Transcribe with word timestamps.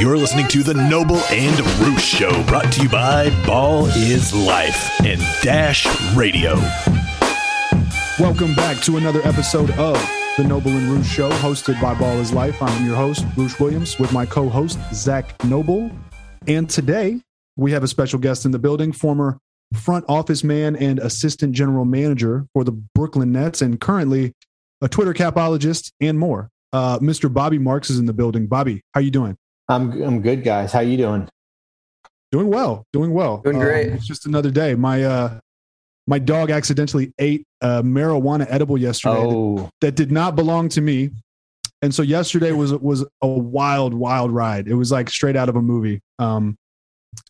You're 0.00 0.16
listening 0.16 0.48
to 0.48 0.62
the 0.62 0.72
Noble 0.72 1.18
and 1.30 1.60
Roosh 1.78 2.02
Show, 2.02 2.42
brought 2.44 2.72
to 2.72 2.82
you 2.82 2.88
by 2.88 3.28
Ball 3.44 3.84
is 3.84 4.32
Life 4.32 4.98
and 5.04 5.20
Dash 5.42 5.86
Radio. 6.16 6.54
Welcome 8.18 8.54
back 8.54 8.82
to 8.84 8.96
another 8.96 9.20
episode 9.24 9.70
of 9.72 10.02
the 10.38 10.44
Noble 10.44 10.70
and 10.70 10.90
Roosh 10.90 11.06
Show, 11.06 11.28
hosted 11.28 11.78
by 11.82 11.92
Ball 11.92 12.16
is 12.16 12.32
Life. 12.32 12.62
I'm 12.62 12.86
your 12.86 12.96
host, 12.96 13.26
Roosh 13.36 13.60
Williams, 13.60 13.98
with 13.98 14.10
my 14.10 14.24
co 14.24 14.48
host, 14.48 14.78
Zach 14.94 15.34
Noble. 15.44 15.90
And 16.46 16.70
today 16.70 17.20
we 17.56 17.70
have 17.72 17.82
a 17.82 17.88
special 17.88 18.18
guest 18.18 18.46
in 18.46 18.52
the 18.52 18.58
building, 18.58 18.92
former 18.92 19.36
front 19.74 20.06
office 20.08 20.42
man 20.42 20.76
and 20.76 20.98
assistant 20.98 21.52
general 21.52 21.84
manager 21.84 22.46
for 22.54 22.64
the 22.64 22.72
Brooklyn 22.72 23.32
Nets, 23.32 23.60
and 23.60 23.78
currently 23.78 24.32
a 24.80 24.88
Twitter 24.88 25.12
capologist 25.12 25.92
and 26.00 26.18
more. 26.18 26.48
Uh, 26.72 26.98
Mr. 27.00 27.30
Bobby 27.30 27.58
Marks 27.58 27.90
is 27.90 27.98
in 27.98 28.06
the 28.06 28.14
building. 28.14 28.46
Bobby, 28.46 28.80
how 28.94 29.00
are 29.00 29.02
you 29.02 29.10
doing? 29.10 29.36
I'm 29.70 30.02
I'm 30.02 30.20
good, 30.20 30.42
guys. 30.42 30.72
How 30.72 30.80
you 30.80 30.96
doing? 30.96 31.28
Doing 32.32 32.48
well. 32.48 32.86
Doing 32.92 33.12
well. 33.12 33.38
Doing 33.38 33.58
great. 33.58 33.88
Um, 33.88 33.94
it's 33.94 34.06
just 34.06 34.26
another 34.26 34.50
day. 34.50 34.74
My 34.74 35.04
uh, 35.04 35.40
my 36.06 36.18
dog 36.18 36.50
accidentally 36.50 37.12
ate 37.18 37.46
a 37.60 37.82
marijuana 37.82 38.46
edible 38.48 38.76
yesterday 38.76 39.14
Oh, 39.16 39.56
that, 39.56 39.70
that 39.80 39.94
did 39.94 40.10
not 40.10 40.34
belong 40.34 40.68
to 40.70 40.80
me, 40.80 41.10
and 41.82 41.94
so 41.94 42.02
yesterday 42.02 42.50
was 42.50 42.74
was 42.74 43.04
a 43.22 43.28
wild, 43.28 43.94
wild 43.94 44.32
ride. 44.32 44.66
It 44.66 44.74
was 44.74 44.90
like 44.90 45.08
straight 45.08 45.36
out 45.36 45.48
of 45.48 45.54
a 45.54 45.62
movie. 45.62 46.00
Um, 46.18 46.56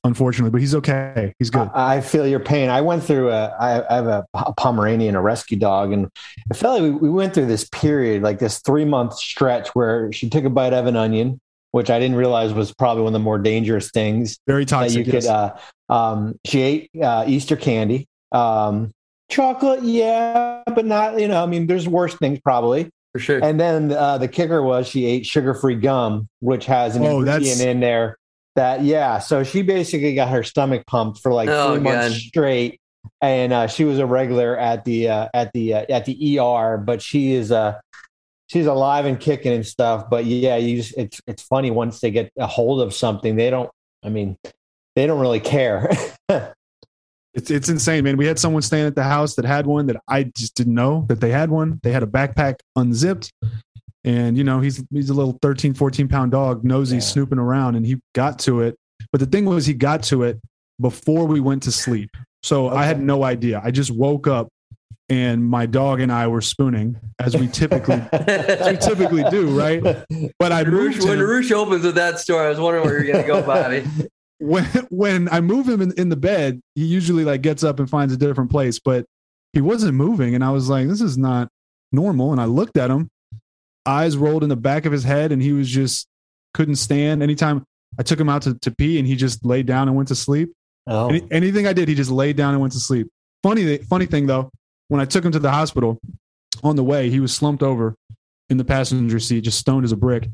unfortunately, 0.04 0.50
but 0.50 0.62
he's 0.62 0.74
okay. 0.74 1.34
He's 1.38 1.50
good. 1.50 1.70
I, 1.74 1.96
I 1.96 2.00
feel 2.00 2.26
your 2.26 2.40
pain. 2.40 2.70
I 2.70 2.80
went 2.80 3.04
through 3.04 3.30
a. 3.30 3.48
I, 3.48 3.86
I 3.90 3.96
have 3.96 4.06
a, 4.06 4.26
a 4.32 4.54
Pomeranian, 4.54 5.14
a 5.14 5.20
rescue 5.20 5.58
dog, 5.58 5.92
and 5.92 6.08
I 6.50 6.54
felt 6.54 6.80
like 6.80 6.90
we, 6.90 7.08
we 7.08 7.10
went 7.10 7.34
through 7.34 7.46
this 7.46 7.68
period, 7.68 8.22
like 8.22 8.38
this 8.38 8.60
three 8.60 8.86
month 8.86 9.14
stretch, 9.14 9.68
where 9.74 10.10
she 10.10 10.30
took 10.30 10.44
a 10.44 10.50
bite 10.50 10.72
of 10.72 10.86
an 10.86 10.96
onion, 10.96 11.38
which 11.72 11.90
I 11.90 11.98
didn't 11.98 12.16
realize 12.16 12.52
was 12.52 12.72
probably 12.74 13.02
one 13.04 13.10
of 13.10 13.20
the 13.20 13.24
more 13.24 13.38
dangerous 13.38 13.90
things 13.90 14.38
Very 14.46 14.64
that 14.64 14.90
you 14.92 15.04
toxic. 15.04 15.10
could. 15.10 15.26
Uh, 15.26 15.56
um, 15.88 16.38
she 16.44 16.60
ate 16.62 16.90
uh, 17.02 17.24
Easter 17.26 17.56
candy, 17.56 18.06
um, 18.32 18.90
chocolate, 19.30 19.82
yeah, 19.82 20.62
but 20.66 20.84
not. 20.86 21.18
You 21.20 21.28
know, 21.28 21.42
I 21.42 21.46
mean, 21.46 21.66
there's 21.66 21.88
worse 21.88 22.14
things 22.14 22.38
probably. 22.40 22.90
for 23.12 23.18
sure. 23.20 23.42
And 23.42 23.58
then 23.60 23.92
uh, 23.92 24.18
the 24.18 24.28
kicker 24.28 24.62
was 24.62 24.88
she 24.88 25.06
ate 25.06 25.26
sugar 25.26 25.54
free 25.54 25.74
gum, 25.76 26.28
which 26.40 26.66
has 26.66 26.96
an 26.96 27.04
Oh, 27.04 27.22
that's- 27.24 27.36
ingredient 27.42 27.60
in 27.70 27.80
there 27.80 28.16
that, 28.56 28.82
yeah. 28.82 29.20
So 29.20 29.44
she 29.44 29.62
basically 29.62 30.14
got 30.14 30.28
her 30.28 30.42
stomach 30.42 30.84
pumped 30.86 31.20
for 31.20 31.32
like 31.32 31.48
Oh, 31.48 31.74
three 31.74 31.82
months 31.82 32.16
straight. 32.16 32.80
And 33.22 33.52
uh, 33.52 33.66
she 33.66 33.84
was 33.84 33.98
a 33.98 34.04
regular 34.04 34.58
at 34.58 34.84
the 34.84 35.08
uh, 35.08 35.28
at 35.32 35.52
the 35.54 35.72
uh, 35.74 35.86
at 35.88 36.04
the 36.04 36.38
ER, 36.38 36.76
but 36.76 37.00
she 37.00 37.32
is 37.32 37.50
uh, 37.50 37.78
she's 38.50 38.66
alive 38.66 39.06
and 39.06 39.18
kicking 39.20 39.52
and 39.52 39.64
stuff. 39.66 40.10
But 40.10 40.24
yeah, 40.24 40.56
you 40.56 40.76
just 40.76 40.96
it's 40.98 41.20
it's 41.26 41.42
funny 41.42 41.70
once 41.70 42.00
they 42.00 42.10
get 42.10 42.32
a 42.38 42.46
hold 42.46 42.82
of 42.82 42.92
something, 42.92 43.36
they 43.36 43.50
don't. 43.50 43.70
I 44.02 44.08
mean, 44.08 44.36
they 44.96 45.06
don't 45.06 45.20
really 45.20 45.40
care. 45.40 45.90
It's 47.32 47.48
it's 47.48 47.68
insane, 47.68 48.02
man. 48.02 48.16
We 48.16 48.26
had 48.26 48.40
someone 48.40 48.60
staying 48.60 48.86
at 48.86 48.96
the 48.96 49.04
house 49.04 49.36
that 49.36 49.44
had 49.44 49.64
one 49.64 49.86
that 49.86 49.96
I 50.08 50.24
just 50.24 50.56
didn't 50.56 50.74
know 50.74 51.04
that 51.08 51.20
they 51.20 51.30
had 51.30 51.48
one. 51.48 51.78
They 51.84 51.92
had 51.92 52.02
a 52.02 52.06
backpack 52.06 52.56
unzipped. 52.74 53.32
And 54.02 54.36
you 54.36 54.42
know, 54.42 54.58
he's 54.58 54.82
he's 54.90 55.10
a 55.10 55.14
little 55.14 55.38
13, 55.40 55.74
14 55.74 56.08
pound 56.08 56.32
dog, 56.32 56.64
nosy, 56.64 56.96
Yeah. 56.96 57.00
snooping 57.02 57.38
around, 57.38 57.76
and 57.76 57.86
he 57.86 58.00
got 58.16 58.40
to 58.40 58.62
it. 58.62 58.74
But 59.12 59.20
the 59.20 59.26
thing 59.26 59.44
was 59.44 59.64
he 59.64 59.74
got 59.74 60.02
to 60.04 60.24
it 60.24 60.40
before 60.80 61.24
we 61.24 61.38
went 61.38 61.62
to 61.62 61.72
sleep. 61.72 62.10
So 62.42 62.68
I 62.68 62.84
had 62.84 63.00
no 63.00 63.22
idea. 63.22 63.60
I 63.62 63.70
just 63.70 63.92
woke 63.92 64.26
up 64.26 64.48
and 65.10 65.44
my 65.44 65.66
dog 65.66 66.00
and 66.00 66.10
I 66.10 66.28
were 66.28 66.40
spooning 66.40 66.96
as 67.18 67.36
we 67.36 67.48
typically 67.48 68.00
as 68.12 68.70
we 68.70 68.76
typically 68.76 69.24
do, 69.30 69.58
right? 69.58 69.82
But 70.38 70.52
I 70.52 70.62
When 70.62 70.72
Roosh, 70.72 70.96
moved 70.96 71.08
when 71.08 71.18
Roosh 71.18 71.50
opens 71.50 71.84
with 71.84 71.96
that 71.96 72.20
story, 72.20 72.46
I 72.46 72.48
was 72.48 72.60
wondering 72.60 72.84
where 72.84 73.04
you're 73.04 73.12
going 73.12 73.24
to 73.24 73.30
go, 73.30 73.42
Bobby. 73.42 73.84
when 74.38 74.64
when 74.90 75.28
I 75.28 75.40
move 75.40 75.68
him 75.68 75.82
in, 75.82 75.92
in 75.98 76.08
the 76.08 76.16
bed, 76.16 76.62
he 76.74 76.84
usually 76.86 77.24
like 77.24 77.42
gets 77.42 77.62
up 77.64 77.78
and 77.78 77.90
finds 77.90 78.14
a 78.14 78.16
different 78.16 78.50
place, 78.50 78.78
but 78.78 79.04
he 79.52 79.60
wasn't 79.60 79.94
moving, 79.94 80.34
and 80.34 80.44
I 80.44 80.50
was 80.50 80.68
like, 80.70 80.88
"This 80.88 81.00
is 81.00 81.18
not 81.18 81.48
normal." 81.92 82.32
And 82.32 82.40
I 82.40 82.44
looked 82.44 82.76
at 82.76 82.90
him, 82.90 83.10
eyes 83.84 84.16
rolled 84.16 84.44
in 84.44 84.48
the 84.48 84.56
back 84.56 84.86
of 84.86 84.92
his 84.92 85.04
head, 85.04 85.32
and 85.32 85.42
he 85.42 85.52
was 85.52 85.68
just 85.68 86.06
couldn't 86.54 86.76
stand. 86.76 87.22
Anytime 87.22 87.64
I 87.98 88.04
took 88.04 88.20
him 88.20 88.28
out 88.28 88.42
to, 88.42 88.54
to 88.60 88.70
pee, 88.70 88.98
and 88.98 89.06
he 89.08 89.16
just 89.16 89.44
laid 89.44 89.66
down 89.66 89.88
and 89.88 89.96
went 89.96 90.08
to 90.08 90.14
sleep. 90.14 90.52
oh, 90.86 91.08
Any, 91.08 91.26
anything 91.30 91.66
I 91.66 91.72
did, 91.72 91.88
he 91.88 91.94
just 91.96 92.10
laid 92.10 92.36
down 92.36 92.54
and 92.54 92.60
went 92.60 92.72
to 92.74 92.80
sleep. 92.80 93.08
Funny, 93.42 93.78
funny 93.78 94.06
thing 94.06 94.26
though, 94.26 94.50
when 94.90 95.00
I 95.00 95.04
took 95.04 95.24
him 95.24 95.30
to 95.32 95.38
the 95.38 95.50
hospital, 95.50 95.98
on 96.64 96.74
the 96.74 96.82
way, 96.82 97.10
he 97.10 97.20
was 97.20 97.32
slumped 97.32 97.62
over 97.62 97.94
in 98.50 98.56
the 98.56 98.64
passenger 98.64 99.20
seat, 99.20 99.42
just 99.42 99.58
stoned 99.58 99.84
as 99.84 99.92
a 99.92 99.96
brick. 99.96 100.28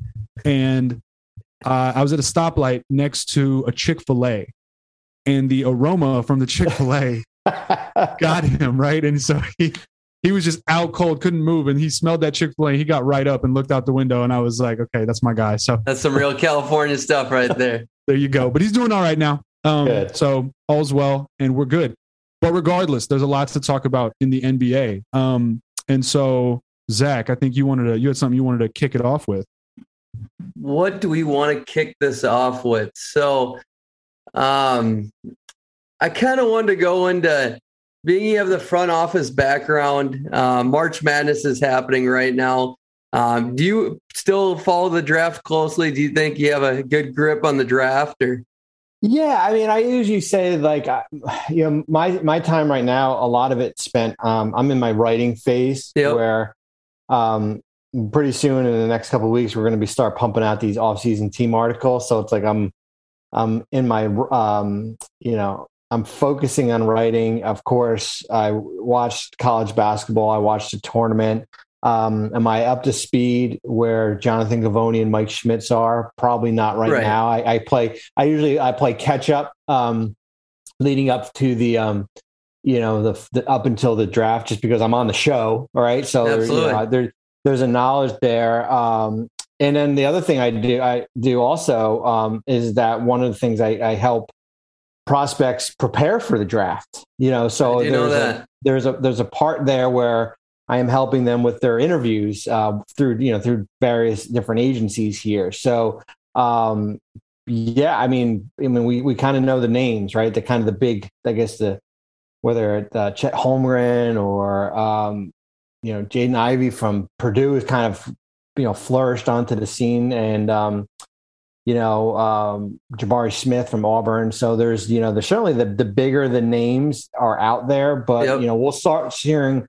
And 0.47 1.01
uh, 1.65 1.93
I 1.95 2.03
was 2.03 2.15
at 2.15 2.19
a 2.19 2.23
stoplight 2.23 2.83
next 2.89 3.27
to 3.35 3.65
a 3.67 3.73
Chick 3.73 4.01
Fil 4.07 4.27
A, 4.27 4.51
and 5.27 5.51
the 5.51 5.65
aroma 5.65 6.23
from 6.23 6.39
the 6.39 6.47
Chick 6.47 6.71
Fil 6.71 6.95
A 6.95 7.23
got 8.19 8.45
him 8.45 8.81
right, 8.81 9.05
and 9.05 9.21
so 9.21 9.43
he 9.59 9.75
he 10.23 10.33
was 10.33 10.43
just 10.43 10.63
out 10.69 10.93
cold, 10.93 11.21
couldn't 11.21 11.43
move, 11.43 11.69
and 11.69 11.79
he 11.79 11.91
smelled 11.91 12.23
that 12.23 12.33
Chick 12.33 12.53
Fil 12.57 12.69
A. 12.69 12.73
He 12.73 12.85
got 12.85 13.05
right 13.05 13.27
up 13.27 13.45
and 13.45 13.53
looked 13.53 13.71
out 13.71 13.85
the 13.85 13.93
window, 13.93 14.23
and 14.23 14.33
I 14.33 14.39
was 14.39 14.59
like, 14.59 14.81
okay, 14.81 15.05
that's 15.05 15.23
my 15.23 15.35
guy. 15.35 15.57
So 15.57 15.79
That's 15.85 16.01
some 16.01 16.17
real 16.17 16.35
California 16.35 16.97
stuff 16.97 17.31
right 17.31 17.55
there. 17.59 17.85
there 18.07 18.17
you 18.17 18.29
go. 18.29 18.49
But 18.49 18.63
he's 18.63 18.73
doing 18.73 18.91
all 18.91 19.03
right 19.03 19.19
now. 19.19 19.43
Um, 19.65 20.09
so 20.15 20.51
all's 20.67 20.95
well, 20.95 21.29
and 21.39 21.55
we're 21.55 21.67
good. 21.67 21.95
But 22.41 22.53
regardless, 22.53 23.07
there's 23.07 23.23
a 23.23 23.27
lot 23.27 23.49
to 23.49 23.61
talk 23.61 23.85
about 23.85 24.13
in 24.21 24.31
the 24.31 24.41
NBA. 24.43 25.03
Um, 25.13 25.63
and 25.89 26.05
so 26.05 26.63
Zach, 26.91 27.31
I 27.31 27.35
think 27.35 27.57
you 27.57 27.67
wanted 27.67 27.93
to 27.93 27.99
you 27.99 28.09
had 28.09 28.17
something 28.17 28.37
you 28.37 28.45
wanted 28.45 28.67
to 28.67 28.69
kick 28.69 28.95
it 28.95 29.03
off 29.03 29.27
with. 29.27 29.47
What 30.55 31.01
do 31.01 31.09
we 31.09 31.25
want 31.25 31.59
to 31.59 31.65
kick 31.65 31.97
this 32.01 32.25
off 32.25 32.65
with? 32.65 32.91
So, 32.95 33.59
um, 34.35 35.11
I 36.01 36.09
kind 36.09 36.41
of 36.41 36.49
wanted 36.49 36.69
to 36.69 36.77
go 36.77 37.09
into 37.09 37.59
being 38.05 38.25
you 38.25 38.39
have 38.39 38.49
the 38.49 38.59
front 38.59 38.91
office 38.91 39.31
background. 39.31 40.29
Uh, 40.33 40.63
March 40.63 41.03
Madness 41.03 41.45
is 41.45 41.61
happening 41.61 42.07
right 42.07 42.35
now. 42.35 42.77
Um, 43.13 43.57
do 43.57 43.65
you 43.65 43.99
still 44.15 44.59
follow 44.59 44.89
the 44.89 45.03
draft 45.03 45.43
closely? 45.43 45.91
Do 45.91 46.03
you 46.03 46.11
think 46.11 46.39
you 46.39 46.53
have 46.53 46.63
a 46.63 46.83
good 46.83 47.15
grip 47.15 47.45
on 47.45 47.57
the 47.57 47.65
draft, 47.65 48.23
or 48.23 48.43
Yeah, 49.09 49.41
I 49.41 49.53
mean, 49.53 49.71
I 49.71 49.79
usually 49.79 50.21
say 50.21 50.57
like, 50.57 50.87
you 51.49 51.71
know, 51.71 51.85
my 51.87 52.11
my 52.23 52.41
time 52.41 52.69
right 52.71 52.85
now, 52.85 53.13
a 53.25 53.29
lot 53.29 53.53
of 53.53 53.61
it 53.61 53.79
spent. 53.79 54.17
Um, 54.25 54.53
I'm 54.57 54.71
in 54.71 54.81
my 54.81 54.91
writing 54.91 55.37
phase 55.37 55.93
Yep. 55.95 56.15
where, 56.15 56.57
um, 57.09 57.61
pretty 58.13 58.33
soon 58.33 58.67
in 58.67 58.73
the 58.73 58.89
next 58.89 59.11
couple 59.11 59.29
of 59.29 59.33
weeks, 59.33 59.55
we're 59.55 59.63
going 59.63 59.75
to 59.75 59.79
be 59.79 59.87
start 59.87 60.17
pumping 60.17 60.43
out 60.43 60.61
these 60.61 60.77
off 60.77 61.01
season 61.01 61.31
team 61.31 61.55
articles. 61.55 62.09
So 62.09 62.19
it's 62.21 62.33
like 62.33 62.45
I'm, 62.45 62.73
I'm 63.33 63.65
in 63.71 63.87
my, 63.87 64.07
um, 64.07 64.97
you 65.21 65.37
know, 65.37 65.69
I'm 65.91 66.05
focusing 66.05 66.73
on 66.73 66.85
writing. 66.85 67.45
Of 67.45 67.63
course, 67.63 68.25
I 68.29 68.51
watched 68.53 69.39
college 69.39 69.77
basketball. 69.77 70.31
I 70.31 70.39
watched 70.39 70.73
a 70.73 70.81
tournament. 70.81 71.47
Um, 71.83 72.33
am 72.35 72.47
I 72.47 72.65
up 72.65 72.83
to 72.85 72.93
speed 72.93 73.61
where 73.63 74.15
Jonathan 74.17 74.63
Givony 74.63 75.03
and 75.03 75.11
Mike 75.11 75.31
Schmitz 75.31 75.71
are? 75.71 76.11
Probably 76.17 76.51
not 76.51 76.77
right, 76.79 76.91
Right. 76.93 77.03
now. 77.03 77.29
I, 77.29 77.55
I 77.55 77.59
play. 77.61 78.01
I 78.17 78.25
usually 78.25 78.59
I 78.59 78.73
play 78.73 78.95
catch 78.95 79.31
up, 79.31 79.53
um, 79.69 80.15
leading 80.81 81.11
up 81.11 81.33
to 81.35 81.55
the, 81.55 81.79
um, 81.79 82.07
you 82.65 82.81
know, 82.81 83.03
the, 83.03 83.29
the 83.33 83.49
up 83.49 83.67
until 83.67 83.95
the 83.95 84.07
draft, 84.07 84.49
just 84.49 84.63
because 84.63 84.81
I'm 84.83 84.95
on 84.95 85.07
the 85.07 85.13
show. 85.13 85.69
All 85.75 85.83
right, 85.83 86.05
so 86.07 86.25
there, 86.25 86.41
you 86.47 86.49
know, 86.73 86.87
there, 86.87 87.13
there's 87.45 87.61
a 87.61 87.69
knowledge 87.69 88.15
there. 88.21 88.71
Um, 88.73 89.29
and 89.61 89.77
then 89.77 89.95
the 89.95 90.07
other 90.07 90.21
thing 90.21 90.39
I 90.41 90.51
do 90.51 90.81
I 90.83 91.07
do 91.19 91.41
also 91.41 92.05
um, 92.05 92.43
is 92.47 92.75
that 92.75 93.03
one 93.03 93.23
of 93.23 93.33
the 93.33 93.39
things 93.39 93.61
I, 93.61 93.69
I 93.81 93.95
help 93.95 94.31
prospects 95.07 95.75
prepare 95.75 96.21
for 96.21 96.39
the 96.39 96.45
draft. 96.45 97.05
You 97.19 97.31
know, 97.31 97.49
so 97.49 97.83
do 97.83 97.91
know 97.91 98.07
a- 98.07 98.47
there's 98.63 98.87
a 98.87 98.93
there's 98.93 99.21
a 99.21 99.25
part 99.25 99.65
there 99.67 99.89
where 99.89 100.37
I 100.69 100.79
am 100.79 100.89
helping 100.89 101.25
them 101.25 101.43
with 101.43 101.61
their 101.61 101.79
interviews 101.79 102.49
uh, 102.49 102.79
through 102.97 103.19
you 103.19 103.33
know 103.33 103.41
through 103.41 103.67
various 103.81 104.25
different 104.27 104.61
agencies 104.61 105.21
here. 105.21 105.53
So 105.53 106.03
um, 106.35 106.99
yeah, 107.47 107.99
I 107.99 108.09
mean, 108.09 108.51
I 108.59 108.69
mean, 108.69 108.85
we 108.85 109.03
we 109.03 109.15
kind 109.15 109.37
of 109.37 109.43
know 109.43 109.61
the 109.61 109.69
names, 109.69 110.15
right? 110.15 110.33
The 110.33 110.43
kind 110.43 110.61
of 110.61 110.67
the 110.67 110.73
big, 110.79 111.09
I 111.25 111.33
guess 111.33 111.59
the 111.59 111.79
whether 112.41 112.79
it's 112.79 112.95
uh, 112.95 113.11
Chet 113.13 113.33
Holmgren 113.35 114.23
or 114.23 114.77
um, 114.77 115.33
you 115.87 115.93
know, 115.93 116.03
Jaden 116.05 116.35
Ivey 116.35 116.71
from 116.71 117.09
Purdue 117.17 117.55
has 117.55 117.63
kind 117.63 117.87
of, 117.95 118.13
you 118.57 118.65
know, 118.65 118.75
flourished 118.75 119.29
onto 119.29 119.55
the 119.55 119.67
scene 119.69 120.13
and, 120.13 120.51
um, 120.51 120.89
you 121.65 121.75
know, 121.75 122.17
um, 122.17 122.81
Jabari 122.95 123.33
Smith 123.33 123.69
from 123.69 123.85
Auburn. 123.85 124.33
So 124.33 124.57
there's, 124.57 124.91
you 124.91 125.01
know, 125.01 125.13
there's 125.13 125.29
certainly 125.29 125.53
the, 125.53 125.65
the 125.65 125.85
bigger 125.85 126.29
the 126.29 126.41
names 126.41 127.09
are 127.17 127.39
out 127.39 127.69
there, 127.69 127.95
but, 127.95 128.27
Yep. 128.27 128.41
you 128.41 128.47
know, 128.49 128.57
we'll 128.57 128.73
start 128.73 129.15
hearing, 129.15 129.67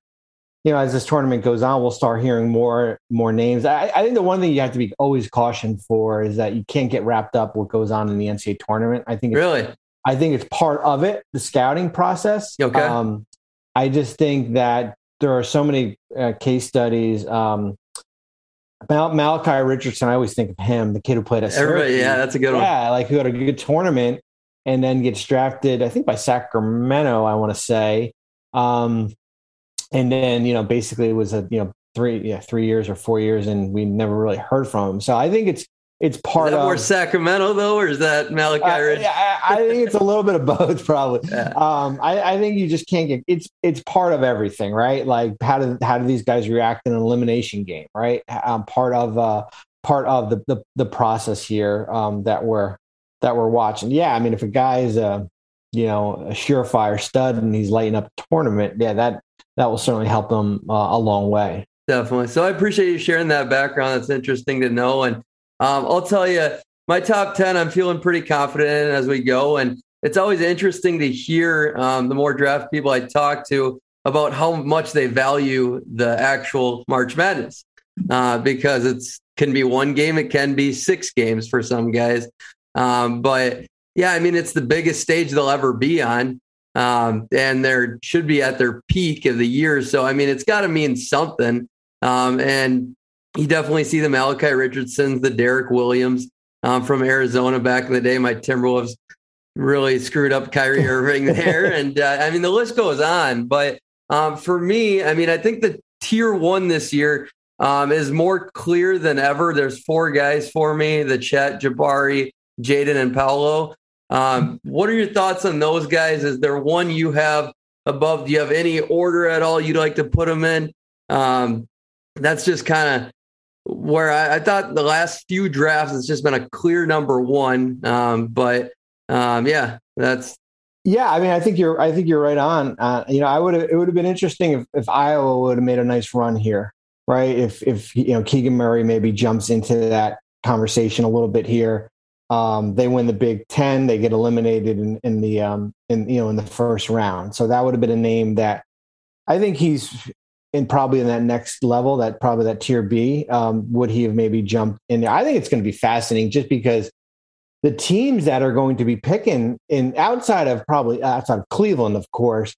you 0.68 0.74
know, 0.74 0.80
as 0.80 0.92
this 0.92 1.06
tournament 1.06 1.46
goes 1.46 1.62
on, 1.62 1.82
we'll 1.82 1.92
start 1.92 2.22
hearing 2.22 2.50
more, 2.50 3.00
more 3.10 3.32
names. 3.32 3.64
I, 3.64 3.90
I 3.96 4.04
think 4.04 4.16
the 4.16 4.22
one 4.22 4.42
thing 4.42 4.52
you 4.52 4.60
have 4.60 4.74
to 4.74 4.78
be 4.78 4.94
always 5.00 5.30
cautioned 5.30 5.82
for 5.86 6.22
is 6.22 6.36
that 6.36 6.56
you 6.56 6.66
can't 6.68 6.92
get 6.92 7.04
wrapped 7.04 7.38
up 7.38 7.56
what 7.56 7.70
goes 7.70 7.90
on 7.90 8.10
in 8.10 8.18
the 8.18 8.26
NCAA 8.26 8.58
tournament. 8.68 9.06
I 9.08 9.16
think 9.16 9.32
it's 9.32 9.38
Really? 9.38 9.74
I 10.06 10.18
think 10.18 10.36
it's 10.36 10.46
part 10.52 10.82
of 10.82 11.06
it, 11.06 11.24
the 11.32 11.40
scouting 11.40 11.90
process. 11.90 12.58
Okay. 12.62 12.82
Um, 12.82 13.26
I 13.76 13.88
just 13.88 14.18
think 14.18 14.56
that 14.56 14.96
there 15.22 15.32
are 15.38 15.44
so 15.44 15.64
many 15.64 15.96
uh, 16.18 16.34
case 16.38 16.68
studies. 16.68 17.26
Um, 17.26 17.78
about 18.82 19.16
Malachi 19.16 19.64
Richardson, 19.64 20.10
I 20.10 20.16
always 20.16 20.34
think 20.34 20.50
of 20.52 20.60
him, 20.60 20.92
the 20.92 21.02
kid 21.02 21.14
who 21.14 21.24
played 21.24 21.46
at 21.46 21.54
Everybody, 21.54 21.92
Syracuse. 21.92 22.02
yeah, 22.02 22.18
that's 22.18 22.36
a 22.36 22.40
good 22.40 22.52
one. 22.54 22.62
Yeah, 22.62 22.90
like 22.90 23.08
who 23.08 23.16
had 23.16 23.26
a 23.26 23.32
good 23.32 23.58
tournament 23.58 24.20
and 24.66 24.84
then 24.84 25.02
gets 25.02 25.24
drafted, 25.24 25.82
I 25.82 25.88
think 25.88 26.06
by 26.06 26.16
Sacramento, 26.16 27.24
I 27.24 27.36
want 27.36 27.56
to 27.56 27.60
say. 27.60 28.12
Um, 28.54 29.14
and 29.92 30.12
then, 30.12 30.46
you 30.46 30.54
know, 30.54 30.64
basically 30.64 31.10
it 31.10 31.14
was 31.14 31.34
a, 31.34 31.48
you 31.50 31.60
know, 31.60 31.72
three, 31.96 32.20
yeah, 32.20 32.40
three 32.40 32.66
years 32.66 32.90
or 32.90 32.96
four 32.96 33.20
years, 33.20 33.48
and 33.48 33.72
we 33.72 33.86
never 33.86 34.16
really 34.16 34.38
heard 34.38 34.68
from 34.68 34.96
him. 34.96 35.02
So 35.02 35.16
I 35.16 35.30
think 35.30 35.48
it's, 35.48 35.66
it's 36.00 36.18
Is 36.18 36.22
part 36.22 36.52
that 36.52 36.60
of 36.60 36.64
more 36.64 36.78
Sacramento 36.78 37.54
though, 37.54 37.78
or 37.78 37.88
is 37.88 37.98
that 38.00 38.32
Malachi 38.32 38.66
uh, 38.66 39.00
yeah, 39.00 39.40
I, 39.44 39.56
I 39.56 39.68
think 39.68 39.88
it's 39.88 39.96
a 39.96 40.04
little 40.04 40.22
bit 40.22 40.36
of 40.36 40.46
both, 40.46 40.86
probably. 40.86 41.28
Yeah. 41.28 41.52
Um, 41.56 42.00
I, 42.02 42.22
I 42.34 42.38
think 42.38 42.58
you 42.58 42.68
just 42.68 42.88
can't 42.88 43.08
get 43.08 43.24
it's 43.26 43.50
it's 43.64 43.82
part 43.82 44.14
of 44.14 44.22
everything, 44.22 44.74
right? 44.74 45.08
Like 45.08 45.34
how 45.42 45.58
do 45.58 45.78
how 45.82 45.98
do 45.98 46.06
these 46.06 46.22
guys 46.22 46.48
react 46.50 46.86
in 46.86 46.94
an 46.94 47.00
elimination 47.00 47.64
game, 47.64 47.88
right? 47.96 48.22
Um, 48.30 48.64
part 48.66 48.94
of 48.94 49.18
uh, 49.18 49.46
part 49.82 50.06
of 50.06 50.30
the, 50.30 50.44
the 50.46 50.64
the 50.76 50.86
process 50.86 51.44
here 51.44 51.88
um, 51.90 52.24
that 52.24 52.44
we're 52.44 52.78
that 53.22 53.36
we're 53.36 53.50
watching. 53.50 53.90
Yeah, 53.90 54.14
I 54.14 54.20
mean, 54.20 54.34
if 54.34 54.44
a 54.44 54.48
guy 54.48 54.80
is 54.80 54.98
a 54.98 55.28
you 55.72 55.88
know 55.88 56.28
a 56.28 56.32
surefire 56.32 57.00
stud 57.00 57.38
and 57.38 57.56
he's 57.56 57.72
lighting 57.72 57.96
up 57.96 58.06
a 58.06 58.24
tournament, 58.30 58.76
yeah, 58.78 58.94
that 58.94 59.22
that 59.58 59.66
will 59.66 59.78
certainly 59.78 60.08
help 60.08 60.30
them 60.30 60.62
uh, 60.70 60.74
a 60.92 60.98
long 60.98 61.30
way. 61.30 61.66
Definitely. 61.88 62.28
So 62.28 62.44
I 62.44 62.50
appreciate 62.50 62.90
you 62.90 62.98
sharing 62.98 63.28
that 63.30 63.50
background. 63.50 64.00
That's 64.00 64.10
interesting 64.10 64.62
to 64.62 64.70
know. 64.70 65.04
And 65.04 65.18
um, 65.60 65.86
I'll 65.86 66.02
tell 66.02 66.28
you, 66.28 66.52
my 66.88 67.00
top 67.00 67.36
10, 67.36 67.58
I'm 67.58 67.70
feeling 67.70 68.00
pretty 68.00 68.22
confident 68.22 68.70
in 68.70 68.96
as 68.96 69.08
we 69.08 69.20
go. 69.20 69.58
And 69.58 69.82
it's 70.04 70.18
always 70.18 70.42
interesting 70.42 71.00
to 71.00 71.10
hear 71.10 71.76
um, 71.78 72.08
the 72.08 72.16
more 72.16 72.34
draft 72.34 72.72
people 72.72 72.92
I 72.92 73.02
talk 73.02 73.48
to 73.50 73.80
about 74.06 74.32
how 74.34 74.56
much 74.56 74.94
they 74.94 75.08
value 75.08 75.82
the 75.94 76.20
actual 76.20 76.86
March 76.88 77.18
Madness 77.18 77.66
uh, 78.10 78.38
because 78.38 78.86
it 78.86 79.04
can 79.36 79.54
be 79.54 79.64
one 79.64 79.94
game, 79.94 80.18
it 80.18 80.30
can 80.30 80.56
be 80.56 80.72
six 80.72 81.12
games 81.12 81.48
for 81.48 81.62
some 81.62 81.92
guys. 81.92 82.30
Um, 82.76 83.22
but 83.22 83.66
yeah, 83.96 84.12
I 84.12 84.20
mean, 84.20 84.36
it's 84.36 84.54
the 84.54 84.62
biggest 84.62 85.02
stage 85.02 85.32
they'll 85.32 85.50
ever 85.50 85.74
be 85.74 86.02
on. 86.02 86.40
Um, 86.78 87.28
and 87.32 87.66
they 87.66 87.88
should 88.04 88.28
be 88.28 88.44
at 88.44 88.60
their 88.60 88.84
peak 88.88 89.26
of 89.26 89.40
the 89.40 89.48
year. 89.48 89.82
So, 89.82 90.06
I 90.06 90.14
mean, 90.14 90.30
it's 90.30 90.44
got 90.44 90.62
to 90.62 90.68
mean 90.68 90.96
something. 90.96 91.68
Um, 92.04 92.40
and 92.40 92.96
you 93.36 93.48
definitely 93.48 93.84
see 93.84 94.00
the 94.00 94.10
Malachi 94.10 94.54
Richardsons, 94.54 95.22
the 95.22 95.32
Derrick 95.32 95.72
Williams 95.72 96.30
um, 96.62 96.84
from 96.84 97.02
Arizona 97.02 97.60
back 97.60 97.86
in 97.86 97.94
the 97.94 98.02
day. 98.02 98.20
My 98.20 98.36
Timberwolves 98.36 98.92
really 99.56 99.98
screwed 99.98 100.32
up 100.32 100.52
Kyrie 100.52 100.88
Irving 100.88 101.26
there. 101.26 101.74
And 101.74 102.00
uh, 102.00 102.20
I 102.22 102.30
mean, 102.30 102.44
the 102.44 102.52
list 102.52 102.76
goes 102.76 103.02
on. 103.02 103.48
But 103.48 103.80
um, 104.12 104.38
for 104.38 104.60
me, 104.60 105.04
I 105.04 105.16
mean, 105.16 105.30
I 105.30 105.38
think 105.38 105.62
the 105.62 105.80
tier 106.00 106.32
one 106.32 106.68
this 106.68 106.94
year 106.94 107.28
um, 107.60 107.92
is 107.92 108.12
more 108.12 108.52
clear 108.52 109.00
than 109.00 109.18
ever. 109.18 109.52
There's 109.52 109.84
four 109.84 110.12
guys 110.12 110.52
for 110.52 110.76
me 110.76 111.02
the 111.02 111.18
Chet, 111.18 111.60
Jabari, 111.60 112.30
Jaden, 112.62 112.96
and 112.96 113.16
Paolo. 113.16 113.74
Um, 114.10 114.60
what 114.64 114.90
are 114.90 114.94
your 114.94 115.08
thoughts 115.08 115.46
on 115.46 115.60
those 115.60 115.88
guys? 115.88 116.24
Is 116.24 116.40
there 116.40 116.58
one 116.58 116.90
you 116.90 117.12
have 117.12 117.52
above? 117.86 118.26
Do 118.26 118.32
you 118.32 118.40
have 118.40 118.52
any 118.52 118.80
order 118.80 119.28
at 119.28 119.42
all 119.42 119.60
you'd 119.60 119.78
like 119.78 119.96
to 119.96 120.04
put 120.04 120.28
them 120.28 120.44
in? 120.46 120.72
Um, 121.10 121.68
that's 122.16 122.46
just 122.46 122.66
kind 122.66 123.04
of 123.06 123.12
where 123.66 124.12
I, 124.12 124.36
I, 124.36 124.40
thought 124.40 124.76
the 124.76 124.84
last 124.84 125.26
few 125.28 125.50
drafts 125.50 125.94
it's 125.94 126.08
just 126.08 126.24
been 126.24 126.34
a 126.34 126.50
clear 126.50 126.86
number 126.86 127.20
one. 127.20 127.80
Um, 127.84 128.28
but 128.28 128.72
um, 129.10 129.46
yeah, 129.46 129.80
that's 129.96 130.38
yeah. 130.84 131.10
I 131.12 131.20
mean, 131.20 131.32
I 131.32 131.40
think 131.40 131.58
you're 131.58 131.80
I 131.80 131.92
think 131.92 132.08
you're 132.08 132.22
right 132.22 132.38
on. 132.38 132.76
Uh, 132.80 133.04
you 133.08 133.20
know, 133.20 133.28
I 133.28 133.40
would 133.40 133.56
it 133.56 133.76
would 133.76 133.88
have 133.88 133.96
been 133.96 134.06
interesting 134.06 134.54
if, 134.54 134.66
if 134.74 134.90
Iowa 134.90 135.40
would 135.40 135.58
have 135.58 135.64
made 135.64 135.80
a 135.80 135.84
nice 135.84 136.14
run 136.14 136.36
here, 136.36 136.74
right? 137.08 137.38
If 137.38 137.62
if 137.64 137.96
you 137.96 138.14
know 138.14 138.24
Keegan 138.24 138.56
Murray 138.56 138.84
maybe 138.84 139.12
jumps 139.12 139.50
into 139.50 139.76
that 139.76 140.20
conversation 140.44 141.06
a 141.06 141.10
little 141.10 141.28
bit 141.28 141.46
here. 141.46 141.90
Um, 142.30 142.76
they 142.76 142.88
win 142.88 143.08
the 143.08 143.14
Big 143.14 143.48
Ten, 143.48 143.88
they 143.88 143.98
get 143.98 144.12
eliminated 144.12 144.80
in, 144.80 145.00
in 145.04 145.22
the 145.22 145.42
um, 145.42 145.74
in 145.90 146.10
you 146.10 146.18
know 146.18 146.30
in 146.30 146.36
the 146.36 146.44
first 146.44 146.90
round. 146.90 147.36
So 147.36 147.48
that 147.48 147.64
would 147.64 147.74
have 147.74 147.82
been 147.82 147.90
a 147.90 147.96
name 147.96 148.36
that 148.36 148.64
I 149.28 149.40
think 149.40 149.58
he's 149.58 150.10
in 150.54 150.66
probably 150.66 151.00
in 151.00 151.08
that 151.08 151.22
next 151.22 151.64
level, 151.64 151.98
that 151.98 152.20
probably 152.20 152.46
that 152.46 152.62
tier 152.62 152.82
B. 152.82 153.26
Um, 153.30 153.72
would 153.72 153.90
he 153.90 154.04
have 154.04 154.14
maybe 154.14 154.42
jumped 154.42 154.80
in 154.90 155.02
there? 155.02 155.12
I 155.12 155.24
think 155.24 155.38
it's 155.38 155.50
going 155.50 155.64
to 155.64 155.68
be 155.68 155.76
fascinating 155.76 156.32
just 156.32 156.50
because 156.50 156.92
the 157.64 157.72
teams 157.72 158.26
that 158.26 158.42
are 158.42 158.54
going 158.54 158.78
to 158.78 158.86
be 158.86 158.96
picking 158.96 159.58
in 159.70 159.94
outside 159.98 160.48
of 160.48 160.66
probably 160.68 161.02
outside 161.04 161.40
of 161.40 161.50
Cleveland, 161.50 161.96
of 161.96 162.10
course, 162.12 162.56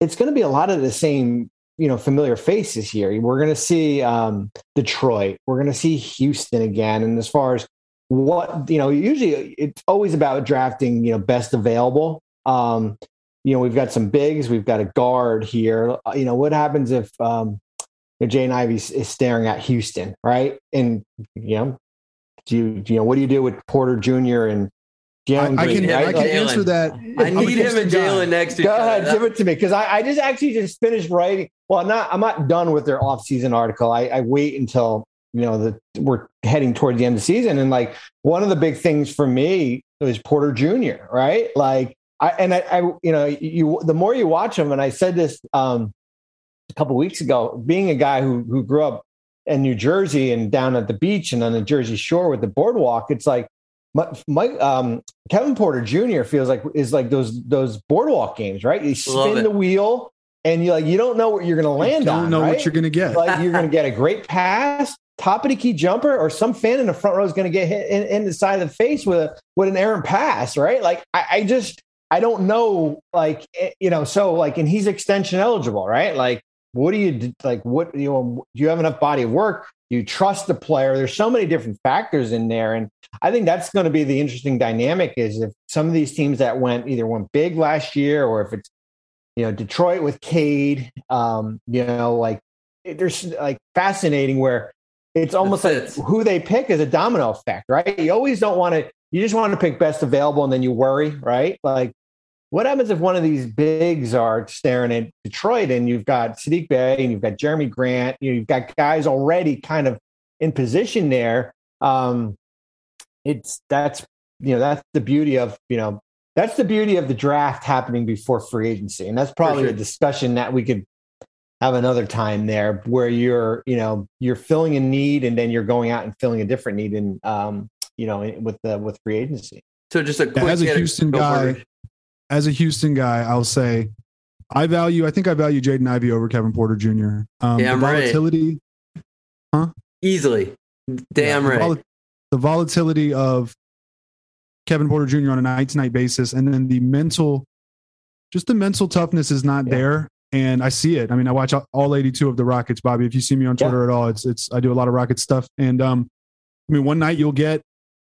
it's 0.00 0.16
going 0.16 0.30
to 0.30 0.34
be 0.34 0.42
a 0.42 0.48
lot 0.48 0.70
of 0.70 0.80
the 0.80 0.92
same, 0.92 1.50
you 1.76 1.88
know, 1.88 1.96
familiar 1.96 2.36
faces 2.36 2.90
here. 2.90 3.18
We're 3.20 3.38
going 3.38 3.48
to 3.48 3.56
see 3.56 4.02
um, 4.02 4.50
Detroit, 4.74 5.38
we're 5.46 5.56
going 5.56 5.72
to 5.72 5.78
see 5.78 5.96
Houston 5.96 6.62
again, 6.62 7.02
and 7.02 7.18
as 7.18 7.28
far 7.28 7.54
as 7.54 7.66
what 8.08 8.68
you 8.70 8.78
know, 8.78 8.88
usually 8.88 9.52
it's 9.54 9.82
always 9.86 10.14
about 10.14 10.44
drafting, 10.44 11.04
you 11.04 11.12
know, 11.12 11.18
best 11.18 11.54
available. 11.54 12.22
Um, 12.46 12.98
you 13.44 13.52
know, 13.52 13.60
we've 13.60 13.74
got 13.74 13.92
some 13.92 14.10
bigs, 14.10 14.48
we've 14.48 14.64
got 14.64 14.80
a 14.80 14.86
guard 14.86 15.44
here. 15.44 15.96
You 16.14 16.24
know, 16.24 16.34
what 16.34 16.52
happens 16.52 16.90
if 16.90 17.10
um, 17.20 17.60
you 18.20 18.26
know, 18.26 18.28
Jaden 18.28 18.50
Ivey 18.50 18.74
is 18.74 19.08
staring 19.08 19.46
at 19.46 19.60
Houston, 19.60 20.14
right? 20.24 20.58
And 20.72 21.02
you 21.34 21.56
know, 21.56 21.78
do 22.46 22.56
you, 22.56 22.82
you 22.86 22.96
know 22.96 23.04
what 23.04 23.16
do 23.16 23.20
you 23.20 23.26
do 23.26 23.42
with 23.42 23.54
Porter 23.66 23.96
Jr. 23.96 24.46
and 24.46 24.70
Jalen 25.28 25.58
I, 25.58 25.62
I 25.62 25.66
can, 25.66 25.76
Green, 25.76 25.90
I 25.90 26.04
right? 26.04 26.14
can 26.14 26.24
Jalen. 26.24 26.34
answer 26.34 26.62
that. 26.64 26.92
I 27.18 27.30
need 27.30 27.58
him 27.58 27.76
and 27.76 27.90
Jalen 27.90 28.28
next 28.30 28.54
to 28.54 28.62
Go 28.62 28.74
ahead, 28.74 29.02
other. 29.02 29.12
give 29.12 29.22
it 29.22 29.36
to 29.36 29.44
me 29.44 29.54
because 29.54 29.72
I, 29.72 29.96
I 29.96 30.02
just 30.02 30.18
actually 30.18 30.54
just 30.54 30.80
finished 30.80 31.10
writing. 31.10 31.50
Well, 31.68 31.84
not 31.84 32.08
I'm 32.10 32.20
not 32.20 32.48
done 32.48 32.72
with 32.72 32.86
their 32.86 33.02
off-season 33.04 33.52
article. 33.52 33.92
I, 33.92 34.04
I 34.06 34.20
wait 34.22 34.58
until 34.58 35.04
you 35.32 35.42
know 35.42 35.58
that 35.58 35.80
we're 35.98 36.26
heading 36.42 36.74
toward 36.74 36.98
the 36.98 37.04
end 37.04 37.14
of 37.14 37.20
the 37.20 37.24
season, 37.24 37.58
and 37.58 37.70
like 37.70 37.94
one 38.22 38.42
of 38.42 38.48
the 38.48 38.56
big 38.56 38.76
things 38.76 39.14
for 39.14 39.26
me 39.26 39.82
was 40.00 40.18
Porter 40.18 40.52
Jr. 40.52 41.04
Right, 41.12 41.50
like 41.56 41.96
I 42.20 42.28
and 42.30 42.54
I, 42.54 42.58
I 42.70 42.78
you 43.02 43.12
know 43.12 43.26
you 43.26 43.80
the 43.84 43.94
more 43.94 44.14
you 44.14 44.26
watch 44.26 44.58
him, 44.58 44.72
and 44.72 44.80
I 44.80 44.90
said 44.90 45.16
this 45.16 45.40
um, 45.52 45.92
a 46.70 46.74
couple 46.74 46.96
weeks 46.96 47.20
ago, 47.20 47.62
being 47.64 47.90
a 47.90 47.94
guy 47.94 48.22
who 48.22 48.44
who 48.44 48.62
grew 48.62 48.84
up 48.84 49.04
in 49.46 49.62
New 49.62 49.74
Jersey 49.74 50.32
and 50.32 50.50
down 50.50 50.76
at 50.76 50.88
the 50.88 50.94
beach 50.94 51.32
and 51.32 51.42
on 51.42 51.52
the 51.52 51.62
Jersey 51.62 51.96
Shore 51.96 52.28
with 52.28 52.40
the 52.40 52.46
boardwalk, 52.46 53.10
it's 53.10 53.26
like 53.26 53.48
Mike 54.26 54.60
um, 54.60 55.02
Kevin 55.30 55.54
Porter 55.54 55.80
Jr. 55.80 56.22
feels 56.22 56.48
like 56.48 56.62
is 56.74 56.92
like 56.92 57.10
those 57.10 57.42
those 57.44 57.78
boardwalk 57.88 58.36
games, 58.36 58.64
right? 58.64 58.82
You 58.82 58.94
spin 58.94 59.42
the 59.42 59.50
wheel 59.50 60.12
and 60.44 60.64
you 60.64 60.72
like 60.72 60.84
you 60.84 60.96
don't 60.96 61.16
know 61.16 61.30
what 61.30 61.44
you're 61.44 61.56
going 61.56 61.64
to 61.64 61.70
land 61.70 61.94
on. 61.94 62.00
you 62.00 62.04
Don't 62.06 62.24
on. 62.24 62.30
know 62.30 62.42
right? 62.42 62.56
what 62.56 62.64
you're 62.64 62.72
going 62.72 62.84
to 62.84 62.90
get. 62.90 63.16
like 63.16 63.40
you're 63.40 63.52
going 63.52 63.64
to 63.70 63.70
get 63.70 63.84
a 63.84 63.90
great 63.90 64.28
pass, 64.28 64.96
top 65.18 65.44
of 65.44 65.50
the 65.50 65.56
key 65.56 65.72
jumper, 65.72 66.16
or 66.16 66.30
some 66.30 66.54
fan 66.54 66.80
in 66.80 66.86
the 66.86 66.94
front 66.94 67.16
row 67.16 67.24
is 67.24 67.32
going 67.32 67.44
to 67.44 67.50
get 67.50 67.68
hit 67.68 67.90
in, 67.90 68.04
in 68.04 68.24
the 68.24 68.32
side 68.32 68.60
of 68.62 68.68
the 68.68 68.74
face 68.74 69.04
with 69.04 69.18
a 69.18 69.38
with 69.56 69.68
an 69.68 69.76
errant 69.76 70.04
pass, 70.04 70.56
right? 70.56 70.82
Like 70.82 71.02
I, 71.12 71.24
I 71.30 71.44
just 71.44 71.82
I 72.10 72.20
don't 72.20 72.46
know, 72.46 73.00
like 73.12 73.46
eh, 73.58 73.70
you 73.80 73.90
know, 73.90 74.04
so 74.04 74.34
like 74.34 74.58
and 74.58 74.68
he's 74.68 74.86
extension 74.86 75.38
eligible, 75.38 75.86
right? 75.86 76.16
Like 76.16 76.42
what 76.72 76.92
do 76.92 76.98
you 76.98 77.34
like? 77.42 77.64
What 77.64 77.94
you 77.94 78.08
know? 78.08 78.44
Do 78.54 78.62
you 78.62 78.68
have 78.68 78.78
enough 78.78 79.00
body 79.00 79.22
of 79.22 79.30
work? 79.30 79.68
You 79.90 80.04
trust 80.04 80.46
the 80.46 80.54
player. 80.54 80.96
There's 80.96 81.14
so 81.14 81.30
many 81.30 81.46
different 81.46 81.78
factors 81.82 82.30
in 82.30 82.48
there, 82.48 82.74
and 82.74 82.88
I 83.22 83.30
think 83.30 83.46
that's 83.46 83.70
going 83.70 83.84
to 83.84 83.90
be 83.90 84.04
the 84.04 84.20
interesting 84.20 84.58
dynamic. 84.58 85.14
Is 85.16 85.40
if 85.40 85.52
some 85.66 85.86
of 85.86 85.92
these 85.92 86.14
teams 86.14 86.38
that 86.38 86.60
went 86.60 86.88
either 86.88 87.06
went 87.06 87.32
big 87.32 87.56
last 87.56 87.96
year, 87.96 88.24
or 88.24 88.42
if 88.42 88.52
it's 88.52 88.68
you 89.34 89.44
know 89.44 89.52
Detroit 89.52 90.02
with 90.02 90.20
Cade, 90.20 90.90
um, 91.08 91.58
you 91.66 91.84
know, 91.84 92.16
like 92.16 92.40
there's 92.84 93.24
like 93.24 93.58
fascinating 93.74 94.38
where 94.38 94.72
it's 95.22 95.34
almost 95.34 95.64
like 95.64 95.92
who 95.94 96.24
they 96.24 96.40
pick 96.40 96.70
is 96.70 96.80
a 96.80 96.86
domino 96.86 97.30
effect, 97.30 97.66
right? 97.68 97.98
You 97.98 98.12
always 98.12 98.40
don't 98.40 98.58
want 98.58 98.74
to. 98.74 98.90
You 99.10 99.22
just 99.22 99.34
want 99.34 99.52
to 99.52 99.58
pick 99.58 99.78
best 99.78 100.02
available, 100.02 100.44
and 100.44 100.52
then 100.52 100.62
you 100.62 100.72
worry, 100.72 101.10
right? 101.10 101.58
Like 101.62 101.92
what 102.50 102.66
happens 102.66 102.90
if 102.90 102.98
one 102.98 103.16
of 103.16 103.22
these 103.22 103.46
bigs 103.46 104.14
are 104.14 104.46
staring 104.48 104.92
at 104.92 105.10
Detroit 105.22 105.70
and 105.70 105.88
you've 105.88 106.04
got 106.04 106.38
Saddiq 106.38 106.68
Bey 106.68 106.96
and 106.98 107.12
you've 107.12 107.20
got 107.20 107.34
Jerami 107.34 107.68
Grant, 107.68 108.16
you 108.20 108.30
know, 108.30 108.36
you've 108.36 108.46
got 108.46 108.74
guys 108.74 109.06
already 109.06 109.56
kind 109.56 109.86
of 109.86 109.98
in 110.40 110.52
position 110.52 111.10
there. 111.10 111.52
Um, 111.80 112.36
it's 113.24 113.60
that's 113.68 114.06
you 114.40 114.54
know 114.54 114.60
that's 114.60 114.82
the 114.94 115.00
beauty 115.00 115.38
of 115.38 115.58
you 115.68 115.76
know 115.76 116.00
that's 116.36 116.56
the 116.56 116.64
beauty 116.64 116.96
of 116.96 117.08
the 117.08 117.14
draft 117.14 117.64
happening 117.64 118.06
before 118.06 118.40
free 118.40 118.68
agency, 118.68 119.08
and 119.08 119.18
that's 119.18 119.32
probably 119.32 119.64
sure. 119.64 119.72
a 119.72 119.76
discussion 119.76 120.36
that 120.36 120.52
we 120.52 120.62
could 120.62 120.84
have 121.60 121.74
another 121.74 122.06
time 122.06 122.46
there 122.46 122.82
where 122.86 123.08
you're, 123.08 123.62
you 123.66 123.76
know, 123.76 124.06
you're 124.20 124.36
filling 124.36 124.76
a 124.76 124.80
need 124.80 125.24
and 125.24 125.36
then 125.36 125.50
you're 125.50 125.64
going 125.64 125.90
out 125.90 126.04
and 126.04 126.14
filling 126.20 126.40
a 126.40 126.44
different 126.44 126.76
need 126.76 126.94
in, 126.94 127.18
um, 127.24 127.68
you 127.96 128.06
know, 128.06 128.20
with 128.40 128.58
the 128.62 128.78
with 128.78 128.98
free 129.02 129.16
agency. 129.16 129.62
So 129.90 130.02
just 130.02 130.20
a 130.20 130.26
quick 130.26 130.44
as 130.44 130.62
a 130.62 130.74
Houston 130.74 131.10
guy, 131.10 131.64
as 132.30 132.46
a 132.46 132.52
Houston 132.52 132.94
guy, 132.94 133.22
I'll 133.22 133.44
say 133.44 133.90
I 134.50 134.66
value. 134.66 135.06
I 135.06 135.10
think 135.10 135.26
I 135.26 135.34
value 135.34 135.60
Jaden 135.60 135.88
Ivey 135.88 136.12
over 136.12 136.28
Kevin 136.28 136.52
Porter 136.52 136.76
Jr. 136.76 137.22
Um, 137.40 137.58
Damn 137.58 137.80
the 137.80 137.86
volatility, 137.86 138.58
right. 138.94 139.02
huh? 139.54 139.66
Easily, 140.00 140.54
damn 141.12 141.44
yeah, 141.44 141.48
right. 141.48 141.58
The, 141.58 141.66
vol- 141.66 141.82
the 142.30 142.36
volatility 142.38 143.12
of 143.12 143.54
Kevin 144.66 144.88
Porter 144.88 145.06
Jr. 145.06 145.30
on 145.32 145.38
a 145.38 145.42
night 145.42 145.70
to 145.70 145.78
night 145.78 145.92
basis, 145.92 146.32
and 146.32 146.52
then 146.52 146.68
the 146.68 146.80
mental, 146.80 147.44
just 148.32 148.46
the 148.46 148.54
mental 148.54 148.88
toughness 148.88 149.30
is 149.30 149.44
not 149.44 149.66
yeah. 149.66 149.74
there. 149.74 150.08
And 150.32 150.62
I 150.62 150.68
see 150.68 150.96
it. 150.96 151.10
I 151.10 151.16
mean, 151.16 151.26
I 151.26 151.32
watch 151.32 151.54
all 151.72 151.94
82 151.94 152.28
of 152.28 152.36
the 152.36 152.44
Rockets, 152.44 152.80
Bobby. 152.80 153.06
If 153.06 153.14
you 153.14 153.20
see 153.20 153.34
me 153.34 153.46
on 153.46 153.56
Twitter 153.56 153.78
yeah. 153.78 153.84
at 153.84 153.90
all, 153.90 154.08
it's 154.08 154.26
it's 154.26 154.52
I 154.52 154.60
do 154.60 154.70
a 154.70 154.74
lot 154.74 154.86
of 154.86 154.94
Rocket 154.94 155.18
stuff. 155.18 155.48
And 155.56 155.80
um, 155.80 156.10
I 156.68 156.74
mean, 156.74 156.84
one 156.84 156.98
night 156.98 157.16
you'll 157.16 157.32
get, 157.32 157.62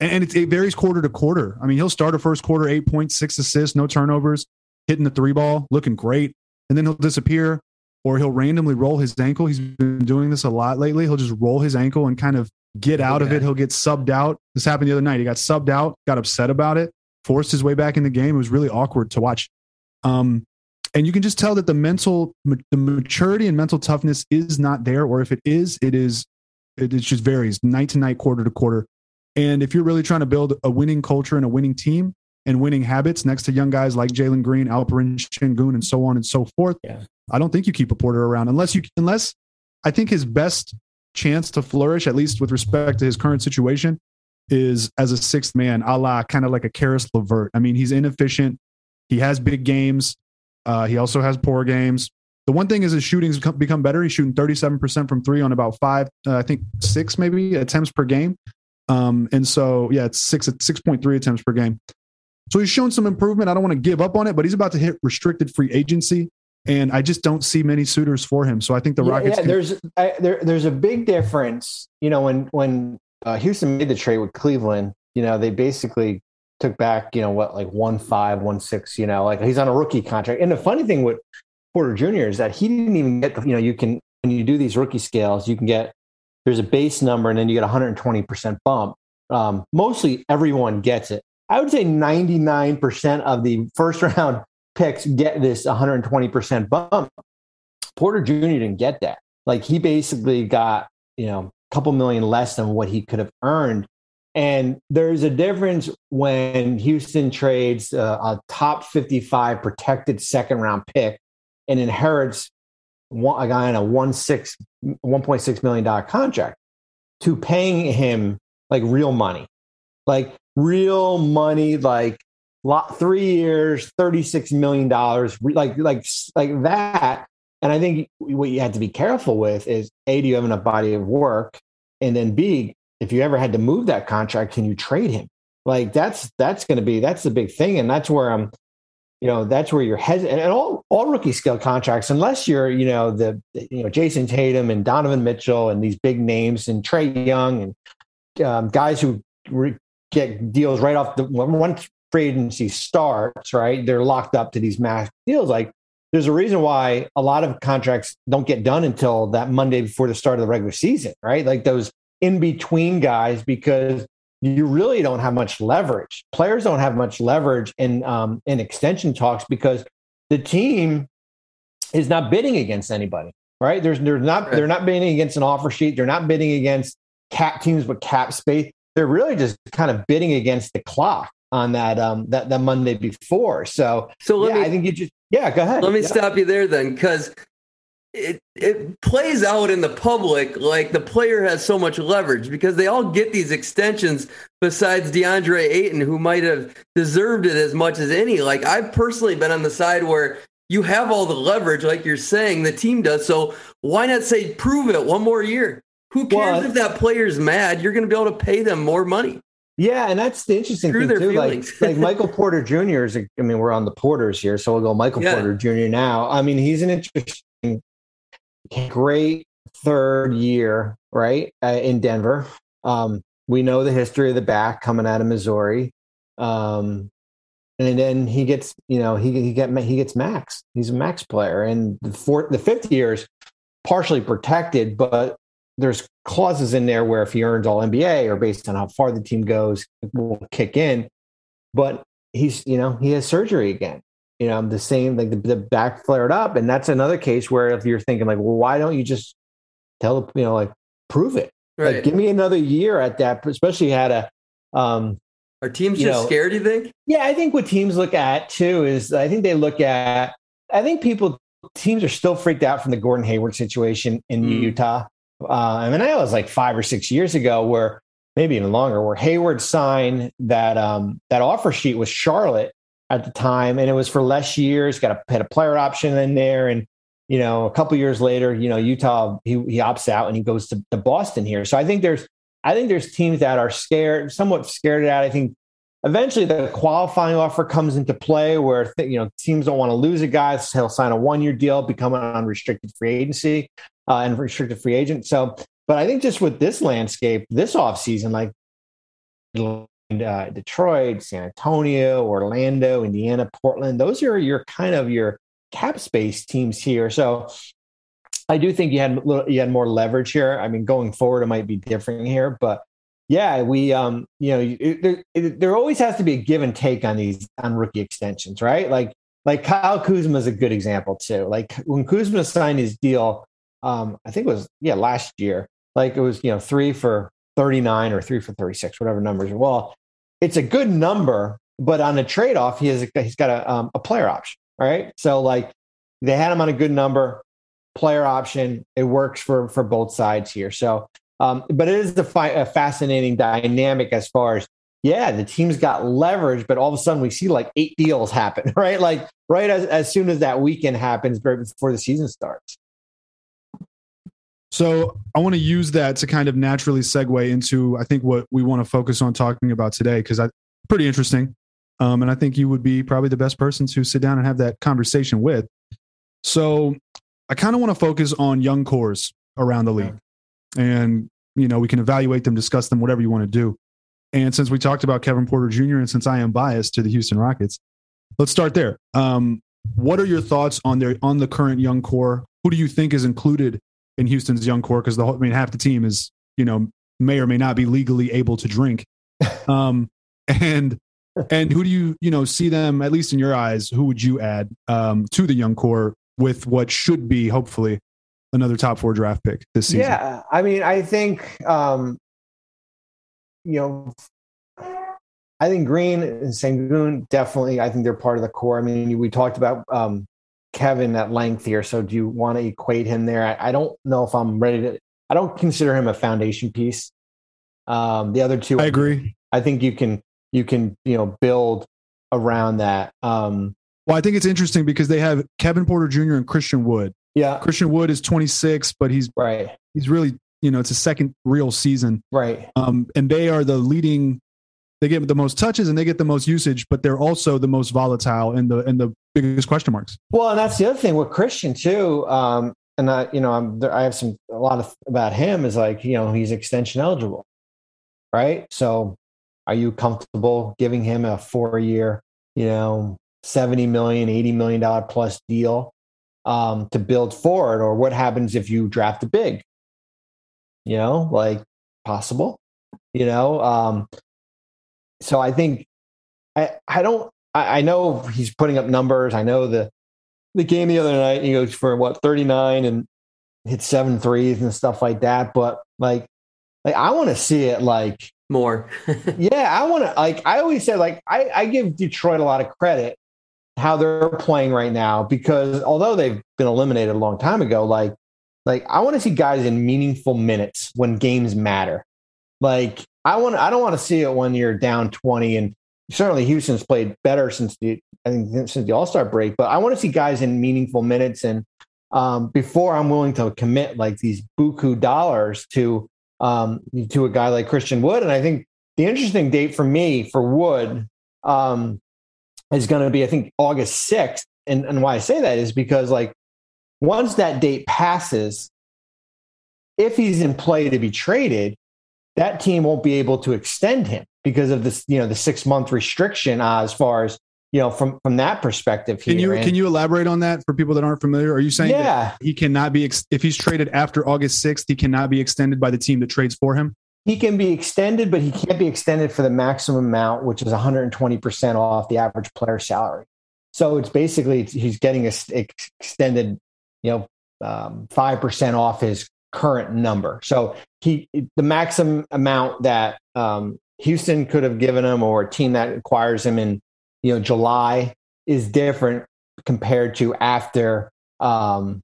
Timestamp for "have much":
165.21-165.61, 166.79-167.21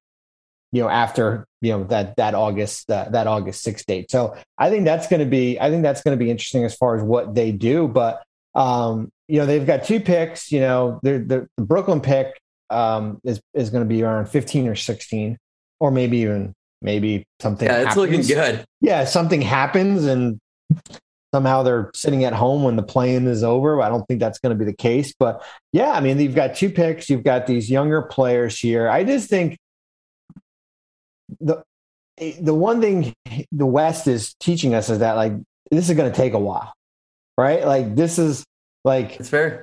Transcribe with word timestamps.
you 0.72 0.82
know, 0.82 0.88
after 0.88 1.46
you 1.60 1.72
know 1.72 1.84
that 1.84 2.16
that 2.16 2.34
August 2.34 2.90
uh, 2.90 3.08
that 3.10 3.26
August 3.26 3.64
6th 3.66 3.84
date. 3.84 4.10
So 4.10 4.34
I 4.56 4.70
think 4.70 4.86
that's 4.86 5.06
going 5.06 5.20
to 5.20 5.26
be 5.26 5.60
I 5.60 5.70
think 5.70 5.82
that's 5.82 6.02
going 6.02 6.18
to 6.18 6.24
be 6.24 6.30
interesting 6.30 6.64
as 6.64 6.74
far 6.74 6.96
as 6.96 7.02
what 7.02 7.34
they 7.34 7.52
do. 7.52 7.86
But 7.86 8.22
um, 8.54 9.10
you 9.28 9.38
know, 9.38 9.46
they've 9.46 9.66
got 9.66 9.84
two 9.84 10.00
picks. 10.00 10.50
You 10.50 10.60
know, 10.60 10.98
the 11.02 11.48
the 11.56 11.62
Brooklyn 11.62 12.00
pick 12.00 12.40
um, 12.70 13.20
is 13.22 13.40
is 13.52 13.68
going 13.70 13.84
to 13.84 13.88
be 13.88 14.02
around 14.02 14.26
15 14.26 14.66
or 14.66 14.74
16, 14.74 15.38
or 15.78 15.90
maybe 15.90 16.18
even 16.18 16.54
maybe 16.82 17.24
something. 17.40 17.66
Yeah, 17.68 17.78
it's 17.78 17.94
happens. 17.94 17.96
looking 17.96 18.22
good. 18.22 18.64
Yeah, 18.80 19.04
something 19.04 19.40
happens 19.40 20.04
and 20.04 20.38
somehow 21.34 21.62
they're 21.62 21.90
sitting 21.94 22.24
at 22.24 22.32
home 22.34 22.62
when 22.62 22.76
the 22.76 22.82
play-in 22.82 23.26
is 23.26 23.42
over. 23.42 23.80
I 23.80 23.88
don't 23.88 24.06
think 24.06 24.20
that's 24.20 24.38
going 24.38 24.50
to 24.56 24.58
be 24.58 24.64
the 24.70 24.76
case, 24.76 25.14
but 25.18 25.42
yeah, 25.72 25.90
I 25.92 26.00
mean, 26.00 26.18
you've 26.20 26.34
got 26.34 26.54
two 26.56 26.68
picks, 26.70 27.08
you've 27.08 27.24
got 27.24 27.46
these 27.46 27.70
younger 27.70 28.02
players 28.02 28.58
here. 28.58 28.88
I 28.88 29.04
just 29.04 29.30
think 29.30 29.56
the 31.40 31.62
the 32.40 32.54
one 32.54 32.80
thing 32.82 33.14
the 33.50 33.66
West 33.66 34.06
is 34.06 34.34
teaching 34.34 34.74
us 34.74 34.90
is 34.90 34.98
that 34.98 35.14
like 35.14 35.32
this 35.70 35.88
is 35.88 35.96
going 35.96 36.10
to 36.10 36.16
take 36.16 36.34
a 36.34 36.38
while, 36.38 36.74
right? 37.38 37.64
Like 37.66 37.96
this 37.96 38.18
is 38.18 38.44
like 38.84 39.18
It's 39.18 39.30
fair. 39.30 39.62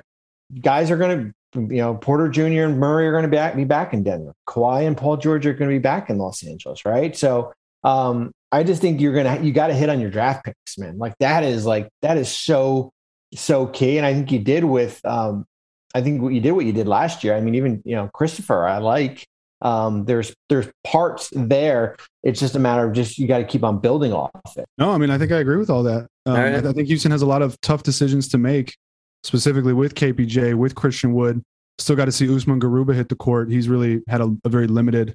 guys 0.60 0.90
are 0.90 0.96
going 0.96 1.26
to, 1.26 1.32
you 1.54 1.78
know, 1.78 1.94
Porter 1.94 2.28
Jr. 2.28 2.64
and 2.64 2.78
Murray 2.78 3.06
are 3.06 3.12
going 3.12 3.24
to 3.24 3.28
be 3.28 3.36
back, 3.36 3.56
be 3.56 3.64
back 3.64 3.92
in 3.92 4.02
Denver. 4.02 4.32
Kawhi 4.48 4.86
and 4.86 4.96
Paul 4.96 5.16
George 5.16 5.46
are 5.46 5.52
going 5.52 5.68
to 5.70 5.74
be 5.74 5.80
back 5.80 6.10
in 6.10 6.18
Los 6.18 6.44
Angeles, 6.44 6.84
right? 6.84 7.16
So 7.16 7.52
um, 7.84 8.32
I 8.52 8.62
just 8.62 8.80
think 8.80 9.00
you're 9.00 9.14
gonna 9.14 9.40
you 9.42 9.52
got 9.52 9.68
to 9.68 9.74
hit 9.74 9.88
on 9.88 10.00
your 10.00 10.10
draft 10.10 10.44
picks, 10.44 10.78
man. 10.78 10.98
Like 10.98 11.14
that 11.20 11.44
is 11.44 11.66
like 11.66 11.88
that 12.02 12.16
is 12.16 12.28
so 12.28 12.92
so 13.34 13.66
key, 13.66 13.96
and 13.96 14.06
I 14.06 14.12
think 14.12 14.32
you 14.32 14.40
did 14.40 14.64
with 14.64 15.04
um, 15.04 15.46
I 15.94 16.02
think 16.02 16.22
what 16.22 16.32
you 16.32 16.40
did 16.40 16.52
what 16.52 16.66
you 16.66 16.72
did 16.72 16.88
last 16.88 17.24
year. 17.24 17.34
I 17.34 17.40
mean, 17.40 17.54
even 17.54 17.82
you 17.84 17.96
know 17.96 18.08
Christopher, 18.12 18.66
I 18.66 18.78
like. 18.78 19.26
Um, 19.62 20.06
there's 20.06 20.34
there's 20.48 20.68
parts 20.84 21.30
there. 21.34 21.96
It's 22.22 22.40
just 22.40 22.56
a 22.56 22.58
matter 22.58 22.86
of 22.86 22.94
just 22.94 23.18
you 23.18 23.28
got 23.28 23.38
to 23.38 23.44
keep 23.44 23.62
on 23.62 23.78
building 23.78 24.12
off 24.12 24.56
it. 24.56 24.64
No, 24.78 24.90
I 24.90 24.96
mean, 24.96 25.10
I 25.10 25.18
think 25.18 25.32
I 25.32 25.38
agree 25.38 25.58
with 25.58 25.68
all 25.68 25.82
that. 25.82 26.08
Um, 26.24 26.34
All 26.34 26.42
right. 26.42 26.64
I, 26.64 26.70
I 26.70 26.72
think 26.72 26.88
Houston 26.88 27.10
has 27.10 27.20
a 27.20 27.26
lot 27.26 27.42
of 27.42 27.60
tough 27.60 27.82
decisions 27.82 28.28
to 28.28 28.38
make, 28.38 28.74
specifically 29.22 29.72
with 29.72 29.94
KPJ, 29.94 30.54
with 30.54 30.74
Christian 30.74 31.14
Wood. 31.14 31.42
Still 31.78 31.96
got 31.96 32.06
to 32.06 32.12
see 32.12 32.34
Usman 32.34 32.60
Garuba 32.60 32.94
hit 32.94 33.08
the 33.08 33.16
court. 33.16 33.50
He's 33.50 33.68
really 33.68 34.02
had 34.08 34.20
a, 34.20 34.36
a 34.44 34.48
very 34.48 34.66
limited 34.66 35.14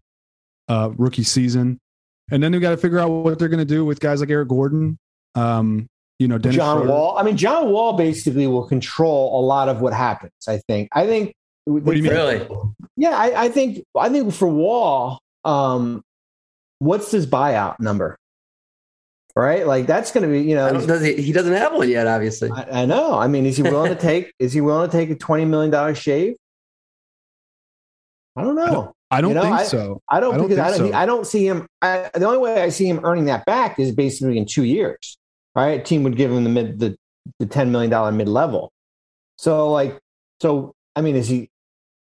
uh, 0.68 0.92
rookie 0.98 1.24
season. 1.24 1.80
And 2.32 2.42
then 2.42 2.52
we 2.52 2.60
got 2.60 2.72
to 2.72 2.78
figure 2.78 3.00
out 3.00 3.10
what 3.10 3.38
they're 3.38 3.50
going 3.50 3.60
to 3.60 3.66
do 3.66 3.86
with 3.86 4.00
guys 4.00 4.20
like 4.20 4.30
Eric 4.30 4.50
Gordon. 4.50 4.98
Um, 5.36 5.88
you 6.18 6.28
know, 6.28 6.38
Dennis 6.38 6.58
John 6.58 6.78
Schroeder. 6.78 6.92
Wall. 6.92 7.18
I 7.18 7.24
mean, 7.24 7.38
John 7.38 7.70
Wall 7.72 7.94
basically 7.94 8.48
will 8.48 8.68
control 8.68 9.40
a 9.40 9.42
lot 9.46 9.70
of 9.70 9.82
what 9.82 9.94
happens. 9.94 10.32
I 10.48 10.58
think. 10.58 10.90
I 10.92 11.06
think. 11.06 11.34
What 11.66 11.84
do 11.86 11.98
you 11.98 12.04
mean? 12.04 12.12
Really? 12.14 12.48
Yeah, 12.96 13.16
I, 13.18 13.46
I 13.46 13.50
think. 13.50 13.84
I 13.96 14.10
think 14.10 14.34
for 14.34 14.48
Wall, 14.48 15.20
um, 15.44 16.04
what's 16.80 17.12
his 17.12 17.28
buyout 17.28 17.80
number? 17.80 18.18
Right, 19.38 19.68
like 19.68 19.86
that's 19.86 20.12
going 20.14 20.22
to 20.26 20.30
be. 20.30 20.48
You 20.48 20.56
know, 20.56 20.72
does 20.86 21.04
he, 21.04 21.22
he 21.22 21.34
doesn't 21.34 21.52
have 21.54 21.74
one 21.74 21.90
yet, 21.90 22.08
obviously. 22.08 22.50
I, 22.52 22.84
I 22.84 22.86
know. 22.86 23.18
I 23.20 23.28
mean, 23.28 23.46
is 23.46 23.58
he 23.58 23.64
willing 23.64 23.94
to 23.94 24.00
take? 24.00 24.34
is 24.40 24.54
he 24.54 24.62
willing 24.62 24.90
to 24.90 24.98
take 24.98 25.10
a 25.10 25.16
twenty 25.16 25.44
million 25.44 25.72
dollar 25.72 25.94
shave? 25.94 26.36
I 28.38 28.44
don't 28.44 28.56
know. 28.56 28.94
I 29.12 29.22
don't 29.22 29.32
You 29.32 29.36
know, 29.36 29.42
think 29.44 29.56
I- 29.56 29.64
so. 29.64 30.02
I 30.10 30.20
don't, 30.20 30.36
I 30.36 30.38
don't 30.38 30.48
because 30.48 30.60
I 30.60 30.78
don't, 30.78 30.92
so. 30.92 30.98
I 30.98 31.06
don't 31.06 31.28
see 31.28 31.46
him. 31.48 31.68
I, 31.82 32.10
the 32.14 32.26
only 32.26 32.38
way 32.40 32.62
I 32.62 32.70
see 32.70 32.88
him 32.88 33.02
earning 33.04 33.26
that 33.26 33.46
back 33.46 33.78
is 33.80 33.92
basically 33.92 34.38
in 34.38 34.46
two 34.46 34.64
years. 34.64 35.18
Right, 35.56 35.80
a 35.80 35.84
team 35.84 36.04
would 36.04 36.18
give 36.18 36.32
him 36.32 36.44
the 36.44 36.50
mid 36.50 36.80
the, 36.80 36.98
the 37.40 37.46
ten 37.46 37.72
million 37.72 37.90
dollar 37.92 38.12
mid 38.12 38.28
level. 38.30 38.72
So 39.38 39.72
like, 39.72 40.00
so 40.42 40.74
I 40.96 41.02
mean, 41.02 41.16
is 41.16 41.28
he? 41.28 41.50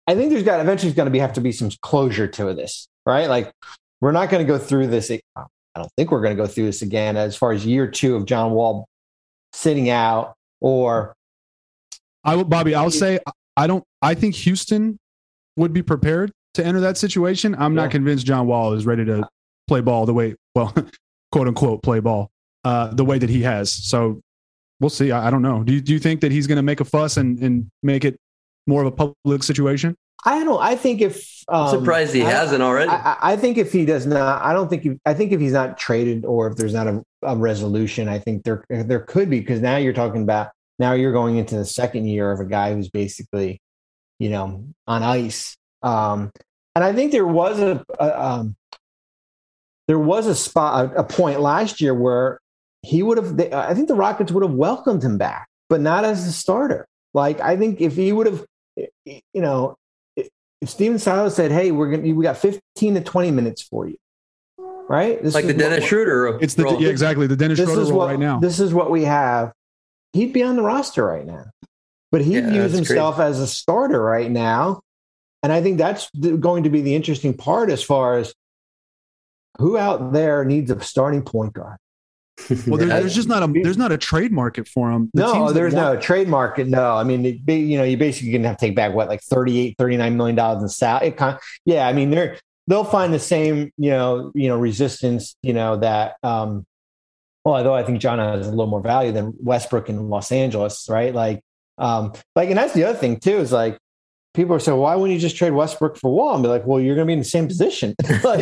I 0.08 0.16
think 0.16 0.30
there's 0.32 0.44
got 0.44 0.60
eventually 0.60 0.92
going 0.92 1.06
to 1.06 1.12
be 1.12 1.20
have 1.20 1.34
to 1.34 1.42
be 1.42 1.54
some 1.54 1.70
closure 1.82 2.28
to 2.28 2.54
this, 2.54 2.88
right? 3.06 3.28
Like, 3.30 3.52
we're 4.02 4.12
not 4.12 4.30
going 4.30 4.46
to 4.46 4.48
go 4.48 4.58
through 4.58 4.88
this. 4.88 5.10
I 5.76 5.80
don't 5.80 5.92
think 5.98 6.12
we're 6.12 6.22
going 6.22 6.36
to 6.36 6.42
go 6.44 6.48
through 6.48 6.66
this 6.66 6.82
again 6.82 7.18
as 7.18 7.36
far 7.36 7.52
as 7.52 7.66
year 7.66 7.88
two 7.90 8.16
of 8.16 8.26
John 8.26 8.52
Wall 8.52 8.86
sitting 9.54 9.90
out 9.90 10.34
or 10.62 11.14
I 12.24 12.36
will, 12.36 12.44
Bobby. 12.46 12.74
I'll 12.76 12.92
say 12.92 13.20
I 13.58 13.68
don't. 13.68 13.84
I 14.02 14.14
think 14.14 14.36
Houston 14.36 14.98
would 15.58 15.74
be 15.74 15.82
prepared 15.84 16.32
to 16.54 16.66
enter 16.66 16.80
that 16.82 16.98
situation. 16.98 17.54
I'm 17.56 17.76
Yeah. 17.76 17.84
not 17.84 17.92
convinced 17.92 18.26
John 18.26 18.48
Wall 18.48 18.74
is 18.74 18.86
ready 18.86 19.04
to 19.06 19.28
play 19.68 19.82
ball 19.82 20.06
the 20.06 20.14
way, 20.14 20.36
well, 20.56 20.74
quote 21.32 21.48
unquote, 21.48 21.84
play 21.84 22.00
ball 22.00 22.30
uh, 22.64 22.94
the 22.94 23.04
way 23.06 23.18
that 23.20 23.30
he 23.30 23.42
has. 23.42 23.72
So 23.72 24.22
we'll 24.80 24.90
see. 24.90 25.12
I, 25.12 25.28
I 25.28 25.32
don't 25.32 25.42
know. 25.42 25.64
Do 25.64 25.74
you, 25.74 25.82
do 25.82 25.92
you 25.94 26.00
think 26.00 26.22
that 26.22 26.32
he's 26.32 26.48
going 26.48 26.56
to 26.58 26.64
make 26.64 26.80
a 26.80 26.86
fuss 26.86 27.18
and, 27.18 27.40
and 27.40 27.70
make 27.82 28.06
it 28.06 28.16
more 28.68 28.82
of 28.84 28.88
a 28.88 28.92
public 28.92 29.44
situation? 29.44 29.96
I 30.26 30.44
don't. 30.44 30.62
I 30.62 30.76
think 30.76 31.02
if 31.02 31.44
um, 31.48 31.68
I'm 31.68 31.80
surprised 31.80 32.14
he 32.14 32.24
I- 32.24 32.30
hasn't 32.30 32.64
already. 32.64 32.90
I, 32.90 33.18
I- 33.22 33.36
think 33.36 33.58
if 33.58 33.72
he 33.72 33.86
does 33.86 34.06
not, 34.06 34.42
I 34.42 34.54
don't 34.54 34.70
think. 34.70 34.84
He, 34.84 35.00
I 35.06 35.14
think 35.14 35.32
if 35.32 35.40
he's 35.40 35.52
not 35.52 35.78
traded 35.78 36.26
or 36.26 36.48
if 36.48 36.56
there's 36.56 36.74
not 36.74 36.88
a, 36.88 37.04
a 37.24 37.36
resolution, 37.36 38.08
I 38.08 38.20
think 38.20 38.44
there 38.44 38.64
there 38.70 39.02
could 39.02 39.30
be 39.30 39.40
because 39.40 39.60
now 39.62 39.78
you're 39.78 39.94
talking 39.94 40.24
about 40.24 40.52
now 40.80 40.94
you're 40.94 41.12
going 41.12 41.38
into 41.38 41.56
the 41.56 41.66
second 41.66 42.08
year 42.08 42.32
of 42.32 42.40
a 42.40 42.46
guy 42.46 42.74
who's 42.74 42.90
basically, 42.90 43.62
you 44.20 44.30
know, 44.30 44.66
on 44.88 45.04
ice. 45.04 45.56
Um, 45.82 46.32
and 46.76 46.84
I 46.84 46.94
think 46.94 47.12
there 47.12 47.28
was 47.28 47.60
a, 47.60 47.84
a 48.00 48.24
um, 48.24 48.56
there 49.88 50.00
was 50.00 50.28
a 50.28 50.36
spot 50.36 50.94
a 50.96 51.04
point 51.04 51.42
last 51.42 51.82
year 51.82 51.94
where 51.94 52.40
he 52.82 53.04
would 53.04 53.18
have. 53.18 53.40
I 53.54 53.74
think 53.74 53.88
the 53.88 53.96
Rockets 53.96 54.32
would 54.32 54.44
have 54.44 54.54
welcomed 54.54 55.04
him 55.04 55.18
back, 55.18 55.48
but 55.70 55.82
not 55.82 56.06
as 56.06 56.26
a 56.26 56.32
starter. 56.32 56.88
Like 57.14 57.40
I 57.42 57.58
think 57.58 57.82
if 57.82 57.96
he 57.96 58.12
would 58.12 58.28
have, 58.28 58.46
you 59.06 59.22
know, 59.36 59.76
if 60.63 60.69
Stephen 60.69 60.97
Silas 60.97 61.36
said, 61.36 61.52
"Hey, 61.52 61.71
we're 61.71 61.89
gonna 61.91 62.13
we 62.13 62.23
got 62.23 62.38
15 62.38 62.95
to 62.95 63.02
20 63.02 63.32
minutes 63.32 63.62
for 63.62 63.88
you," 63.88 63.97
right? 64.58 65.21
This 65.21 65.34
like 65.34 65.43
is 65.43 65.54
the 65.54 65.58
Dennis 65.58 65.82
what, 65.82 65.88
Schroeder. 65.89 66.39
It's 66.41 66.56
the 66.56 66.63
role. 66.63 66.82
yeah, 66.82 66.89
exactly 66.89 67.28
the 67.28 67.36
Dennis 67.36 67.60
This 67.60 67.67
Schroeder 67.67 67.89
role 67.89 67.99
what 67.99 68.08
right 68.10 68.19
now. 68.19 68.39
this 68.39 68.60
is 68.60 68.73
what 68.73 68.89
we 68.89 69.04
have. 69.04 69.52
He'd 70.13 70.34
be 70.34 70.43
on 70.43 70.56
the 70.56 70.62
roster 70.63 71.06
right 71.06 71.26
now, 71.26 71.45
but 72.12 72.21
he 72.21 72.36
Yeah, 72.36 72.49
views 72.49 72.71
that's 72.71 72.88
himself 72.88 73.19
as 73.19 73.39
a 73.39 73.47
starter 73.47 74.02
right 74.02 74.32
now, 74.32 74.82
and 75.41 75.52
I 75.52 75.62
think 75.62 75.78
that's 75.78 76.10
going 76.12 76.63
to 76.63 76.69
be 76.69 76.82
the 76.82 76.95
interesting 76.95 77.34
part 77.36 77.69
as 77.69 77.84
far 77.84 78.17
as 78.17 78.34
who 79.60 79.78
out 79.78 80.13
there 80.13 80.45
needs 80.45 80.71
a 80.71 80.80
starting 80.82 81.21
point 81.21 81.54
guard. 81.54 81.78
well, 82.67 82.78
there, 82.78 82.88
there's 82.88 83.13
just 83.15 83.28
not 83.28 83.43
a 83.43 83.62
there's 83.62 83.78
not 83.78 83.91
a 83.91 83.98
trade 83.98 84.32
market 84.32 84.67
for 84.67 84.91
him. 84.91 85.12
The 85.13 85.22
no, 85.22 85.52
there's 85.52 85.74
no 85.74 85.96
trade 85.96 86.28
market. 86.28 86.67
No, 86.67 86.96
I 86.96 87.04
mean, 87.04 87.41
be- 87.46 87.56
you 87.56 87.78
know, 87.78 87.84
you 87.84 87.96
basically 87.96 88.32
going 88.32 88.41
to 88.41 88.48
have 88.48 88.58
to 88.58 88.65
take 88.65 88.76
back 88.76 88.93
what, 88.93 89.08
like 89.08 89.22
38, 89.22 89.76
39 89.78 90.17
million 90.17 90.36
dollars 90.36 90.63
in 90.63 90.69
salary. 90.69 91.13
Yeah, 91.65 91.88
I 91.88 91.93
mean, 91.93 92.10
they're 92.10 92.38
they'll 92.67 92.84
find 92.86 93.13
the 93.13 93.19
same, 93.19 93.72
you 93.78 93.91
know, 93.91 94.32
you 94.34 94.48
know, 94.48 94.58
resistance, 94.58 95.36
you 95.43 95.54
know, 95.54 95.78
that. 95.78 96.15
um 96.24 96.65
Well, 97.46 97.56
although 97.56 97.76
I 97.76 97.84
think 97.84 98.02
John 98.02 98.19
has 98.19 98.48
a 98.48 98.50
little 98.50 98.67
more 98.67 98.82
value 98.82 99.12
than 99.12 99.34
Westbrook 99.39 99.89
in 99.89 100.10
Los 100.10 100.32
Angeles, 100.32 100.88
right? 100.89 101.13
Like, 101.13 101.41
um, 101.78 102.13
like, 102.36 102.50
and 102.50 102.58
that's 102.58 102.74
the 102.74 102.86
other 102.86 102.98
thing 102.98 103.19
too 103.19 103.38
is 103.38 103.52
like. 103.52 103.78
People 104.34 104.56
are 104.56 104.60
saying, 104.60 104.80
why 104.80 104.96
wouldn't 104.96 105.13
you 105.13 105.22
just 105.22 105.36
trade 105.36 105.52
Westbrook 105.52 105.96
for 105.96 106.12
Wall? 106.12 106.34
And 106.34 106.41
be 106.41 106.50
like, 106.50 106.65
well, 106.65 106.80
you're 106.80 106.96
going 106.96 107.06
to 107.06 107.10
be 107.10 107.13
in 107.13 107.19
the 107.19 107.24
same 107.24 107.48
position. 107.48 107.93
like, 108.24 108.41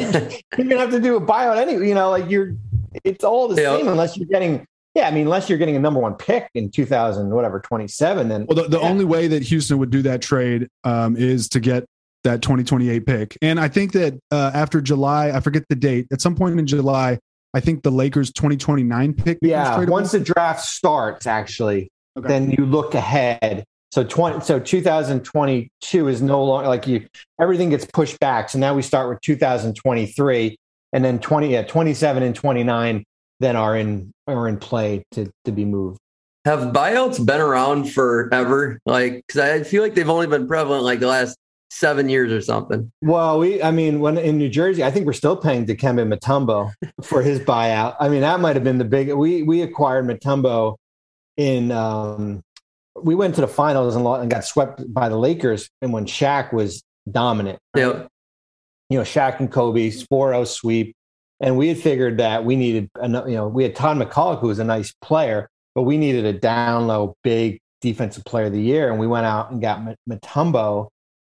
you're 0.57 0.65
going 0.65 0.69
to 0.69 0.77
have 0.77 0.91
to 0.91 1.01
do 1.01 1.17
a 1.17 1.19
buyout 1.19 1.57
anyway. 1.57 1.89
You 1.89 1.95
know, 1.95 2.09
like 2.09 2.29
you're, 2.29 2.55
it's 3.03 3.23
all 3.23 3.47
the 3.47 3.61
Yeah. 3.61 3.77
same 3.77 3.87
unless 3.87 4.17
you're 4.17 4.27
getting 4.27 4.65
yeah, 4.93 5.07
I 5.07 5.11
mean, 5.11 5.23
unless 5.23 5.47
you're 5.47 5.57
getting 5.57 5.77
a 5.77 5.79
number 5.79 6.01
one 6.01 6.15
pick 6.15 6.49
in 6.53 6.69
2000, 6.69 7.29
whatever, 7.29 7.61
27, 7.61 8.27
then 8.27 8.45
Well, 8.45 8.61
the, 8.61 8.69
the 8.69 8.77
Yeah. 8.77 8.89
only 8.89 9.05
way 9.05 9.29
that 9.29 9.41
Houston 9.43 9.77
would 9.77 9.89
do 9.89 10.01
that 10.01 10.21
trade 10.21 10.67
um, 10.83 11.15
is 11.15 11.47
to 11.49 11.61
get 11.61 11.85
that 12.25 12.41
2028 12.41 13.05
pick. 13.05 13.37
And 13.41 13.57
I 13.57 13.69
think 13.69 13.93
that 13.93 14.19
uh, 14.31 14.51
after 14.53 14.81
July, 14.81 15.31
I 15.31 15.39
forget 15.39 15.63
the 15.69 15.77
date, 15.77 16.07
at 16.11 16.19
some 16.19 16.35
point 16.35 16.59
in 16.59 16.67
July, 16.67 17.19
I 17.53 17.61
think 17.61 17.83
the 17.83 17.89
Lakers 17.89 18.33
2029 18.33 19.13
pick. 19.13 19.37
yeah, 19.41 19.77
tradable. 19.77 19.87
once 19.91 20.11
the 20.11 20.19
draft 20.19 20.65
starts, 20.65 21.25
actually, 21.25 21.89
Okay. 22.19 22.27
then 22.27 22.51
you 22.51 22.65
look 22.65 22.93
ahead. 22.93 23.63
So 23.93 24.03
20, 24.03 24.41
so 24.41 24.59
2022 24.59 26.07
is 26.07 26.21
no 26.21 26.43
longer 26.43 26.67
like 26.67 26.87
you, 26.87 27.05
everything 27.39 27.69
gets 27.69 27.85
pushed 27.85 28.19
back. 28.19 28.49
So 28.49 28.59
now 28.59 28.73
we 28.73 28.81
start 28.81 29.09
with 29.09 29.21
2023 29.21 30.57
and 30.93 31.03
then 31.03 31.19
20, 31.19 31.51
yeah, 31.51 31.63
27 31.63 32.23
and 32.23 32.35
29 32.35 33.03
then 33.39 33.55
are 33.55 33.75
in, 33.75 34.11
are 34.27 34.47
in 34.47 34.57
play 34.57 35.03
to, 35.11 35.31
to 35.45 35.51
be 35.51 35.65
moved. 35.65 35.99
Have 36.45 36.73
buyouts 36.73 37.23
been 37.23 37.41
around 37.41 37.91
forever? 37.91 38.79
Like, 38.85 39.23
because 39.27 39.39
I 39.39 39.63
feel 39.63 39.83
like 39.83 39.95
they've 39.95 40.09
only 40.09 40.27
been 40.27 40.47
prevalent 40.47 40.83
like 40.83 40.99
the 40.99 41.07
last 41.07 41.37
seven 41.71 42.09
years 42.09 42.31
or 42.31 42.41
something. 42.41 42.91
Well, 43.01 43.39
we, 43.39 43.63
I 43.63 43.71
mean, 43.71 43.99
when 43.99 44.17
in 44.17 44.37
New 44.37 44.49
Jersey, 44.49 44.83
I 44.83 44.91
think 44.91 45.05
we're 45.05 45.13
still 45.13 45.37
paying 45.37 45.65
Dikembe 45.65 46.13
Mutombo 46.13 46.71
for 47.03 47.21
his 47.21 47.39
buyout. 47.39 47.95
I 47.99 48.09
mean, 48.09 48.21
that 48.21 48.39
might 48.39 48.55
have 48.55 48.63
been 48.63 48.77
the 48.77 48.85
big. 48.85 49.11
We 49.11 49.41
we 49.41 49.61
acquired 49.61 50.05
Mutombo 50.05 50.75
in. 51.37 51.71
Um, 51.71 52.41
we 53.01 53.15
went 53.15 53.35
to 53.35 53.41
the 53.41 53.47
finals 53.47 53.95
and, 53.95 54.29
got 54.29 54.43
swept 54.43 54.83
by 54.93 55.09
the 55.09 55.17
Lakers, 55.17 55.69
and 55.81 55.93
when 55.93 56.05
Shaq 56.05 56.53
was 56.53 56.83
dominant, 57.09 57.59
right? 57.73 57.81
Yeah. 57.81 58.07
You 58.91 58.97
know, 58.97 59.03
Shaq 59.03 59.39
and 59.39 59.51
Kobe 59.51 59.89
4-0 59.89 60.47
sweep, 60.47 60.95
and 61.39 61.57
we 61.57 61.69
had 61.69 61.77
figured 61.77 62.17
that 62.17 62.45
we 62.45 62.55
needed, 62.55 62.89
you 63.01 63.07
know, 63.07 63.47
we 63.47 63.63
had 63.63 63.75
Todd 63.75 63.97
McCulloch 63.97 64.39
who 64.39 64.47
was 64.47 64.59
a 64.59 64.63
nice 64.63 64.93
player, 65.01 65.49
but 65.73 65.83
we 65.83 65.97
needed 65.97 66.25
a 66.25 66.33
down 66.33 66.87
low, 66.87 67.15
big 67.23 67.59
defensive 67.81 68.23
player 68.25 68.45
of 68.45 68.53
the 68.53 68.61
year, 68.61 68.89
and 68.89 68.99
we 68.99 69.07
went 69.07 69.25
out 69.25 69.51
and 69.51 69.61
got 69.61 69.81
Mutombo, 70.07 70.89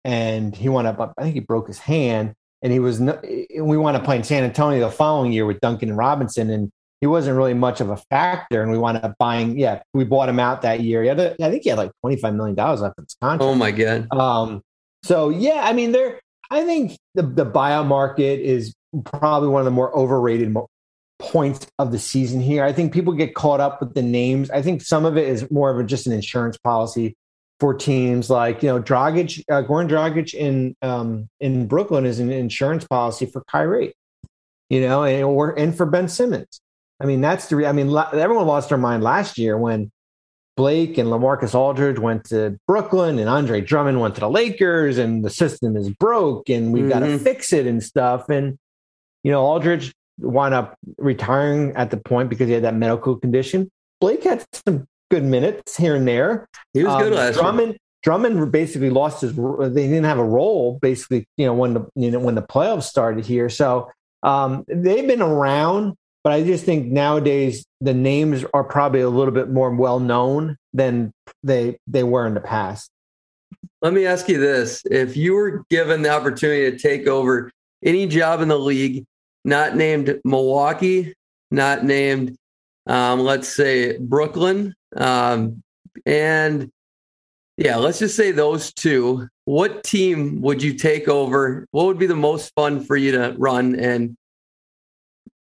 and 0.04 0.54
he 0.54 0.68
went 0.68 0.86
up. 0.86 1.14
I 1.18 1.22
think 1.22 1.34
he 1.34 1.40
broke 1.40 1.66
his 1.66 1.78
hand, 1.78 2.34
and 2.62 2.72
he 2.72 2.78
was. 2.78 3.00
we 3.00 3.76
want 3.76 3.96
to 3.96 4.02
play 4.02 4.16
in 4.16 4.24
San 4.24 4.44
Antonio 4.44 4.80
the 4.80 4.90
following 4.90 5.32
year 5.32 5.44
with 5.44 5.60
Duncan 5.60 5.90
and 5.90 5.98
Robinson, 5.98 6.50
and 6.50 6.70
he 7.00 7.06
wasn't 7.06 7.36
really 7.36 7.54
much 7.54 7.80
of 7.80 7.90
a 7.90 7.96
factor. 7.96 8.62
And 8.62 8.70
we 8.70 8.78
wound 8.78 8.98
up 8.98 9.14
buying. 9.18 9.58
Yeah, 9.58 9.82
we 9.92 10.04
bought 10.04 10.28
him 10.28 10.38
out 10.38 10.62
that 10.62 10.80
year. 10.80 11.02
He 11.02 11.08
had 11.08 11.20
a, 11.20 11.32
I 11.44 11.50
think 11.50 11.64
he 11.64 11.70
had 11.70 11.78
like 11.78 11.90
twenty 12.00 12.16
five 12.16 12.34
million 12.34 12.54
dollars 12.54 12.80
left 12.80 12.98
in 12.98 13.04
his 13.04 13.16
contract. 13.20 13.42
Oh 13.42 13.54
my 13.54 13.70
god. 13.72 14.06
Um. 14.12 14.62
So 15.02 15.28
yeah, 15.30 15.62
I 15.64 15.72
mean, 15.72 15.92
there. 15.92 16.20
I 16.50 16.64
think 16.64 16.98
the 17.14 17.22
the 17.22 17.46
buyout 17.46 17.86
market 17.86 18.40
is 18.40 18.74
probably 19.04 19.48
one 19.48 19.60
of 19.60 19.64
the 19.64 19.70
more 19.70 19.96
overrated 19.96 20.52
mo- 20.52 20.68
points 21.18 21.66
of 21.78 21.92
the 21.92 21.98
season 21.98 22.40
here. 22.40 22.64
I 22.64 22.72
think 22.72 22.92
people 22.92 23.12
get 23.12 23.34
caught 23.34 23.60
up 23.60 23.80
with 23.80 23.94
the 23.94 24.02
names. 24.02 24.50
I 24.50 24.62
think 24.62 24.82
some 24.82 25.04
of 25.04 25.16
it 25.16 25.28
is 25.28 25.50
more 25.50 25.70
of 25.70 25.78
a, 25.78 25.84
just 25.84 26.06
an 26.06 26.12
insurance 26.12 26.56
policy 26.58 27.16
for 27.58 27.72
teams 27.74 28.28
like 28.28 28.62
you 28.62 28.68
know 28.68 28.82
Dragic, 28.82 29.42
uh, 29.50 29.62
Goran 29.62 29.88
Dragic 29.88 30.34
in 30.34 30.76
um, 30.82 31.28
in 31.40 31.66
Brooklyn 31.66 32.04
is 32.04 32.18
an 32.18 32.30
insurance 32.30 32.84
policy 32.84 33.26
for 33.26 33.42
Kyrie, 33.50 33.94
you 34.68 34.80
know, 34.80 35.04
and 35.04 35.24
or 35.24 35.58
and 35.58 35.76
for 35.76 35.86
Ben 35.86 36.08
Simmons. 36.08 36.60
I 37.00 37.06
mean, 37.06 37.20
that's 37.20 37.48
the. 37.48 37.66
I 37.66 37.72
mean, 37.72 37.94
everyone 37.96 38.46
lost 38.46 38.68
their 38.68 38.78
mind 38.78 39.02
last 39.02 39.38
year 39.38 39.56
when 39.56 39.90
Blake 40.56 40.96
and 40.96 41.08
LaMarcus 41.08 41.54
Aldridge 41.54 41.98
went 41.98 42.24
to 42.26 42.58
Brooklyn 42.66 43.18
and 43.18 43.28
Andre 43.28 43.60
Drummond 43.60 44.00
went 44.00 44.14
to 44.14 44.20
the 44.20 44.30
Lakers, 44.30 44.96
and 44.96 45.24
the 45.24 45.30
system 45.30 45.76
is 45.76 45.90
broke, 45.90 46.48
and 46.48 46.72
we've 46.72 46.84
mm-hmm. 46.84 46.92
got 46.92 47.00
to 47.00 47.18
fix 47.18 47.52
it 47.52 47.66
and 47.66 47.82
stuff. 47.82 48.28
And 48.30 48.58
you 49.22 49.30
know, 49.32 49.42
Aldridge 49.42 49.92
wound 50.18 50.54
up 50.54 50.76
retiring 50.98 51.74
at 51.76 51.90
the 51.90 51.96
point 51.98 52.30
because 52.30 52.48
he 52.48 52.54
had 52.54 52.64
that 52.64 52.74
medical 52.74 53.16
condition. 53.16 53.70
Blake 54.00 54.24
had 54.24 54.44
some 54.66 54.86
good 55.10 55.24
minutes 55.24 55.76
here 55.76 55.94
and 55.94 56.08
there. 56.08 56.48
He 56.72 56.84
was 56.84 56.92
um, 56.92 57.02
good 57.02 57.12
last 57.12 57.34
Drummond, 57.34 57.68
year. 57.68 57.78
Drummond 58.02 58.52
basically 58.52 58.90
lost 58.90 59.20
his. 59.20 59.34
They 59.34 59.88
didn't 59.88 60.04
have 60.04 60.18
a 60.18 60.24
role 60.24 60.78
basically. 60.80 61.26
You 61.36 61.46
know 61.46 61.54
when 61.54 61.74
the 61.74 61.86
you 61.94 62.10
know 62.10 62.20
when 62.20 62.34
the 62.34 62.42
playoffs 62.42 62.84
started 62.84 63.26
here. 63.26 63.48
So 63.48 63.90
um, 64.22 64.64
they've 64.68 65.06
been 65.06 65.22
around, 65.22 65.96
but 66.26 66.32
I 66.32 66.42
just 66.42 66.64
think 66.64 66.88
nowadays 66.88 67.64
the 67.80 67.94
names 67.94 68.44
are 68.52 68.64
probably 68.64 69.00
a 69.00 69.08
little 69.08 69.32
bit 69.32 69.48
more 69.48 69.70
well 69.70 70.00
known 70.00 70.56
than 70.72 71.12
they 71.44 71.78
they 71.86 72.02
were 72.02 72.26
in 72.26 72.34
the 72.34 72.40
past. 72.40 72.90
Let 73.80 73.92
me 73.92 74.06
ask 74.06 74.28
you 74.28 74.40
this: 74.40 74.82
If 74.90 75.16
you 75.16 75.34
were 75.34 75.64
given 75.70 76.02
the 76.02 76.08
opportunity 76.08 76.68
to 76.68 76.76
take 76.76 77.06
over 77.06 77.52
any 77.84 78.08
job 78.08 78.40
in 78.40 78.48
the 78.48 78.58
league, 78.58 79.04
not 79.44 79.76
named 79.76 80.20
Milwaukee, 80.24 81.14
not 81.52 81.84
named, 81.84 82.36
um, 82.88 83.20
let's 83.20 83.46
say 83.46 83.96
Brooklyn, 83.96 84.74
um, 84.96 85.62
and 86.06 86.68
yeah, 87.56 87.76
let's 87.76 88.00
just 88.00 88.16
say 88.16 88.32
those 88.32 88.72
two. 88.72 89.28
What 89.44 89.84
team 89.84 90.40
would 90.40 90.60
you 90.60 90.74
take 90.74 91.06
over? 91.06 91.68
What 91.70 91.86
would 91.86 92.00
be 92.00 92.06
the 92.08 92.16
most 92.16 92.52
fun 92.56 92.84
for 92.84 92.96
you 92.96 93.12
to 93.12 93.36
run 93.38 93.76
and 93.76 94.16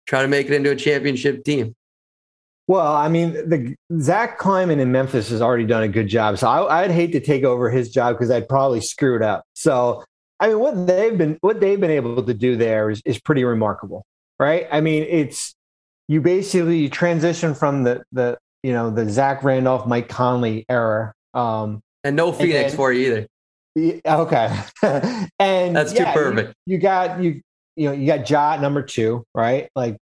try 0.05 0.21
to 0.21 0.27
make 0.27 0.47
it 0.47 0.53
into 0.53 0.71
a 0.71 0.75
championship 0.75 1.43
team? 1.43 1.75
Well, 2.67 2.95
I 2.95 3.09
mean, 3.09 3.33
the 3.33 3.75
Zach 3.99 4.39
Kleiman 4.39 4.79
in 4.79 4.91
Memphis 4.91 5.29
has 5.29 5.41
already 5.41 5.65
done 5.65 5.83
a 5.83 5.87
good 5.87 6.07
job. 6.07 6.39
So 6.39 6.47
I, 6.47 6.81
would 6.81 6.91
hate 6.91 7.11
to 7.11 7.19
take 7.19 7.43
over 7.43 7.69
his 7.69 7.91
job 7.91 8.15
because 8.15 8.31
I'd 8.31 8.49
probably 8.49 8.81
screw 8.81 9.15
it 9.15 9.21
up. 9.21 9.43
So 9.53 10.03
I 10.39 10.49
mean, 10.49 10.59
what 10.59 10.87
they've 10.87 11.17
been 11.17 11.37
what 11.41 11.59
they've 11.59 11.79
been 11.79 11.91
able 11.91 12.21
to 12.21 12.33
do 12.33 12.55
there 12.55 12.89
is 12.89 13.01
is 13.05 13.19
pretty 13.19 13.43
remarkable, 13.43 14.05
right? 14.39 14.67
I 14.71 14.81
mean, 14.81 15.05
it's 15.09 15.55
you 16.07 16.21
basically 16.21 16.89
transition 16.89 17.53
from 17.53 17.83
the 17.83 18.03
the 18.11 18.37
you 18.63 18.73
know 18.73 18.89
the 18.89 19.09
Zach 19.09 19.43
Randolph, 19.43 19.87
Mike 19.87 20.09
Conley 20.09 20.65
era, 20.67 21.13
um, 21.33 21.81
and 22.03 22.15
no 22.15 22.31
Phoenix 22.31 22.55
and 22.55 22.69
then, 22.71 22.75
for 22.75 22.91
you 22.91 23.27
either. 23.77 24.01
Okay, 24.05 24.59
and 25.39 25.75
that's 25.75 25.93
yeah, 25.93 26.05
too 26.05 26.19
perfect. 26.19 26.53
You, 26.65 26.75
you, 26.75 26.81
got 26.81 27.21
you 27.23 27.41
you 27.75 27.87
know 27.87 27.93
you 27.93 28.05
got 28.05 28.29
Ja 28.29 28.57
number 28.57 28.81
two, 28.81 29.23
right? 29.33 29.69
Like, 29.75 29.97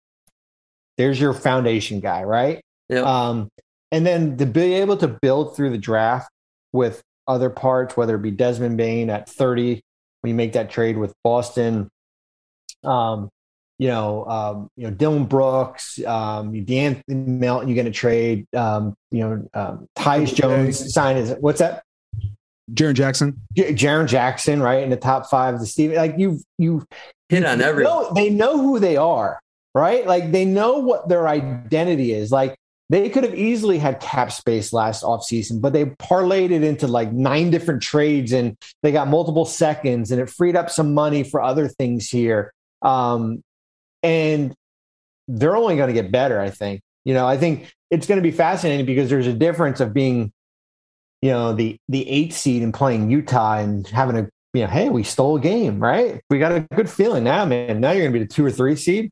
there's 0.99 1.21
your 1.21 1.33
foundation 1.33 2.01
guy, 2.01 2.25
right? 2.25 2.63
Yeah. 2.89 3.01
Um, 3.03 3.49
and 3.91 4.07
then 4.07 4.37
to 4.39 4.47
be 4.47 4.75
able 4.75 4.97
to 4.99 5.09
build 5.09 5.57
through 5.57 5.71
the 5.71 5.79
draft 5.79 6.31
with 6.73 7.03
other 7.29 7.51
parts, 7.51 7.97
whether 7.97 8.17
it 8.17 8.23
be 8.23 8.31
Desmond 8.31 8.77
Bane 8.77 9.11
at 9.11 9.29
30, 9.29 9.81
when 10.21 10.29
you 10.29 10.35
make 10.35 10.55
that 10.55 10.71
trade 10.71 10.97
with 10.97 11.13
Boston, 11.23 11.89
um, 12.85 13.29
you 13.79 13.89
know, 13.89 14.25
um, 14.27 14.69
you 14.77 14.85
know, 14.87 14.95
Dillon 14.95 15.25
Brooks, 15.25 15.99
um, 16.07 16.53
De'Anthony 16.53 17.27
Melton, 17.27 17.69
you're 17.69 17.75
going 17.75 17.87
to 17.87 17.93
trade, 17.93 18.47
um, 18.55 18.95
you 19.11 19.21
know, 19.21 19.49
um, 19.55 19.89
Tyus 19.97 20.35
Jones 20.35 20.93
sign 20.93 21.17
is 21.17 21.35
what's 21.41 21.59
that? 21.59 21.83
Jaren 22.73 22.95
Jackson. 22.95 23.41
J- 23.57 23.75
Jaren 23.75 24.07
Jackson, 24.07 24.63
right 24.63 24.83
in 24.83 24.91
the 24.91 24.97
top 24.97 25.29
five. 25.29 25.59
The 25.59 25.67
Steve, 25.67 25.93
like 25.93 26.15
you, 26.19 26.41
you 26.59 26.87
hit 27.29 27.45
on 27.45 27.61
every. 27.61 27.85
Know, 27.85 28.13
they 28.15 28.31
know 28.31 28.59
who 28.59 28.79
they 28.79 28.97
are, 28.97 29.41
right? 29.75 30.07
Like 30.07 30.33
they 30.33 30.45
know 30.45 30.79
what 30.79 31.09
their 31.09 31.29
identity 31.29 32.13
is. 32.13 32.31
Like 32.31 32.57
they 32.89 33.09
could 33.09 33.25
have 33.25 33.35
easily 33.35 33.79
had 33.79 34.01
cap 34.01 34.33
space 34.33 34.73
last 34.73 35.03
offseason, 35.03 35.61
but 35.61 35.73
they 35.73 35.87
parlayed 35.87 36.51
it 36.51 36.63
into 36.63 36.87
like 36.87 37.11
nine 37.11 37.51
different 37.51 37.83
trades 37.83 38.33
and 38.33 38.57
they 38.83 38.93
got 38.93 39.09
multiple 39.09 39.47
seconds 39.47 40.11
and 40.11 40.21
it 40.21 40.29
freed 40.29 40.57
up 40.57 40.69
some 40.69 40.93
money 40.93 41.25
for 41.25 41.41
other 41.41 41.69
things 41.69 42.09
here. 42.09 42.53
Um, 42.83 43.43
and 44.03 44.55
they're 45.27 45.57
only 45.57 45.77
going 45.77 45.89
to 45.89 45.95
get 45.95 46.13
better. 46.13 46.41
I 46.41 46.51
think. 46.51 46.83
You 47.05 47.15
know, 47.15 47.27
I 47.27 47.37
think 47.37 47.73
it's 47.91 48.07
going 48.07 48.19
to 48.19 48.23
be 48.23 48.31
fascinating 48.31 48.87
because 48.87 49.11
there's 49.11 49.27
a 49.27 49.33
difference 49.33 49.81
of 49.81 49.93
being, 49.93 50.33
you 51.23 51.31
know, 51.31 51.55
the 51.55 51.77
the 51.89 52.09
eight 52.09 52.33
seed 52.33 52.63
and 52.63 52.75
playing 52.75 53.11
Utah 53.11 53.59
and 53.59 53.87
having 53.87 54.17
a 54.19 54.29
you 54.55 54.63
know, 54.63 54.69
hey, 54.69 54.91
we 54.91 55.03
stole 55.03 55.37
a 55.37 55.41
game, 55.41 55.81
right? 55.81 56.21
We 56.29 56.39
got 56.39 56.53
a 56.53 56.61
good 56.75 56.91
feeling 56.91 57.25
now, 57.25 57.47
man. 57.47 57.81
Now 57.81 57.93
you're 57.93 58.07
to 58.07 58.13
be 58.13 58.19
the 58.19 58.27
two 58.27 58.45
or 58.45 58.51
three 58.51 58.77
seed. 58.77 59.11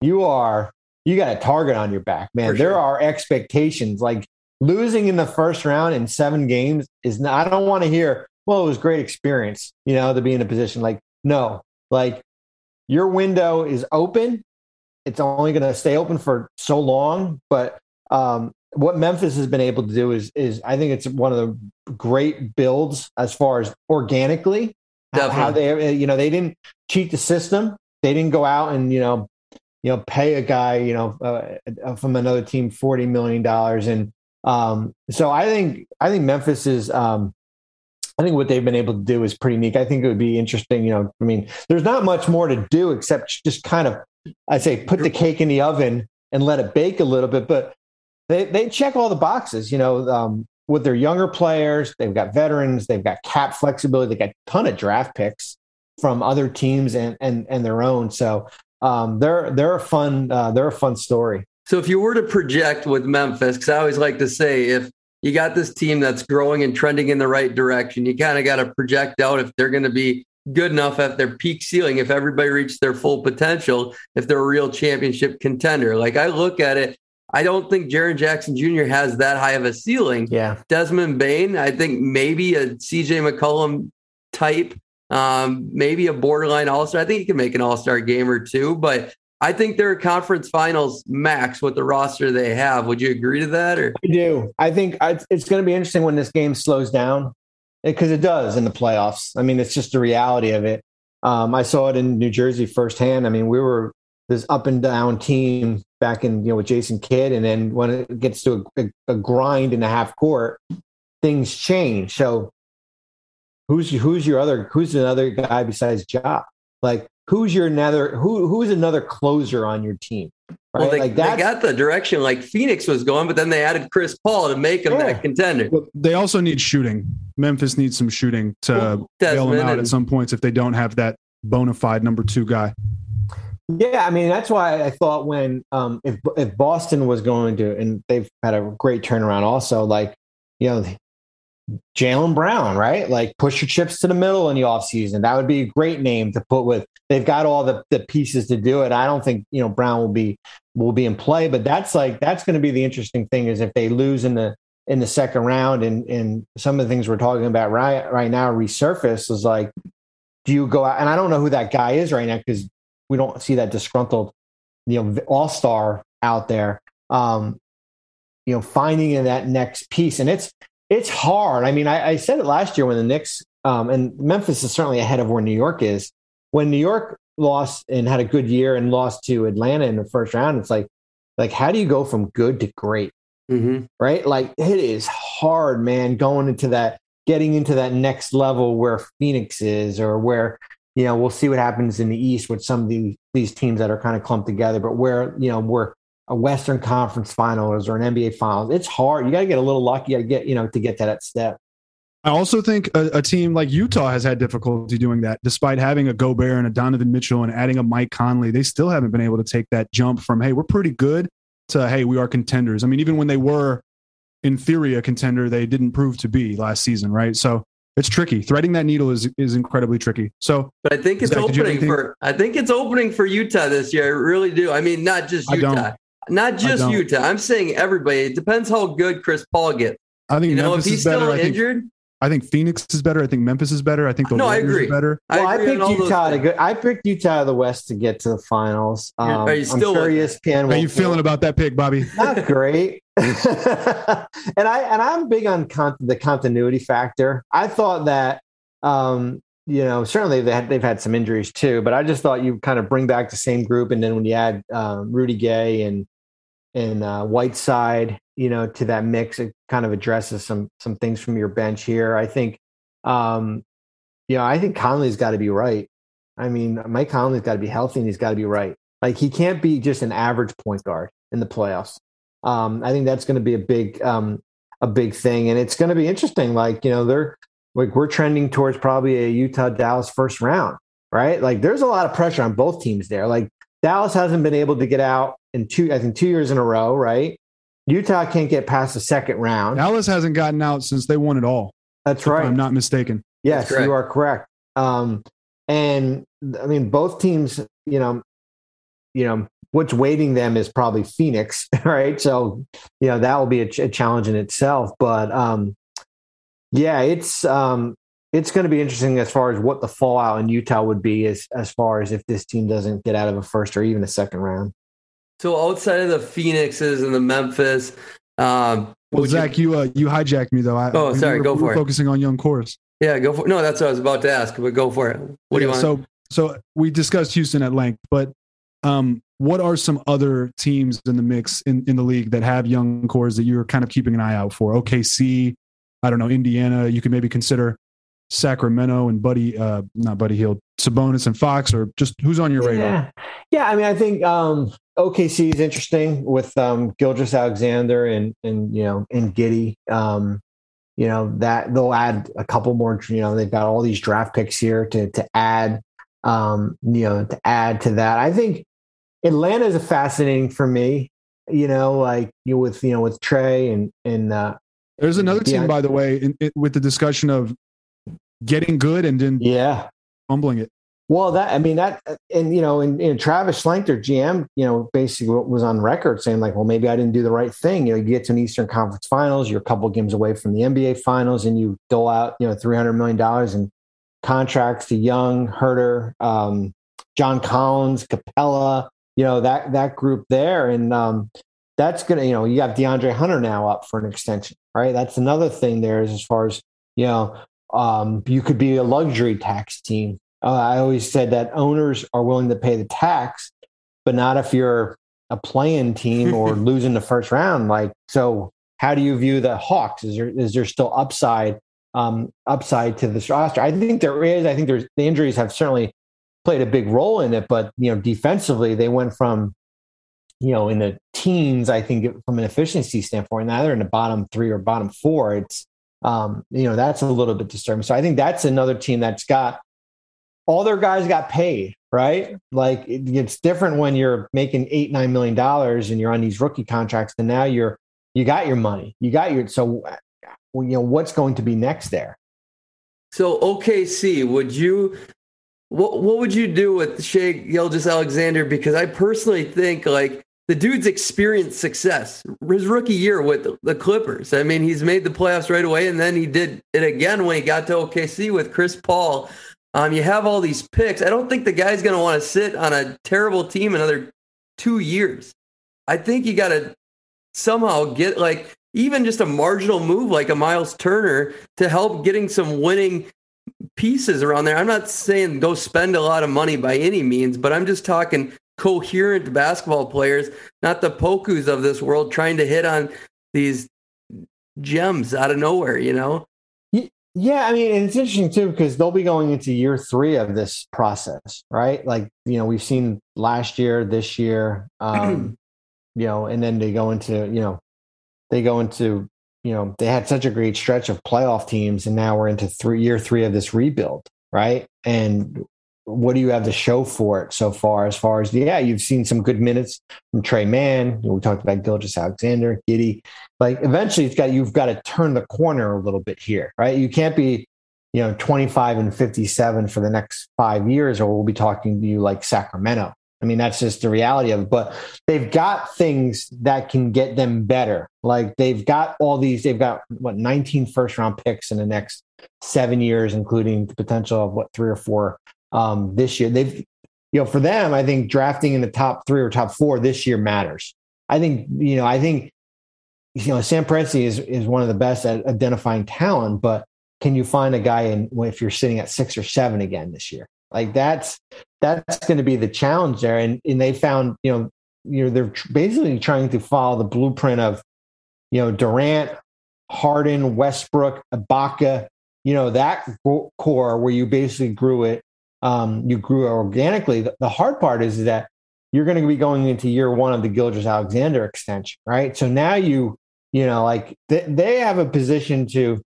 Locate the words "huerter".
385.48-386.12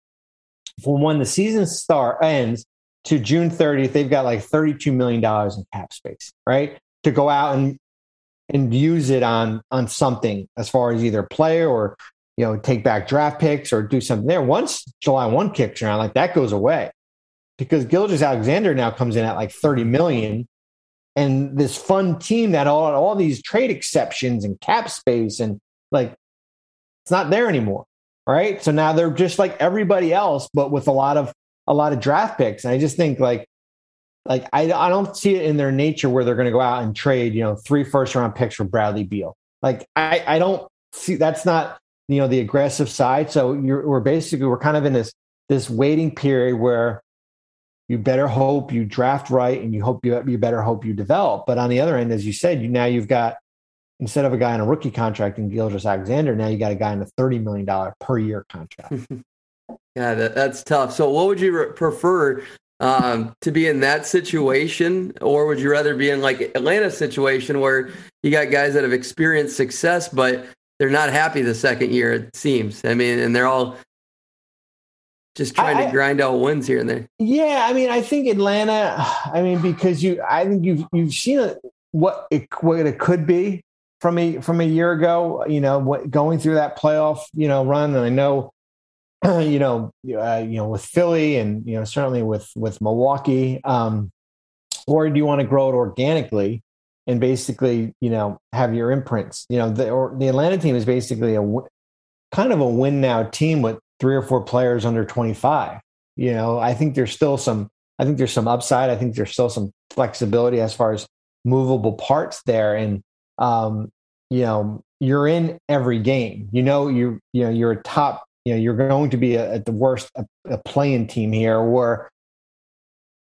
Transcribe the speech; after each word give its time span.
for 0.82 0.96
when 0.96 1.18
the 1.18 1.26
season 1.26 1.66
start 1.66 2.18
ends 2.22 2.64
to 3.04 3.18
June 3.18 3.50
30th, 3.50 3.92
they've 3.92 4.10
got 4.10 4.24
like 4.24 4.40
$32 4.40 4.92
million 4.92 5.24
in 5.24 5.64
cap 5.72 5.92
space, 5.92 6.32
right? 6.46 6.78
To 7.04 7.10
go 7.10 7.28
out 7.28 7.56
and 7.56 7.78
and 8.52 8.74
use 8.74 9.10
it 9.10 9.22
on 9.22 9.62
on 9.70 9.86
something 9.88 10.48
as 10.56 10.68
far 10.68 10.92
as 10.92 11.04
either 11.04 11.22
player 11.22 11.68
or 11.68 11.96
you 12.36 12.44
know 12.44 12.58
take 12.58 12.82
back 12.82 13.06
draft 13.06 13.40
picks 13.40 13.72
or 13.72 13.82
do 13.82 14.00
something 14.00 14.26
there. 14.26 14.42
Once 14.42 14.84
July 15.00 15.26
one 15.26 15.52
kicks 15.52 15.82
around, 15.82 15.98
like 15.98 16.14
that 16.14 16.34
goes 16.34 16.52
away 16.52 16.90
because 17.58 17.84
Gilgeous-Alexander 17.84 18.74
now 18.74 18.90
comes 18.90 19.16
in 19.16 19.24
at 19.24 19.36
like 19.36 19.52
30 19.52 19.84
million. 19.84 20.48
And 21.16 21.58
this 21.58 21.76
fun 21.76 22.18
team 22.18 22.52
that 22.52 22.66
all, 22.66 22.94
all 22.94 23.14
these 23.14 23.42
trade 23.42 23.70
exceptions 23.70 24.44
and 24.44 24.58
cap 24.60 24.88
space 24.88 25.40
and 25.40 25.58
like 25.92 26.14
it's 27.04 27.10
not 27.10 27.30
there 27.30 27.48
anymore. 27.48 27.84
Right. 28.26 28.62
So 28.62 28.70
now 28.70 28.92
they're 28.92 29.10
just 29.10 29.38
like 29.38 29.56
everybody 29.60 30.12
else, 30.12 30.48
but 30.54 30.70
with 30.70 30.88
a 30.88 30.92
lot 30.92 31.16
of 31.16 31.32
a 31.70 31.74
lot 31.74 31.92
of 31.92 32.00
draft 32.00 32.36
picks. 32.36 32.64
And 32.64 32.74
I 32.74 32.78
just 32.78 32.96
think 32.96 33.20
like 33.20 33.46
like 34.26 34.46
I, 34.52 34.70
I 34.72 34.88
don't 34.88 35.16
see 35.16 35.36
it 35.36 35.44
in 35.44 35.56
their 35.56 35.72
nature 35.72 36.10
where 36.10 36.24
they're 36.24 36.34
going 36.34 36.46
to 36.46 36.52
go 36.52 36.60
out 36.60 36.82
and 36.82 36.94
trade, 36.94 37.32
you 37.32 37.42
know, 37.42 37.54
three 37.54 37.84
first 37.84 38.14
round 38.14 38.34
picks 38.34 38.56
for 38.56 38.64
Bradley 38.64 39.04
Beal. 39.04 39.34
Like 39.62 39.86
I, 39.94 40.22
I 40.26 40.38
don't 40.38 40.68
see 40.92 41.14
that's 41.14 41.46
not 41.46 41.78
you 42.08 42.18
know 42.18 42.26
the 42.26 42.40
aggressive 42.40 42.90
side. 42.90 43.30
So 43.30 43.52
you're 43.52 43.86
we're 43.86 44.00
basically 44.00 44.46
we're 44.46 44.58
kind 44.58 44.76
of 44.76 44.84
in 44.84 44.92
this 44.92 45.12
this 45.48 45.70
waiting 45.70 46.12
period 46.12 46.56
where 46.56 47.02
you 47.88 47.98
better 47.98 48.26
hope 48.26 48.72
you 48.72 48.84
draft 48.84 49.30
right 49.30 49.60
and 49.60 49.72
you 49.72 49.82
hope 49.82 50.04
you, 50.04 50.22
you 50.26 50.38
better 50.38 50.62
hope 50.62 50.84
you 50.84 50.92
develop. 50.92 51.44
But 51.46 51.58
on 51.58 51.70
the 51.70 51.80
other 51.80 51.96
end, 51.96 52.12
as 52.12 52.24
you 52.24 52.32
said, 52.32 52.62
you, 52.62 52.68
now 52.68 52.84
you've 52.84 53.08
got, 53.08 53.34
instead 53.98 54.24
of 54.24 54.32
a 54.32 54.36
guy 54.36 54.54
on 54.54 54.60
a 54.60 54.64
rookie 54.64 54.92
contract 54.92 55.38
in 55.38 55.48
Gilgeous-Alexander, 55.48 56.36
now 56.36 56.46
you 56.46 56.56
got 56.56 56.70
a 56.70 56.76
guy 56.76 56.92
in 56.92 57.02
a 57.02 57.06
$30 57.18 57.42
million 57.42 57.92
per 57.98 58.16
year 58.16 58.46
contract. 58.48 58.94
yeah, 59.96 60.14
that, 60.14 60.34
that's 60.34 60.62
tough. 60.62 60.92
So 60.92 61.10
what 61.10 61.26
would 61.26 61.40
you 61.40 61.56
re- 61.56 61.72
prefer 61.72 62.44
um, 62.80 63.34
to 63.42 63.50
be 63.50 63.66
in 63.66 63.80
that 63.80 64.06
situation, 64.06 65.12
or 65.20 65.46
would 65.46 65.60
you 65.60 65.70
rather 65.70 65.94
be 65.94 66.10
in 66.10 66.20
like 66.20 66.40
Atlanta 66.40 66.90
situation 66.90 67.60
where 67.60 67.90
you 68.22 68.30
got 68.30 68.50
guys 68.50 68.74
that 68.74 68.84
have 68.84 68.92
experienced 68.92 69.56
success, 69.56 70.08
but 70.08 70.46
they're 70.78 70.90
not 70.90 71.10
happy 71.10 71.42
the 71.42 71.54
second 71.54 71.92
year? 71.92 72.12
It 72.12 72.36
seems. 72.36 72.84
I 72.84 72.94
mean, 72.94 73.18
and 73.18 73.36
they're 73.36 73.46
all 73.46 73.76
just 75.36 75.54
trying 75.54 75.76
I, 75.76 75.86
to 75.86 75.90
grind 75.90 76.20
out 76.20 76.40
wins 76.40 76.66
here 76.66 76.78
and 76.78 76.88
there. 76.88 77.06
Yeah, 77.18 77.66
I 77.68 77.72
mean, 77.72 77.90
I 77.90 78.00
think 78.00 78.28
Atlanta. 78.28 78.96
I 79.26 79.42
mean, 79.42 79.60
because 79.60 80.02
you, 80.02 80.22
I 80.28 80.44
think 80.44 80.64
you've 80.64 80.84
you've 80.92 81.14
seen 81.14 81.40
it, 81.40 81.58
what 81.92 82.26
it 82.30 82.48
what 82.60 82.86
it 82.86 82.98
could 82.98 83.26
be 83.26 83.62
from 84.00 84.18
a 84.18 84.40
from 84.40 84.60
a 84.60 84.64
year 84.64 84.92
ago. 84.92 85.44
You 85.46 85.60
know, 85.60 85.78
what, 85.78 86.10
going 86.10 86.38
through 86.38 86.54
that 86.54 86.78
playoff 86.78 87.20
you 87.34 87.48
know 87.48 87.64
run, 87.64 87.94
and 87.94 88.04
I 88.04 88.08
know. 88.08 88.52
You 89.40 89.58
know, 89.58 89.92
uh, 90.16 90.42
you 90.46 90.56
know, 90.56 90.68
with 90.68 90.84
Philly, 90.84 91.36
and 91.36 91.66
you 91.66 91.74
know, 91.74 91.84
certainly 91.84 92.22
with 92.22 92.50
with 92.56 92.80
Milwaukee, 92.80 93.60
um, 93.64 94.10
or 94.86 95.08
do 95.10 95.16
you 95.16 95.26
want 95.26 95.40
to 95.40 95.46
grow 95.46 95.68
it 95.68 95.74
organically 95.74 96.62
and 97.06 97.20
basically, 97.20 97.94
you 98.00 98.08
know, 98.08 98.38
have 98.52 98.74
your 98.74 98.90
imprints? 98.90 99.44
You 99.50 99.58
know, 99.58 99.70
the 99.70 99.90
or 99.90 100.16
the 100.18 100.28
Atlanta 100.28 100.56
team 100.56 100.74
is 100.74 100.86
basically 100.86 101.34
a 101.34 101.42
kind 102.32 102.52
of 102.52 102.60
a 102.60 102.66
win 102.66 103.00
now 103.00 103.24
team 103.24 103.62
with 103.62 103.78
three 103.98 104.16
or 104.16 104.22
four 104.22 104.42
players 104.42 104.84
under 104.84 105.04
25. 105.04 105.80
You 106.16 106.32
know, 106.32 106.58
I 106.58 106.74
think 106.74 106.94
there's 106.94 107.12
still 107.12 107.36
some, 107.36 107.68
I 107.98 108.04
think 108.04 108.18
there's 108.18 108.32
some 108.32 108.48
upside. 108.48 108.90
I 108.90 108.96
think 108.96 109.14
there's 109.14 109.32
still 109.32 109.50
some 109.50 109.72
flexibility 109.90 110.60
as 110.60 110.74
far 110.74 110.92
as 110.92 111.06
movable 111.44 111.94
parts 111.94 112.42
there. 112.44 112.74
And, 112.74 113.02
um, 113.38 113.90
you 114.30 114.42
know, 114.42 114.82
you're 115.00 115.26
in 115.26 115.58
every 115.68 115.98
game. 115.98 116.48
You 116.52 116.62
know, 116.62 116.88
you 116.88 117.20
you 117.32 117.44
know, 117.44 117.50
you're 117.50 117.72
a 117.72 117.82
top, 117.82 118.24
you 118.44 118.54
know, 118.54 118.58
you're 118.60 118.76
going 118.76 119.10
to 119.10 119.16
be 119.16 119.34
a, 119.34 119.54
at 119.54 119.66
the 119.66 119.72
worst 119.72 120.10
a, 120.16 120.24
a 120.48 120.58
playing 120.58 121.06
team 121.06 121.32
here 121.32 121.58
or 121.58 122.10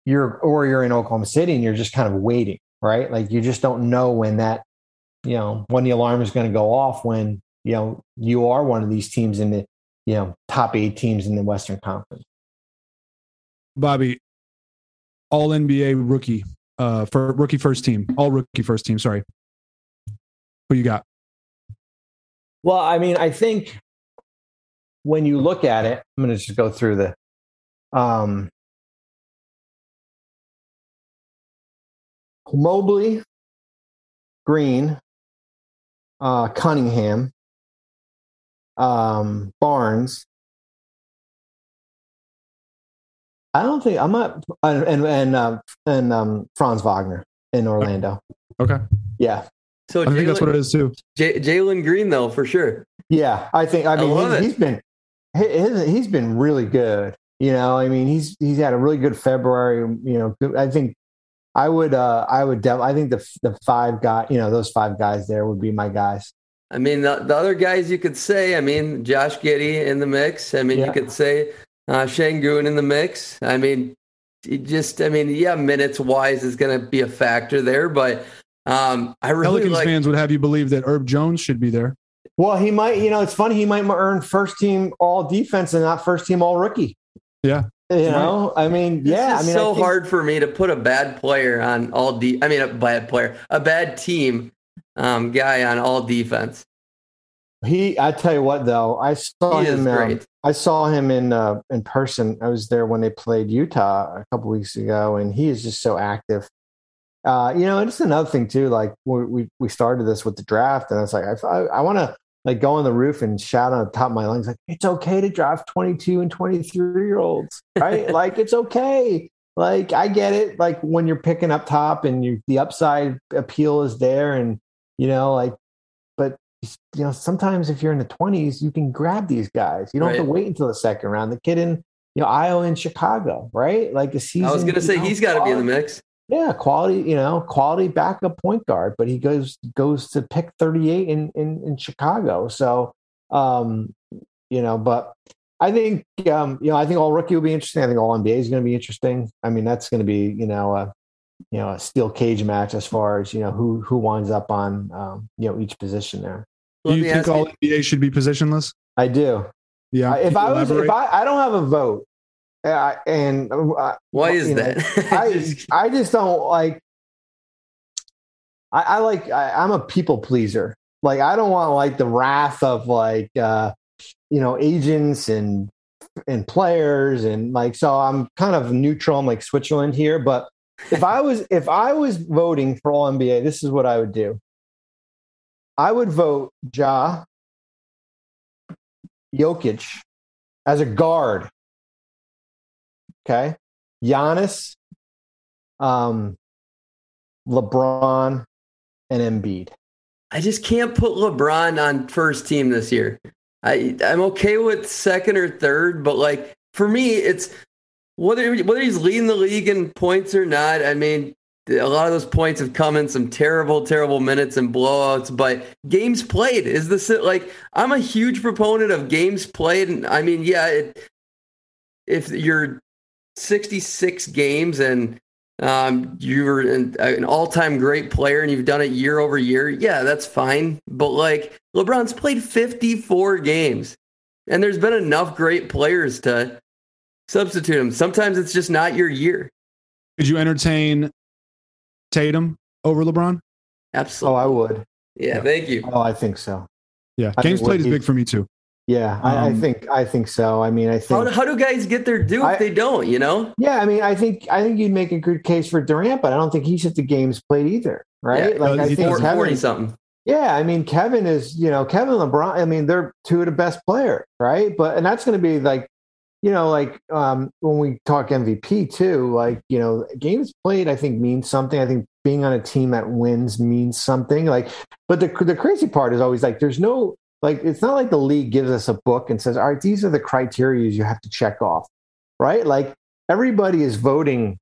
you're 0.06 0.38
or 0.38 0.66
you're 0.66 0.84
in 0.84 0.92
Oklahoma 0.92 1.26
City 1.26 1.54
and 1.54 1.64
you're 1.64 1.74
just 1.74 1.94
kind 1.94 2.14
of 2.14 2.22
waiting, 2.22 2.60
right? 2.82 3.12
Like 3.12 3.32
you 3.32 3.42
just 3.42 3.62
don't 3.62 3.90
know 3.90 4.12
when 4.12 4.38
that, 4.38 4.64
you 5.24 5.36
know, 5.36 5.66
when 5.70 5.84
the 5.84 5.92
alarm 5.92 6.22
is 6.22 6.32
going 6.32 6.48
to 6.48 6.54
go 6.54 6.74
off 6.74 7.04
when, 7.04 7.42
you 7.64 7.74
know, 7.74 8.02
you 8.16 8.48
are 8.48 8.64
one 8.64 8.84
of 8.84 8.90
these 8.90 9.10
teams 9.10 9.40
in 9.40 9.52
the 9.52 9.66
you 10.08 10.14
know 10.14 10.34
top 10.48 10.76
eight 10.76 10.98
teams 10.98 11.28
in 11.28 11.36
the 11.36 11.44
Western 11.44 11.80
Conference. 11.84 12.24
Bobby, 13.76 14.20
All 15.30 15.50
NBA 15.50 15.94
rookie 16.10 16.44
uh, 16.80 17.06
for 17.06 17.34
rookie 17.34 17.58
first 17.58 17.86
team, 17.86 18.08
all 18.18 18.32
rookie 18.32 18.64
first 18.64 18.86
team. 18.86 18.98
Sorry, 18.98 19.22
who 20.70 20.76
you 20.76 20.84
got? 20.84 21.04
Well, 22.64 22.80
I 22.80 22.98
mean, 22.98 23.18
I 23.18 23.30
think 23.30 23.78
when 25.08 25.26
you 25.26 25.40
look 25.40 25.64
at 25.64 25.86
it, 25.86 26.04
I'm 26.18 26.24
going 26.26 26.38
to 26.38 26.44
just 26.44 26.58
go 26.58 26.70
through 26.70 26.98
the. 26.98 27.16
Um, 27.98 28.50
Mobley, 32.54 33.24
Green, 34.46 35.00
uh, 36.20 36.50
Cunningham, 36.50 37.32
um, 38.76 39.52
Barnes. 39.62 40.26
I 43.54 43.64
don't 43.64 43.82
think 43.84 44.00
I'm 44.00 44.12
not, 44.12 44.44
and 44.64 45.06
and 45.06 45.36
uh, 45.36 45.60
and 45.86 46.14
um, 46.14 46.48
Franz 46.56 46.82
Wagner 46.84 47.24
in 47.54 47.68
Orlando. 47.68 48.20
Okay, 48.60 48.78
Yeah, 49.20 49.48
So 49.90 50.04
I 50.04 50.06
think 50.06 50.28
that's 50.28 50.42
what 50.42 50.50
it 50.50 50.56
is 50.56 50.72
too. 50.72 50.94
J- 51.18 51.40
Jalen 51.40 51.84
Green, 51.84 52.10
though, 52.10 52.30
for 52.30 52.46
sure. 52.46 52.86
yeah. 53.10 53.50
I 53.54 53.66
think. 53.66 53.86
I 53.86 53.94
I 53.94 53.98
mean, 53.98 54.12
love 54.12 54.32
he's, 54.40 54.52
he's 54.52 54.60
been 54.60 54.82
his, 55.38 55.88
he's 55.88 56.08
been 56.08 56.38
really 56.38 56.66
good. 56.66 57.16
You 57.40 57.52
know, 57.54 57.78
I 57.78 57.88
mean, 57.88 58.08
he's 58.08 58.36
he's 58.40 58.58
had 58.58 58.74
a 58.74 58.78
really 58.78 58.98
good 58.98 59.16
February. 59.18 59.80
You 60.04 60.36
know, 60.42 60.54
I 60.58 60.68
think 60.68 60.96
I 61.54 61.70
would 61.70 61.94
uh 61.94 62.26
I 62.30 62.44
would 62.44 62.62
def- 62.62 62.80
I 62.82 62.94
think 62.94 63.12
the 63.12 63.26
the 63.44 63.58
five 63.66 64.02
guy 64.02 64.26
you 64.30 64.38
know 64.38 64.50
those 64.50 64.70
five 64.72 64.98
guys 64.98 65.28
there 65.28 65.46
would 65.46 65.62
be 65.62 65.72
my 65.72 65.90
guys. 65.90 66.34
I 66.70 66.80
mean, 66.80 67.02
the, 67.02 67.24
the 67.24 67.34
other 67.36 67.54
guys 67.54 67.90
you 67.90 67.98
could 67.98 68.18
say, 68.18 68.58
I 68.58 68.60
mean, 68.62 69.06
Josh 69.06 69.38
Giddey 69.40 69.86
in 69.86 70.00
the 70.00 70.06
mix. 70.06 70.54
I 70.54 70.64
mean, 70.64 70.80
Yeah. 70.80 70.88
you 70.88 70.92
could 70.92 71.10
say 71.12 71.54
uh, 71.88 72.04
Sengun 72.08 72.66
in 72.68 72.76
the 72.76 72.82
mix. 72.82 73.42
I 73.42 73.56
mean, 73.56 73.96
it 74.46 74.66
just, 74.66 75.02
I 75.02 75.08
mean, 75.08 75.30
yeah, 75.30 75.56
minutes 75.56 75.98
wise 75.98 76.44
is 76.44 76.58
going 76.58 76.78
to 76.78 76.86
be 76.86 77.00
a 77.00 77.08
factor 77.08 77.62
there, 77.62 77.88
but 77.88 78.26
um, 78.66 79.16
I 79.22 79.30
really 79.30 79.46
Pelicans 79.62 79.74
like. 79.74 79.86
fans 79.86 80.08
would 80.08 80.18
have 80.18 80.30
you 80.30 80.40
believe 80.40 80.70
that 80.72 80.84
Herb 80.86 81.08
Jones 81.08 81.40
should 81.40 81.62
be 81.62 81.70
there. 81.70 81.96
Well, 82.38 82.56
he 82.58 82.72
might 82.72 82.98
you 82.98 83.10
know 83.10 83.22
it's 83.22 83.34
funny 83.34 83.56
he 83.56 83.66
might 83.66 83.84
earn 83.90 84.22
first 84.22 84.58
team 84.58 84.94
all 85.00 85.24
defense 85.24 85.74
and 85.74 85.84
not 85.84 86.06
first 86.06 86.28
team 86.28 86.42
all 86.42 86.58
rookie. 86.58 86.96
Yeah. 87.44 87.64
You 87.90 88.12
know, 88.12 88.52
I 88.58 88.68
mean, 88.68 89.04
This 89.04 89.14
yeah, 89.14 89.38
I 89.40 89.44
mean, 89.44 89.54
so 89.54 89.72
I 89.72 89.74
think- 89.74 89.86
hard 89.86 90.08
for 90.10 90.22
me 90.22 90.40
to 90.42 90.48
put 90.48 90.70
a 90.70 90.76
bad 90.76 91.22
player 91.22 91.62
on 91.62 91.94
all 91.94 92.18
de- 92.20 92.38
I 92.44 92.50
mean, 92.50 92.62
a 92.62 92.68
bad 92.68 93.08
player, 93.08 93.38
a 93.50 93.62
bad 93.62 93.96
team 93.96 94.52
um, 94.98 95.32
guy 95.32 95.64
on 95.64 95.80
all 95.80 96.02
defense. 96.02 96.66
He, 97.66 97.98
I 97.98 98.12
tell 98.12 98.34
you 98.34 98.44
what, 98.44 98.66
though, 98.66 99.00
I 99.00 99.14
saw 99.14 99.62
He 99.62 99.68
is 99.68 99.80
him. 99.80 99.88
um. 99.88 100.20
I 100.44 100.52
saw 100.52 100.88
him 100.88 101.10
in 101.10 101.32
uh, 101.32 101.62
in 101.70 101.82
person. 101.82 102.38
I 102.42 102.50
was 102.50 102.68
there 102.68 102.86
when 102.86 103.00
they 103.02 103.10
played 103.10 103.50
Utah 103.50 104.18
a 104.18 104.26
couple 104.32 104.50
weeks 104.52 104.76
ago, 104.76 105.16
and 105.16 105.34
he 105.34 105.48
is 105.48 105.64
just 105.64 105.82
so 105.82 105.98
active. 105.98 106.48
Uh, 107.24 107.54
you 107.56 107.66
know, 107.66 107.80
and 107.80 107.88
it's 107.88 108.00
another 108.02 108.30
thing 108.30 108.48
too. 108.50 108.68
Like 108.68 108.94
we 109.06 109.24
we, 109.26 109.48
we 109.60 109.70
started 109.70 110.04
this 110.04 110.24
with 110.26 110.36
the 110.36 110.44
draft, 110.44 110.92
and 110.92 111.00
I 111.00 111.04
was 111.04 111.14
like, 111.14 111.24
I 111.26 111.48
I, 111.48 111.60
I 111.68 111.82
want 111.82 111.98
to 112.00 112.16
like 112.48 112.62
go 112.62 112.76
on 112.76 112.86
the 112.86 112.94
roof 112.94 113.22
and 113.22 113.40
shout 113.40 113.74
on 113.74 113.84
the 113.84 113.92
top 113.92 114.10
of 114.10 114.14
my 114.14 114.26
lungs, 114.26 114.48
like 114.48 114.56
it's 114.70 114.86
okay 114.86 115.20
to 115.20 115.30
draft 115.30 115.68
twenty 115.68 115.96
two 115.96 116.22
and 116.22 116.32
twenty 116.32 116.64
three 116.64 117.08
year 117.08 117.20
olds, 117.20 117.62
right? 117.78 118.10
like 118.10 118.40
it's 118.40 118.54
okay. 118.54 119.30
Like 119.58 119.92
I 119.92 120.08
get 120.08 120.32
it. 120.32 120.58
Like 120.58 120.80
when 120.80 121.08
you're 121.08 121.22
picking 121.22 121.52
up 121.52 121.66
top 121.66 122.06
and 122.06 122.24
you 122.24 122.42
the 122.48 122.60
upside 122.60 123.18
appeal 123.36 123.82
is 123.82 124.00
there, 124.00 124.34
and 124.34 124.60
you 124.98 125.08
know, 125.08 125.34
like, 125.34 125.54
but 126.16 126.38
you 126.96 127.04
know, 127.04 127.12
sometimes 127.12 127.70
if 127.70 127.84
you're 127.84 127.92
in 127.92 128.00
the 128.00 128.06
20s, 128.06 128.62
you 128.62 128.72
can 128.72 128.94
grab 128.94 129.28
these 129.28 129.50
guys. 129.50 129.92
You 129.94 130.00
don't 130.00 130.10
have 130.10 130.18
to 130.18 130.24
wait 130.24 130.48
until 130.48 130.68
the 130.68 130.76
second 130.76 131.10
round. 131.10 131.34
The 131.34 131.42
kid 131.42 131.58
in, 131.58 131.84
you 132.16 132.22
know, 132.22 132.28
Ayo 132.28 132.66
and 132.66 132.80
Chicago, 132.80 133.50
right? 133.52 133.94
Like 133.94 134.16
a 134.16 134.22
season. 134.22 134.48
I 134.48 134.54
was 134.54 134.64
going 134.64 134.76
to 134.76 134.82
say 134.82 134.96
know, 134.96 135.04
he's 135.04 135.20
got 135.20 135.38
to 135.38 135.44
be 135.44 135.52
in 135.52 135.58
the 135.58 135.64
mix. 135.64 136.02
Yeah, 136.30 136.52
quality, 136.52 137.10
you 137.10 137.16
know, 137.16 137.42
quality 137.42 137.88
backup 137.88 138.42
point 138.42 138.66
guard, 138.66 138.96
but 138.98 139.08
he 139.08 139.18
goes 139.18 139.58
goes 139.76 140.10
to 140.10 140.22
pick 140.22 140.50
38 140.60 141.08
in 141.08 141.32
in, 141.36 141.64
in 141.66 141.78
Chicago. 141.78 142.48
So 142.50 142.94
um, 143.32 143.94
you 144.50 144.62
know, 144.62 144.78
but 144.78 145.14
I 145.60 145.72
think 145.72 146.06
um, 146.30 146.60
you 146.62 146.72
know, 146.72 146.78
I 146.78 146.86
think 146.86 147.00
all 147.00 147.12
rookie 147.12 147.36
will 147.36 147.42
be 147.42 147.54
interesting. 147.54 147.84
I 147.84 147.88
think 147.88 148.00
all 148.00 148.18
NBA 148.18 148.38
is 148.38 148.50
going 148.50 148.62
to 148.62 148.66
be 148.66 148.76
interesting. 148.76 149.32
I 149.44 149.50
mean, 149.50 149.64
that's 149.64 149.90
going 149.90 150.00
to 150.00 150.06
be, 150.06 150.26
you 150.38 150.46
know, 150.46 150.76
a 150.76 150.94
you 151.52 151.60
know, 151.60 151.70
a 151.70 151.80
steel 151.80 152.10
cage 152.10 152.44
match 152.44 152.74
as 152.74 152.86
far 152.86 153.22
as, 153.22 153.34
you 153.34 153.40
know, 153.40 153.52
who 153.52 153.82
who 153.82 153.98
winds 153.98 154.30
up 154.30 154.52
on 154.52 154.92
um, 154.94 155.30
you 155.38 155.50
know, 155.50 155.60
each 155.60 155.78
position 155.80 156.22
there. 156.22 156.46
Do 156.86 156.96
you 156.96 157.04
think 157.06 157.28
all 157.28 157.48
you- 157.62 157.70
NBA 157.70 157.84
should 157.84 158.00
be 158.00 158.10
positionless? 158.10 158.74
I 158.96 159.08
do. 159.08 159.46
Yeah. 159.92 160.16
If 160.16 160.36
I 160.36 160.52
was, 160.52 160.70
if? 160.70 160.90
I, 160.90 161.22
I 161.22 161.24
don't 161.24 161.38
have 161.38 161.54
a 161.54 161.66
vote, 161.66 162.06
uh, 162.72 162.96
and 163.06 163.52
uh, 163.52 163.96
Why 164.12 164.32
is 164.32 164.50
you 164.50 164.56
know, 164.56 164.64
that? 164.64 165.12
I, 165.12 165.34
Just- 165.34 165.68
I 165.72 165.90
just 165.90 166.12
don't 166.12 166.48
like. 166.48 166.80
I, 168.72 168.82
I 168.82 168.98
like. 169.00 169.30
I, 169.30 169.52
I'm 169.52 169.72
a 169.72 169.80
people 169.80 170.18
pleaser. 170.20 170.76
Like 171.04 171.20
I 171.20 171.36
don't 171.36 171.52
want 171.52 171.74
like 171.74 171.98
the 171.98 172.06
wrath 172.06 172.64
of 172.64 172.88
like 172.88 173.30
uh, 173.40 173.74
you 174.30 174.40
know 174.40 174.58
agents 174.60 175.30
and 175.30 175.70
and 176.28 176.48
players 176.48 177.24
and 177.24 177.54
like 177.54 177.76
so 177.76 177.98
I'm 177.98 178.28
kind 178.36 178.56
of 178.56 178.72
neutral. 178.72 179.20
I'm 179.20 179.26
like 179.26 179.42
Switzerland 179.42 179.96
here, 179.96 180.20
but 180.20 180.50
if 180.92 181.04
I 181.04 181.22
was 181.22 181.46
if 181.50 181.70
I 181.70 181.94
was 181.94 182.18
voting 182.18 182.78
for 182.82 182.92
all 182.92 183.12
NBA, 183.12 183.44
this 183.44 183.64
is 183.64 183.70
what 183.72 183.86
I 183.86 184.00
would 184.00 184.12
do. 184.12 184.40
I 185.78 185.92
would 185.92 186.10
vote 186.10 186.52
Ja 186.76 187.24
Jokic 189.36 189.86
as 190.66 190.82
a 190.82 190.86
guard. 190.86 191.50
Okay. 193.30 193.56
Giannis, 194.04 194.76
um, 195.82 196.38
LeBron, 197.48 198.46
and 199.10 199.44
Embiid. 199.44 199.70
I 200.32 200.40
just 200.40 200.64
can't 200.64 200.96
put 200.96 201.12
LeBron 201.14 201.82
on 201.82 202.08
first 202.08 202.48
team 202.48 202.70
this 202.70 202.92
year. 202.92 203.20
I 203.64 203.98
I'm 204.04 204.22
okay 204.22 204.58
with 204.58 204.90
second 204.90 205.36
or 205.38 205.50
third, 205.50 206.04
but 206.04 206.18
like 206.18 206.54
for 206.74 206.88
me, 206.88 207.16
it's 207.16 207.54
whether 208.16 208.56
whether 208.64 208.82
he's 208.82 209.00
leading 209.00 209.28
the 209.28 209.36
league 209.36 209.68
in 209.68 209.92
points 209.92 210.34
or 210.34 210.46
not. 210.46 210.86
I 210.86 210.94
mean, 210.94 211.34
a 211.70 211.88
lot 211.88 212.08
of 212.08 212.14
those 212.14 212.26
points 212.26 212.62
have 212.62 212.74
come 212.74 212.96
in 212.96 213.10
some 213.10 213.30
terrible, 213.30 213.86
terrible 213.86 214.22
minutes 214.22 214.56
and 214.56 214.74
blowouts. 214.74 215.36
But 215.36 215.66
games 215.90 216.24
played 216.24 216.66
is 216.66 216.88
the 216.88 217.22
like 217.22 217.52
I'm 217.74 217.92
a 217.92 218.00
huge 218.00 218.42
proponent 218.42 218.92
of 218.92 219.10
games 219.10 219.46
played, 219.46 219.90
and 219.90 220.06
I 220.06 220.22
mean, 220.22 220.44
yeah, 220.44 220.68
it, 220.68 221.10
if 222.06 222.30
you're 222.30 222.80
66 223.38 224.28
games 224.28 224.80
and 224.80 225.20
um, 225.60 226.18
you're 226.20 226.62
an, 226.62 226.96
an 227.00 227.26
all-time 227.26 227.78
great 227.78 228.12
player 228.12 228.42
and 228.42 228.52
you've 228.52 228.66
done 228.66 228.82
it 228.82 228.92
year 228.92 229.20
over 229.20 229.38
year, 229.38 229.70
yeah, 229.70 230.04
that's 230.04 230.26
fine. 230.26 230.80
But 230.88 231.10
like 231.10 231.58
LeBron's 231.76 232.14
played 232.14 232.44
54 232.44 233.40
games, 233.40 233.96
and 234.48 234.62
there's 234.62 234.78
been 234.78 234.94
enough 234.94 235.36
great 235.36 235.70
players 235.70 236.20
to 236.22 236.60
substitute 237.28 237.76
him. 237.76 237.92
Sometimes 237.92 238.38
it's 238.38 238.54
just 238.54 238.70
not 238.70 238.96
your 238.96 239.10
year. 239.10 239.50
Could 240.18 240.28
you 240.28 240.38
entertain 240.38 241.12
Tatum 242.12 242.56
over 242.84 243.04
LeBron? 243.04 243.40
Absolutely. 243.94 244.40
Oh, 244.40 244.40
Absolutely. 244.40 244.40
I 244.40 244.46
would. 244.46 244.84
yeah, 245.16 245.42
thank 245.42 245.70
you. 245.70 245.84
Oh, 245.92 246.02
I 246.02 246.14
think 246.14 246.38
so. 246.38 246.68
Yeah. 247.18 247.34
I 247.38 247.42
Games 247.42 247.62
played 247.62 247.80
is 247.80 247.88
big 247.88 248.04
for 248.04 248.14
me 248.14 248.24
too. 248.24 248.46
Yeah, 248.88 249.20
I, 249.22 249.36
I 249.36 249.48
Um, 249.50 249.60
think 249.60 249.86
I 249.92 250.06
think 250.06 250.30
so. 250.30 250.64
I 250.64 250.72
mean, 250.72 250.90
I 250.90 250.98
think. 250.98 251.30
how 251.30 251.44
do 251.44 251.58
guys 251.58 251.86
get 251.86 252.06
their 252.06 252.24
due 252.24 252.40
if 252.40 252.46
I- 252.46 252.56
they 252.58 252.70
don't? 252.74 253.06
You 253.08 253.20
know, 253.20 253.54
yeah, 253.58 253.80
I 253.80 253.86
mean, 253.86 254.02
I 254.02 254.16
think 254.16 254.48
I 254.50 254.64
think 254.64 254.80
you'd 254.80 254.94
make 254.94 255.12
a 255.12 255.20
good 255.20 255.44
case 255.44 255.70
for 255.70 255.82
Durant, 255.82 256.22
but 256.22 256.32
I 256.32 256.38
don't 256.38 256.52
think 256.52 256.66
he's 256.66 256.86
at 256.86 256.96
the 256.96 257.02
games 257.04 257.42
played 257.50 257.68
either, 257.68 258.06
right? 258.24 258.54
Yeah, 258.56 258.60
like 258.62 258.80
I 258.80 258.88
think 258.96 259.10
doesn't. 259.10 259.36
forty 259.36 259.56
something. 259.58 259.94
Yeah, 260.26 260.56
I 260.56 260.64
mean, 260.64 260.84
Kevin 260.84 261.26
is, 261.26 261.58
you 261.58 261.70
know, 261.70 261.86
Kevin 261.86 262.16
LeBron, 262.16 262.56
I 262.58 262.66
mean, 262.66 262.86
they're 262.86 263.14
two 263.24 263.40
of 263.40 263.46
the 263.46 263.52
best 263.54 263.80
players, 263.88 264.26
right? 264.42 264.76
But, 264.78 264.98
and 264.98 265.06
that's 265.06 265.24
going 265.24 265.40
to 265.40 265.42
be 265.42 265.58
like, 265.62 265.88
you 266.42 266.52
know, 266.52 266.70
like 266.70 267.00
um, 267.14 267.50
when 267.62 267.78
we 267.78 267.98
talk 268.06 268.28
MVP 268.28 268.94
too, 268.94 269.34
like, 269.34 269.62
you 269.70 269.80
know, 269.80 270.06
games 270.20 270.52
played, 270.66 270.90
I 270.90 270.98
think 270.98 271.22
means 271.22 271.50
something. 271.50 271.80
I 271.80 271.86
think 271.86 272.06
being 272.26 272.44
on 272.44 272.52
a 272.52 272.62
team 272.62 272.92
that 272.92 273.10
wins 273.10 273.58
means 273.58 274.02
something. 274.04 274.48
Like, 274.48 274.68
but 275.08 275.22
the, 275.22 275.28
the 275.46 275.56
crazy 275.56 275.88
part 275.88 276.14
is 276.14 276.20
always 276.20 276.44
like, 276.44 276.60
there's 276.60 276.78
no, 276.78 277.16
like, 277.42 277.64
it's 277.64 277.82
not 277.82 277.96
like 277.96 278.10
the 278.10 278.18
league 278.18 278.52
gives 278.52 278.70
us 278.72 278.88
a 278.88 279.00
book 279.06 279.30
and 279.30 279.42
says, 279.42 279.58
all 279.58 279.72
right, 279.72 279.82
these 279.82 280.04
are 280.04 280.10
the 280.10 280.20
criteria 280.20 280.90
you 280.90 281.04
have 281.04 281.22
to 281.22 281.30
check 281.30 281.62
off, 281.62 281.88
right? 282.40 282.66
Like, 282.66 282.94
everybody 283.30 283.84
is 283.84 283.96
voting 283.96 284.58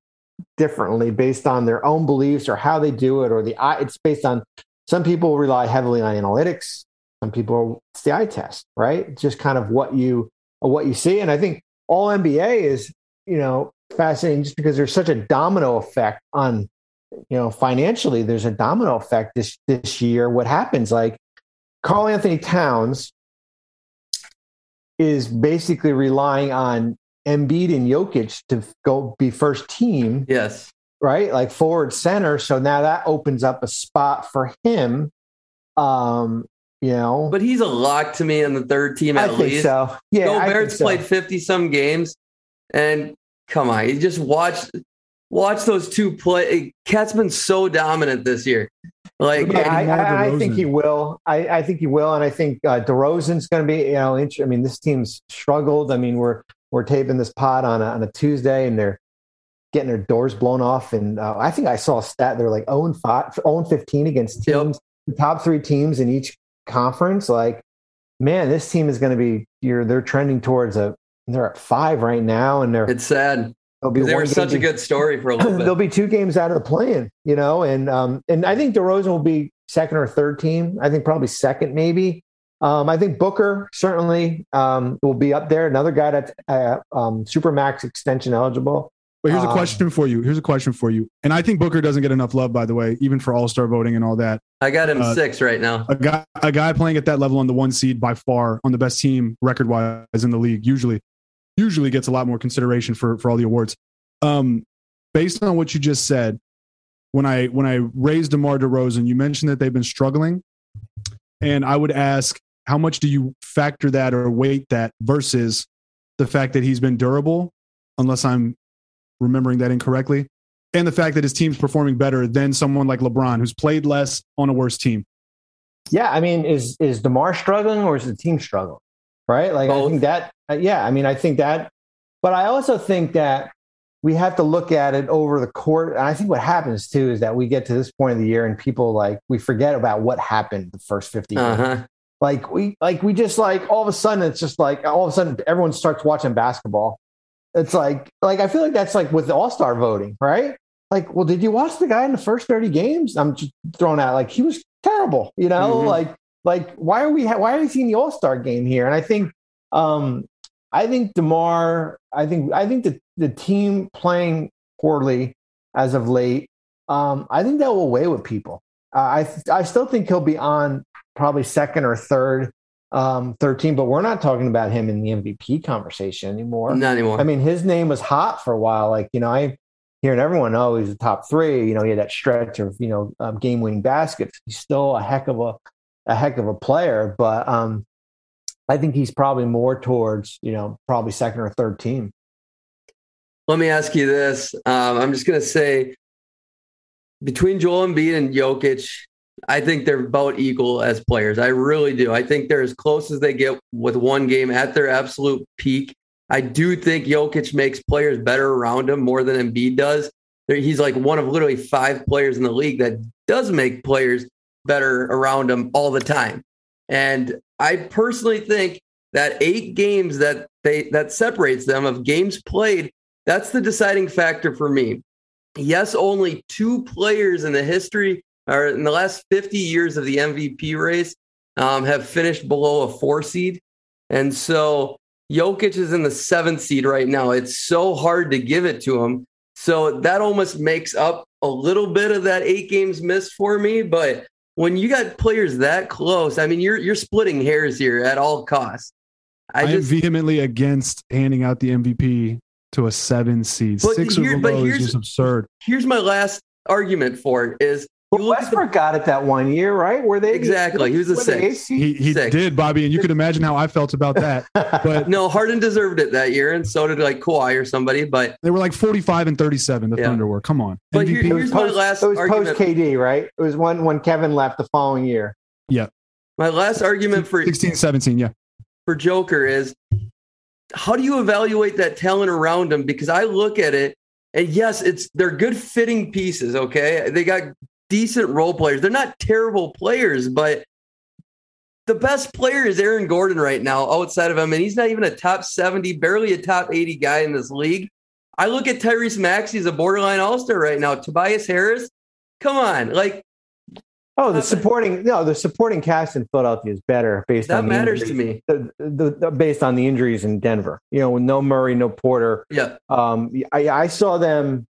differently 0.56 1.10
based 1.10 1.46
on 1.46 1.64
their 1.64 1.84
own 1.84 2.06
beliefs 2.06 2.48
or 2.48 2.56
how 2.56 2.78
they 2.78 2.90
do 2.90 3.22
it, 3.24 3.32
or 3.32 3.42
the 3.42 3.56
eye, 3.56 3.80
it's 3.80 3.98
based 3.98 4.24
on 4.24 4.42
some 4.88 5.02
people 5.02 5.38
rely 5.38 5.66
heavily 5.66 6.00
on 6.00 6.14
analytics. 6.14 6.84
Some 7.22 7.32
people 7.32 7.80
it's 7.94 8.02
the 8.02 8.12
eye 8.12 8.26
test, 8.26 8.66
right? 8.76 9.16
Just 9.16 9.38
kind 9.38 9.56
of 9.56 9.70
what 9.70 9.94
you 9.94 10.28
what 10.60 10.86
you 10.86 10.94
see. 10.94 11.20
And 11.20 11.30
I 11.30 11.38
think 11.38 11.62
all 11.88 12.08
NBA 12.08 12.60
is, 12.62 12.92
you 13.26 13.38
know, 13.38 13.72
fascinating 13.96 14.44
just 14.44 14.56
because 14.56 14.76
there's 14.76 14.92
such 14.92 15.08
a 15.08 15.14
domino 15.14 15.76
effect 15.76 16.20
on, 16.32 16.68
you 17.30 17.36
know, 17.36 17.50
financially, 17.50 18.22
there's 18.22 18.44
a 18.44 18.50
domino 18.50 18.96
effect 18.96 19.32
this 19.34 19.56
this 19.66 20.00
year. 20.02 20.28
What 20.28 20.46
happens 20.46 20.92
like 20.92 21.16
Karl-Anthony 21.86 22.38
Towns 22.38 23.12
is 24.98 25.28
basically 25.28 25.92
relying 25.92 26.52
on 26.52 26.96
Embiid 27.26 27.74
and 27.74 27.86
Jokic 27.88 28.42
to 28.48 28.62
go 28.84 29.14
be 29.18 29.30
first 29.30 29.68
team 29.68 30.24
Yes. 30.28 30.70
right? 31.00 31.32
Like 31.32 31.50
forward 31.50 31.92
center. 31.92 32.38
So 32.38 32.58
now 32.58 32.82
that 32.82 33.02
opens 33.06 33.44
up 33.44 33.62
a 33.62 33.68
spot 33.68 34.30
for 34.32 34.54
him. 34.64 35.10
Um, 35.76 36.46
you 36.80 36.92
know, 36.92 37.28
But 37.30 37.42
he's 37.42 37.60
a 37.60 37.66
lock 37.66 38.14
to 38.14 38.24
me 38.24 38.42
in 38.42 38.54
the 38.54 38.62
third 38.64 38.96
team 38.96 39.18
I 39.18 39.24
at 39.24 39.28
think 39.30 39.40
least. 39.40 39.62
so. 39.62 39.94
Yeah, 40.10 40.30
I 40.30 40.46
Gobert's 40.48 40.78
so. 40.78 40.84
played 40.84 41.02
50 41.02 41.38
some 41.40 41.70
games. 41.70 42.16
And 42.72 43.14
come 43.48 43.68
on, 43.70 43.88
you 43.88 43.98
just 43.98 44.18
watch 44.18 44.58
watch 45.30 45.64
those 45.64 45.88
two 45.88 46.16
play. 46.16 46.72
KAT's 46.84 47.12
been 47.12 47.30
so 47.30 47.68
dominant 47.68 48.24
this 48.24 48.46
year. 48.46 48.68
Like 49.18 49.50
Yeah, 49.50 49.72
I, 49.74 49.84
I, 49.84 50.26
I 50.26 50.38
think 50.38 50.54
he 50.54 50.64
will. 50.66 51.20
I, 51.24 51.48
I 51.48 51.62
think 51.62 51.80
he 51.80 51.86
will, 51.86 52.14
and 52.14 52.22
I 52.22 52.30
think 52.30 52.60
uh, 52.64 52.80
DeRozan's 52.80 53.46
going 53.46 53.66
to 53.66 53.72
be. 53.72 53.88
You 53.88 53.92
know, 53.94 54.16
int- 54.16 54.40
I 54.40 54.44
mean, 54.44 54.62
this 54.62 54.78
team's 54.78 55.22
struggled. 55.28 55.90
I 55.90 55.96
mean, 55.96 56.16
we're 56.16 56.42
we're 56.70 56.84
taping 56.84 57.16
this 57.16 57.32
pod 57.32 57.64
on 57.64 57.80
a, 57.80 57.86
on 57.86 58.02
a 58.02 58.12
Tuesday, 58.12 58.66
and 58.66 58.78
they're 58.78 59.00
getting 59.72 59.88
their 59.88 59.98
doors 59.98 60.34
blown 60.34 60.60
off. 60.60 60.92
And 60.92 61.18
uh, 61.18 61.36
I 61.38 61.50
think 61.50 61.66
I 61.66 61.76
saw 61.76 61.98
a 61.98 62.02
stat. 62.02 62.38
They're 62.38 62.50
like 62.50 62.64
0 62.64 62.86
and 62.86 62.96
5, 62.96 63.34
0 63.34 63.58
and 63.58 63.68
15 63.68 64.06
against 64.06 64.46
Yep. 64.46 64.62
teams, 64.62 64.80
the 65.06 65.14
top 65.14 65.42
three 65.42 65.60
teams 65.60 65.98
in 66.00 66.08
each 66.10 66.36
conference. 66.66 67.28
Like, 67.28 67.60
man, 68.20 68.48
this 68.50 68.70
team 68.70 68.88
is 68.88 68.98
going 68.98 69.10
to 69.10 69.16
be. 69.16 69.46
You're 69.62 69.84
they're 69.84 70.02
trending 70.02 70.40
towards 70.40 70.76
a. 70.76 70.94
They're 71.26 71.50
at 71.50 71.58
five 71.58 72.02
right 72.02 72.22
now, 72.22 72.62
and 72.62 72.74
they're 72.74 72.88
it's 72.90 73.06
sad. 73.06 73.54
They'll 73.82 73.90
be 73.90 74.00
They 74.00 74.12
one 74.14 74.22
were 74.22 74.26
such 74.26 74.52
a 74.52 74.58
good 74.58 74.78
story 74.80 75.20
for 75.20 75.30
a 75.30 75.36
little 75.36 75.52
bit. 75.56 75.58
There'll 75.60 75.74
be 75.76 75.88
two 75.88 76.06
games 76.06 76.36
out 76.36 76.50
of 76.50 76.54
the 76.56 76.60
play-in, 76.60 77.10
you 77.24 77.36
know, 77.36 77.62
and 77.62 77.88
um, 77.88 78.22
and 78.28 78.44
I 78.44 78.56
think 78.56 78.74
DeRozan 78.74 79.06
will 79.06 79.18
be 79.18 79.52
second 79.68 79.96
or 79.98 80.06
third 80.06 80.38
team. 80.38 80.78
I 80.80 80.90
think 80.90 81.04
probably 81.04 81.28
second, 81.28 81.74
maybe. 81.74 82.22
Um, 82.62 82.88
I 82.88 82.96
think 82.96 83.18
Booker 83.18 83.68
certainly 83.72 84.46
um, 84.52 84.98
will 85.02 85.14
be 85.14 85.34
up 85.34 85.48
there. 85.50 85.66
Another 85.66 85.92
guy 85.92 86.10
that's 86.10 86.32
uh, 86.48 86.78
um, 86.92 87.24
supermax 87.24 87.84
extension 87.84 88.32
eligible. 88.32 88.92
But 89.22 89.32
here's 89.32 89.44
a 89.44 89.48
Um, 89.48 89.52
question 89.52 89.90
for 89.90 90.06
you. 90.06 90.22
Here's 90.22 90.38
a 90.38 90.42
question 90.42 90.72
for 90.72 90.88
you. 90.90 91.08
And 91.22 91.32
I 91.32 91.42
think 91.42 91.58
Booker 91.58 91.80
doesn't 91.80 92.00
get 92.00 92.12
enough 92.12 92.32
love, 92.32 92.52
by 92.52 92.64
the 92.64 92.74
way, 92.74 92.96
even 93.00 93.18
for 93.18 93.34
All 93.34 93.48
Star 93.48 93.66
voting 93.66 93.96
and 93.96 94.04
all 94.04 94.16
that. 94.16 94.40
I 94.60 94.70
got 94.70 94.88
him 94.88 95.02
uh, 95.02 95.14
six 95.14 95.40
right 95.42 95.60
now. 95.60 95.84
A 95.88 95.96
guy, 95.96 96.24
a 96.42 96.52
guy 96.52 96.72
playing 96.72 96.96
at 96.96 97.04
that 97.06 97.18
level 97.18 97.38
on 97.40 97.46
the 97.46 97.52
one 97.52 97.72
seed 97.72 98.00
by 98.00 98.14
far 98.14 98.60
on 98.62 98.72
the 98.72 98.78
best 98.78 99.00
team 99.00 99.36
record 99.42 99.68
wise 99.68 100.06
in 100.22 100.30
the 100.30 100.38
league 100.38 100.64
usually, 100.64 101.00
usually 101.56 101.90
gets 101.90 102.06
a 102.06 102.10
lot 102.10 102.26
more 102.26 102.38
consideration 102.38 102.94
for 102.94 103.18
for 103.18 103.30
all 103.30 103.36
the 103.36 103.44
awards. 103.44 103.76
Um, 104.22 104.64
based 105.14 105.42
on 105.42 105.56
what 105.56 105.74
you 105.74 105.80
just 105.80 106.06
said, 106.06 106.38
when 107.12 107.26
I 107.26 107.46
when 107.46 107.66
I 107.66 107.80
raised 107.94 108.32
DeMar 108.32 108.58
DeRozan, 108.58 109.06
you 109.06 109.14
mentioned 109.14 109.48
that 109.50 109.58
they've 109.58 109.72
been 109.72 109.82
struggling, 109.82 110.42
and 111.40 111.64
I 111.64 111.76
would 111.76 111.92
ask, 111.92 112.38
how 112.66 112.78
much 112.78 113.00
do 113.00 113.08
you 113.08 113.34
factor 113.42 113.90
that 113.90 114.14
or 114.14 114.30
weight 114.30 114.68
that 114.70 114.92
versus 115.00 115.66
the 116.18 116.26
fact 116.26 116.52
that 116.54 116.62
he's 116.62 116.80
been 116.80 116.96
durable, 116.96 117.52
unless 117.98 118.24
I'm 118.24 118.56
remembering 119.20 119.58
that 119.58 119.70
incorrectly, 119.70 120.26
and 120.74 120.86
the 120.86 120.92
fact 120.92 121.14
that 121.14 121.24
his 121.24 121.32
team's 121.32 121.56
performing 121.56 121.96
better 121.96 122.26
than 122.26 122.52
someone 122.52 122.86
like 122.86 123.00
LeBron, 123.00 123.38
who's 123.38 123.54
played 123.54 123.86
less 123.86 124.22
on 124.36 124.48
a 124.48 124.52
worse 124.52 124.76
team. 124.76 125.04
Yeah, 125.90 126.10
I 126.10 126.20
mean, 126.20 126.44
is 126.44 126.76
is 126.80 127.00
Demar 127.00 127.32
struggling 127.34 127.80
or 127.80 127.96
is 127.96 128.06
the 128.06 128.16
team 128.16 128.40
struggling? 128.40 128.78
Right? 129.28 129.52
Like 129.52 129.70
I 129.70 129.88
think 129.88 130.00
that. 130.02 130.30
uh, 130.50 130.54
yeah, 130.54 130.84
I 130.84 130.90
mean, 130.90 131.06
I 131.06 131.14
think 131.14 131.38
that. 131.38 131.70
But 132.22 132.32
I 132.32 132.46
also 132.46 132.78
think 132.78 133.12
that 133.12 133.50
we 134.02 134.14
have 134.14 134.36
to 134.36 134.42
look 134.42 134.70
at 134.72 134.94
it 134.94 135.08
over 135.08 135.40
the 135.40 135.46
court. 135.48 135.90
And 135.92 136.00
I 136.00 136.14
think 136.14 136.30
what 136.30 136.40
happens 136.40 136.88
too 136.88 137.10
is 137.10 137.20
that 137.20 137.34
we 137.34 137.48
get 137.48 137.66
to 137.66 137.74
this 137.74 137.90
point 137.90 138.12
of 138.12 138.18
the 138.18 138.26
year 138.26 138.46
and 138.46 138.56
people 138.56 138.92
like 138.92 139.18
we 139.28 139.38
forget 139.38 139.74
about 139.74 140.00
what 140.02 140.18
happened 140.18 140.70
the 140.72 140.78
first 140.78 141.10
fifty. 141.12 141.36
Uh 141.36 141.56
games. 141.56 141.80
huh. 141.80 141.86
like 142.20 142.50
we 142.50 142.76
like 142.80 143.02
we 143.02 143.12
just 143.12 143.36
like 143.38 143.68
all 143.70 143.82
of 143.82 143.88
a 143.88 143.92
sudden 143.92 144.22
it's 144.22 144.38
just 144.40 144.58
like 144.58 144.84
all 144.86 145.04
of 145.04 145.08
a 145.10 145.12
sudden 145.12 145.36
everyone 145.46 145.72
starts 145.72 146.04
watching 146.04 146.34
basketball 146.34 146.98
it's 147.54 147.74
like 147.74 148.08
like 148.22 148.38
i 148.40 148.48
feel 148.48 148.62
like 148.62 148.72
that's 148.72 148.94
like 148.94 149.10
with 149.12 149.26
the 149.26 149.34
all-star 149.34 149.74
voting 149.74 150.16
right 150.20 150.56
like 150.90 151.12
well 151.14 151.24
did 151.24 151.42
you 151.42 151.50
watch 151.50 151.78
the 151.78 151.86
guy 151.86 152.04
in 152.04 152.12
the 152.12 152.18
first 152.18 152.46
30 152.46 152.68
games 152.70 153.16
i'm 153.16 153.34
just 153.34 153.52
throwing 153.76 153.98
out 154.00 154.14
like 154.14 154.30
he 154.30 154.40
was 154.42 154.62
terrible 154.82 155.32
you 155.36 155.48
know 155.48 155.74
Mhm. 155.76 155.86
like 155.86 156.14
like 156.46 156.72
why 156.76 157.02
are 157.02 157.10
we 157.10 157.26
ha- 157.26 157.36
why 157.36 157.56
are 157.56 157.60
we 157.60 157.68
seeing 157.68 157.88
the 157.88 157.96
all-star 157.96 158.38
game 158.38 158.64
here? 158.64 158.86
And 158.86 158.94
i 158.94 159.02
think 159.02 159.32
um 159.72 160.24
i 160.72 160.86
think 160.86 161.12
demar 161.14 161.98
i 162.12 162.24
think 162.24 162.52
i 162.52 162.66
think 162.66 162.84
the, 162.84 162.98
the 163.16 163.28
team 163.28 163.90
playing 163.92 164.50
poorly 164.80 165.34
as 165.74 165.92
of 165.92 166.08
late 166.08 166.48
um 166.88 167.26
i 167.30 167.42
think 167.42 167.58
that 167.58 167.74
will 167.74 167.90
weigh 167.90 168.06
with 168.06 168.24
people. 168.24 168.62
Uh, 168.94 169.00
i 169.00 169.28
i 169.52 169.62
still 169.64 169.86
think 169.86 170.06
he'll 170.08 170.20
be 170.20 170.38
on 170.38 170.84
probably 171.16 171.42
second 171.42 171.84
or 171.84 171.96
third 171.96 172.50
um 172.92 173.34
13 173.40 173.74
but 173.74 173.86
we're 173.86 174.00
not 174.00 174.22
talking 174.22 174.46
about 174.46 174.70
him 174.70 174.88
in 174.88 175.02
the 175.02 175.10
mvp 175.10 175.64
conversation 175.64 176.30
anymore. 176.30 176.74
Not 176.76 176.92
anymore. 176.92 177.20
i 177.20 177.24
mean 177.24 177.40
his 177.40 177.64
name 177.64 177.88
was 177.88 178.00
hot 178.00 178.44
for 178.44 178.52
a 178.54 178.58
while. 178.58 178.88
Like 178.90 179.08
you 179.12 179.18
know 179.20 179.30
i 179.30 179.58
hearing 180.02 180.20
everyone 180.20 180.54
oh 180.54 180.76
he's 180.76 180.90
the 180.90 180.94
top 180.94 181.28
three. 181.28 181.66
You 181.66 181.74
know 181.74 181.82
he 181.82 181.90
had 181.90 181.98
that 181.98 182.12
stretch 182.12 182.60
of 182.60 182.76
you 182.78 182.88
know 182.88 183.12
um, 183.18 183.38
game 183.38 183.60
winning 183.60 183.82
baskets. 183.82 184.40
He's 184.46 184.56
still 184.56 184.96
a 184.96 185.02
heck 185.02 185.26
of 185.26 185.40
a 185.40 185.54
a 186.06 186.14
heck 186.14 186.38
of 186.38 186.46
a 186.46 186.54
player 186.54 187.14
but 187.18 187.48
um 187.48 187.84
i 188.68 188.76
think 188.76 188.94
he's 188.94 189.10
probably 189.10 189.44
more 189.44 189.80
towards 189.80 190.38
you 190.42 190.52
know 190.52 190.78
probably 190.86 191.12
second 191.12 191.40
or 191.40 191.50
third 191.50 191.78
team 191.78 192.10
Let 193.48 193.60
me 193.60 193.68
ask 193.68 193.94
you 193.94 194.06
this. 194.06 194.54
Um, 194.66 194.98
I'm 194.98 195.12
just 195.12 195.24
going 195.24 195.38
to 195.38 195.46
say 195.46 195.94
between 197.22 197.60
Joel 197.60 197.86
Embiid 197.86 198.18
and 198.18 198.34
Jokic, 198.34 198.90
I 199.48 199.60
think 199.60 199.84
they're 199.84 200.04
about 200.04 200.38
equal 200.40 200.82
as 200.82 201.04
players. 201.04 201.38
I 201.38 201.48
really 201.48 201.94
do. 201.94 202.12
I 202.12 202.24
think 202.24 202.48
they're 202.48 202.62
as 202.62 202.74
close 202.74 203.10
as 203.12 203.20
they 203.20 203.32
get 203.34 203.60
with 203.72 203.94
one 203.94 204.26
game 204.26 204.50
at 204.50 204.74
their 204.74 204.88
absolute 204.88 205.44
peak. 205.58 205.94
I 206.28 206.40
do 206.40 206.74
think 206.74 207.06
Jokic 207.06 207.54
makes 207.54 207.80
players 207.82 208.18
better 208.18 208.48
around 208.48 208.90
him 208.90 209.00
more 209.00 209.22
than 209.22 209.36
Embiid 209.36 209.76
does. 209.76 210.10
He's 210.48 210.80
like 210.80 210.96
one 210.96 211.20
of 211.20 211.28
literally 211.28 211.56
five 211.56 212.04
players 212.06 212.36
in 212.36 212.42
the 212.42 212.52
league 212.52 212.80
that 212.80 212.98
does 213.28 213.52
make 213.52 213.84
players 213.84 214.26
better 214.66 215.04
around 215.04 215.50
him 215.50 215.70
all 215.72 215.90
the 215.90 216.00
time. 216.00 216.42
And 216.88 217.40
I 217.58 217.76
personally 217.76 218.40
think 218.40 218.80
that 219.12 219.42
eight 219.42 219.74
games 219.74 220.18
that 220.18 220.46
they 220.62 220.90
that 220.90 221.12
separates 221.12 221.66
them 221.66 221.86
of 221.86 222.04
games 222.04 222.42
played, 222.42 222.92
that's 223.24 223.50
the 223.50 223.60
deciding 223.60 224.08
factor 224.08 224.54
for 224.54 224.68
me. 224.68 225.02
Yes, 225.56 225.94
only 225.94 226.44
two 226.48 226.84
players 226.84 227.44
in 227.44 227.52
the 227.52 227.62
history 227.62 228.22
or 228.46 228.68
in 228.68 228.84
the 228.84 228.90
last 228.90 229.24
50 229.30 229.58
years 229.58 229.96
of 229.96 230.04
the 230.04 230.18
MVP 230.18 230.78
race 230.78 231.14
um, 231.56 231.84
have 231.84 232.06
finished 232.06 232.46
below 232.46 232.82
a 232.82 232.92
four 232.98 233.22
seed. 233.22 233.60
And 234.10 234.32
so 234.32 234.96
Jokic 235.32 235.76
is 235.76 235.92
in 235.92 236.02
the 236.02 236.10
seventh 236.10 236.60
seed 236.60 236.84
right 236.84 237.08
now. 237.08 237.30
It's 237.30 237.58
so 237.58 237.94
hard 237.94 238.30
to 238.30 238.38
give 238.38 238.64
it 238.64 238.82
to 238.82 239.02
him. 239.02 239.24
So 239.56 240.00
that 240.00 240.20
almost 240.20 240.60
makes 240.60 240.94
up 240.94 241.24
a 241.42 241.48
little 241.48 241.92
bit 241.92 242.12
of 242.12 242.24
that 242.24 242.42
eight 242.42 242.70
games 242.70 243.02
missed 243.02 243.32
for 243.32 243.58
me. 243.58 243.82
But 243.82 244.26
when 244.56 244.76
you 244.76 244.88
got 244.88 245.16
players 245.18 245.58
that 245.58 245.88
close, 245.88 246.38
I 246.38 246.46
mean, 246.46 246.60
you're 246.60 246.78
you're 246.78 246.94
splitting 246.96 247.40
hairs 247.40 247.78
here 247.78 248.02
at 248.02 248.18
all 248.18 248.44
costs. 248.44 248.92
I, 249.54 249.62
I 249.62 249.64
am 249.70 249.82
vehemently 249.82 250.40
against 250.40 251.04
handing 251.10 251.44
out 251.44 251.60
the 251.60 251.70
MVP 251.70 252.38
to 252.72 252.86
a 252.88 252.92
seven 252.92 253.44
seed. 253.44 253.80
Six 253.80 254.16
here- 254.16 254.36
or 254.36 254.40
below 254.40 254.64
is 254.64 254.78
just 254.78 254.94
absurd. 254.96 255.46
here's 255.62 255.86
my 255.86 255.98
last 255.98 256.40
argument 256.68 257.18
for 257.18 257.44
it 257.44 257.56
is 257.60 257.86
Well, 258.18 258.24
you 258.24 258.28
look 258.30 258.38
at 258.38 258.50
the- 258.50 258.56
Westbrook 258.56 258.72
got 258.72 258.94
it 258.94 259.04
that 259.04 259.22
one 259.24 259.52
year, 259.52 259.74
right? 259.74 260.02
Where 260.04 260.18
they 260.20 260.34
Exactly. 260.34 260.90
He 260.92 260.98
was 260.98 261.08
a 261.10 261.14
were 261.14 261.24
they 261.24 261.50
six. 261.52 261.66
He 261.66 261.92
he 261.94 262.12
Six. 262.12 262.30
did, 262.30 262.56
Bobby, 262.56 262.84
and 262.84 262.92
you 262.92 262.98
can 263.00 263.10
imagine 263.10 263.42
how 263.42 263.56
I 263.56 263.66
felt 263.66 263.94
about 263.94 264.14
that. 264.16 264.46
But 264.54 265.08
no, 265.08 265.28
Harden 265.28 265.58
deserved 265.58 266.00
it 266.00 266.12
that 266.12 266.32
year, 266.32 266.52
and 266.52 266.66
so 266.66 266.86
did 266.86 266.98
like 266.98 267.20
Kawhi 267.20 267.60
or 267.60 267.64
somebody. 267.64 268.04
But 268.04 268.36
they 268.42 268.50
were 268.50 268.58
like 268.58 268.72
45 268.72 269.26
and 269.28 269.38
37. 269.38 269.90
The 269.90 269.96
Yeah. 269.96 270.04
Thunder 270.06 270.26
were. 270.26 270.40
Come 270.40 270.60
on, 270.60 270.78
But 270.92 271.06
MVP. 271.06 271.22
here- 271.22 271.38
It 271.38 271.42
was 271.42 271.52
my 271.52 271.60
post, 271.62 271.74
last 271.76 272.02
it 272.02 272.06
was 272.08 272.18
argument. 272.18 272.56
post 272.56 272.60
KD, 272.60 272.96
right? 273.00 273.24
It 273.24 273.42
was 273.42 273.56
when 273.56 273.84
when 273.84 274.00
Kevin 274.00 274.34
left 274.34 274.58
the 274.58 274.64
following 274.72 275.04
year. 275.04 275.36
Yeah. 275.68 275.86
My 276.38 276.48
last 276.50 276.82
argument 276.82 277.26
for 277.26 277.42
16, 277.44 277.74
17. 277.76 278.18
Yeah, 278.18 278.28
for 278.84 278.94
Joker 278.94 279.46
is 279.46 279.74
how 280.74 280.96
do 280.96 281.02
you 281.02 281.20
evaluate 281.20 281.76
that 281.78 281.96
talent 281.96 282.30
around 282.30 282.72
him? 282.72 282.82
Because 282.82 283.08
I 283.08 283.22
look 283.24 283.58
at 283.58 283.72
it, 283.74 283.96
and 284.34 284.48
yes, 284.48 284.82
it's 284.82 285.08
they're 285.14 285.30
good 285.30 285.56
fitting 285.56 286.12
pieces. 286.12 286.54
Okay, 286.54 287.08
they 287.10 287.24
got 287.24 287.42
decent 287.88 288.28
role 288.28 288.54
players. 288.54 288.80
They're 288.80 288.90
not 288.90 289.18
terrible 289.18 289.72
players, 289.72 290.28
but 290.28 290.64
the 291.86 291.94
best 291.94 292.34
player 292.34 292.64
is 292.64 292.80
Aaron 292.80 293.06
Gordon 293.06 293.38
right 293.38 293.62
now. 293.62 293.90
Outside 293.90 294.30
of 294.30 294.38
him, 294.38 294.52
and 294.52 294.60
he's 294.62 294.76
not 294.76 294.88
even 294.90 295.04
a 295.04 295.14
top 295.14 295.44
seventy, 295.44 295.96
barely 295.96 296.32
a 296.32 296.42
top 296.42 296.72
eighty 296.72 296.96
guy 296.96 297.20
in 297.20 297.32
this 297.32 297.50
league. 297.50 297.88
I 298.38 298.46
look 298.46 298.66
at 298.66 298.80
Tyrese 298.80 299.18
Maxey 299.18 299.58
as 299.58 299.66
a 299.66 299.72
borderline 299.72 300.20
all 300.20 300.38
star 300.38 300.58
right 300.58 300.78
now. 300.80 300.94
Tobias 300.96 301.46
Harris, 301.46 301.88
come 302.40 302.56
on, 302.56 302.92
like 302.92 303.22
Oh, 304.18 304.32
the 304.32 304.40
supporting 304.40 305.02
no, 305.04 305.24
the 305.24 305.34
supporting 305.34 305.82
cast 305.82 306.16
in 306.16 306.26
Philadelphia 306.32 306.72
is 306.72 306.80
better 306.88 307.22
based 307.28 307.48
that 307.48 307.58
on 307.58 307.64
the 307.64 307.68
matters 307.68 308.00
to 308.02 308.08
injuries- 308.10 308.34
me. 308.34 308.42
The, 308.48 308.70
the, 308.78 309.10
the- 309.10 309.30
based 309.30 309.62
on 309.62 309.74
the 309.74 309.86
injuries 309.86 310.24
in 310.24 310.40
Denver. 310.40 310.80
You 310.90 311.00
know, 311.00 311.10
with 311.10 311.22
no 311.22 311.42
Murray, 311.42 311.74
no 311.74 311.90
Porter. 311.90 312.46
Yeah, 312.50 312.78
Um, 312.88 313.30
I, 313.52 313.68
I 313.68 313.86
saw 313.88 314.16
them 314.16 314.66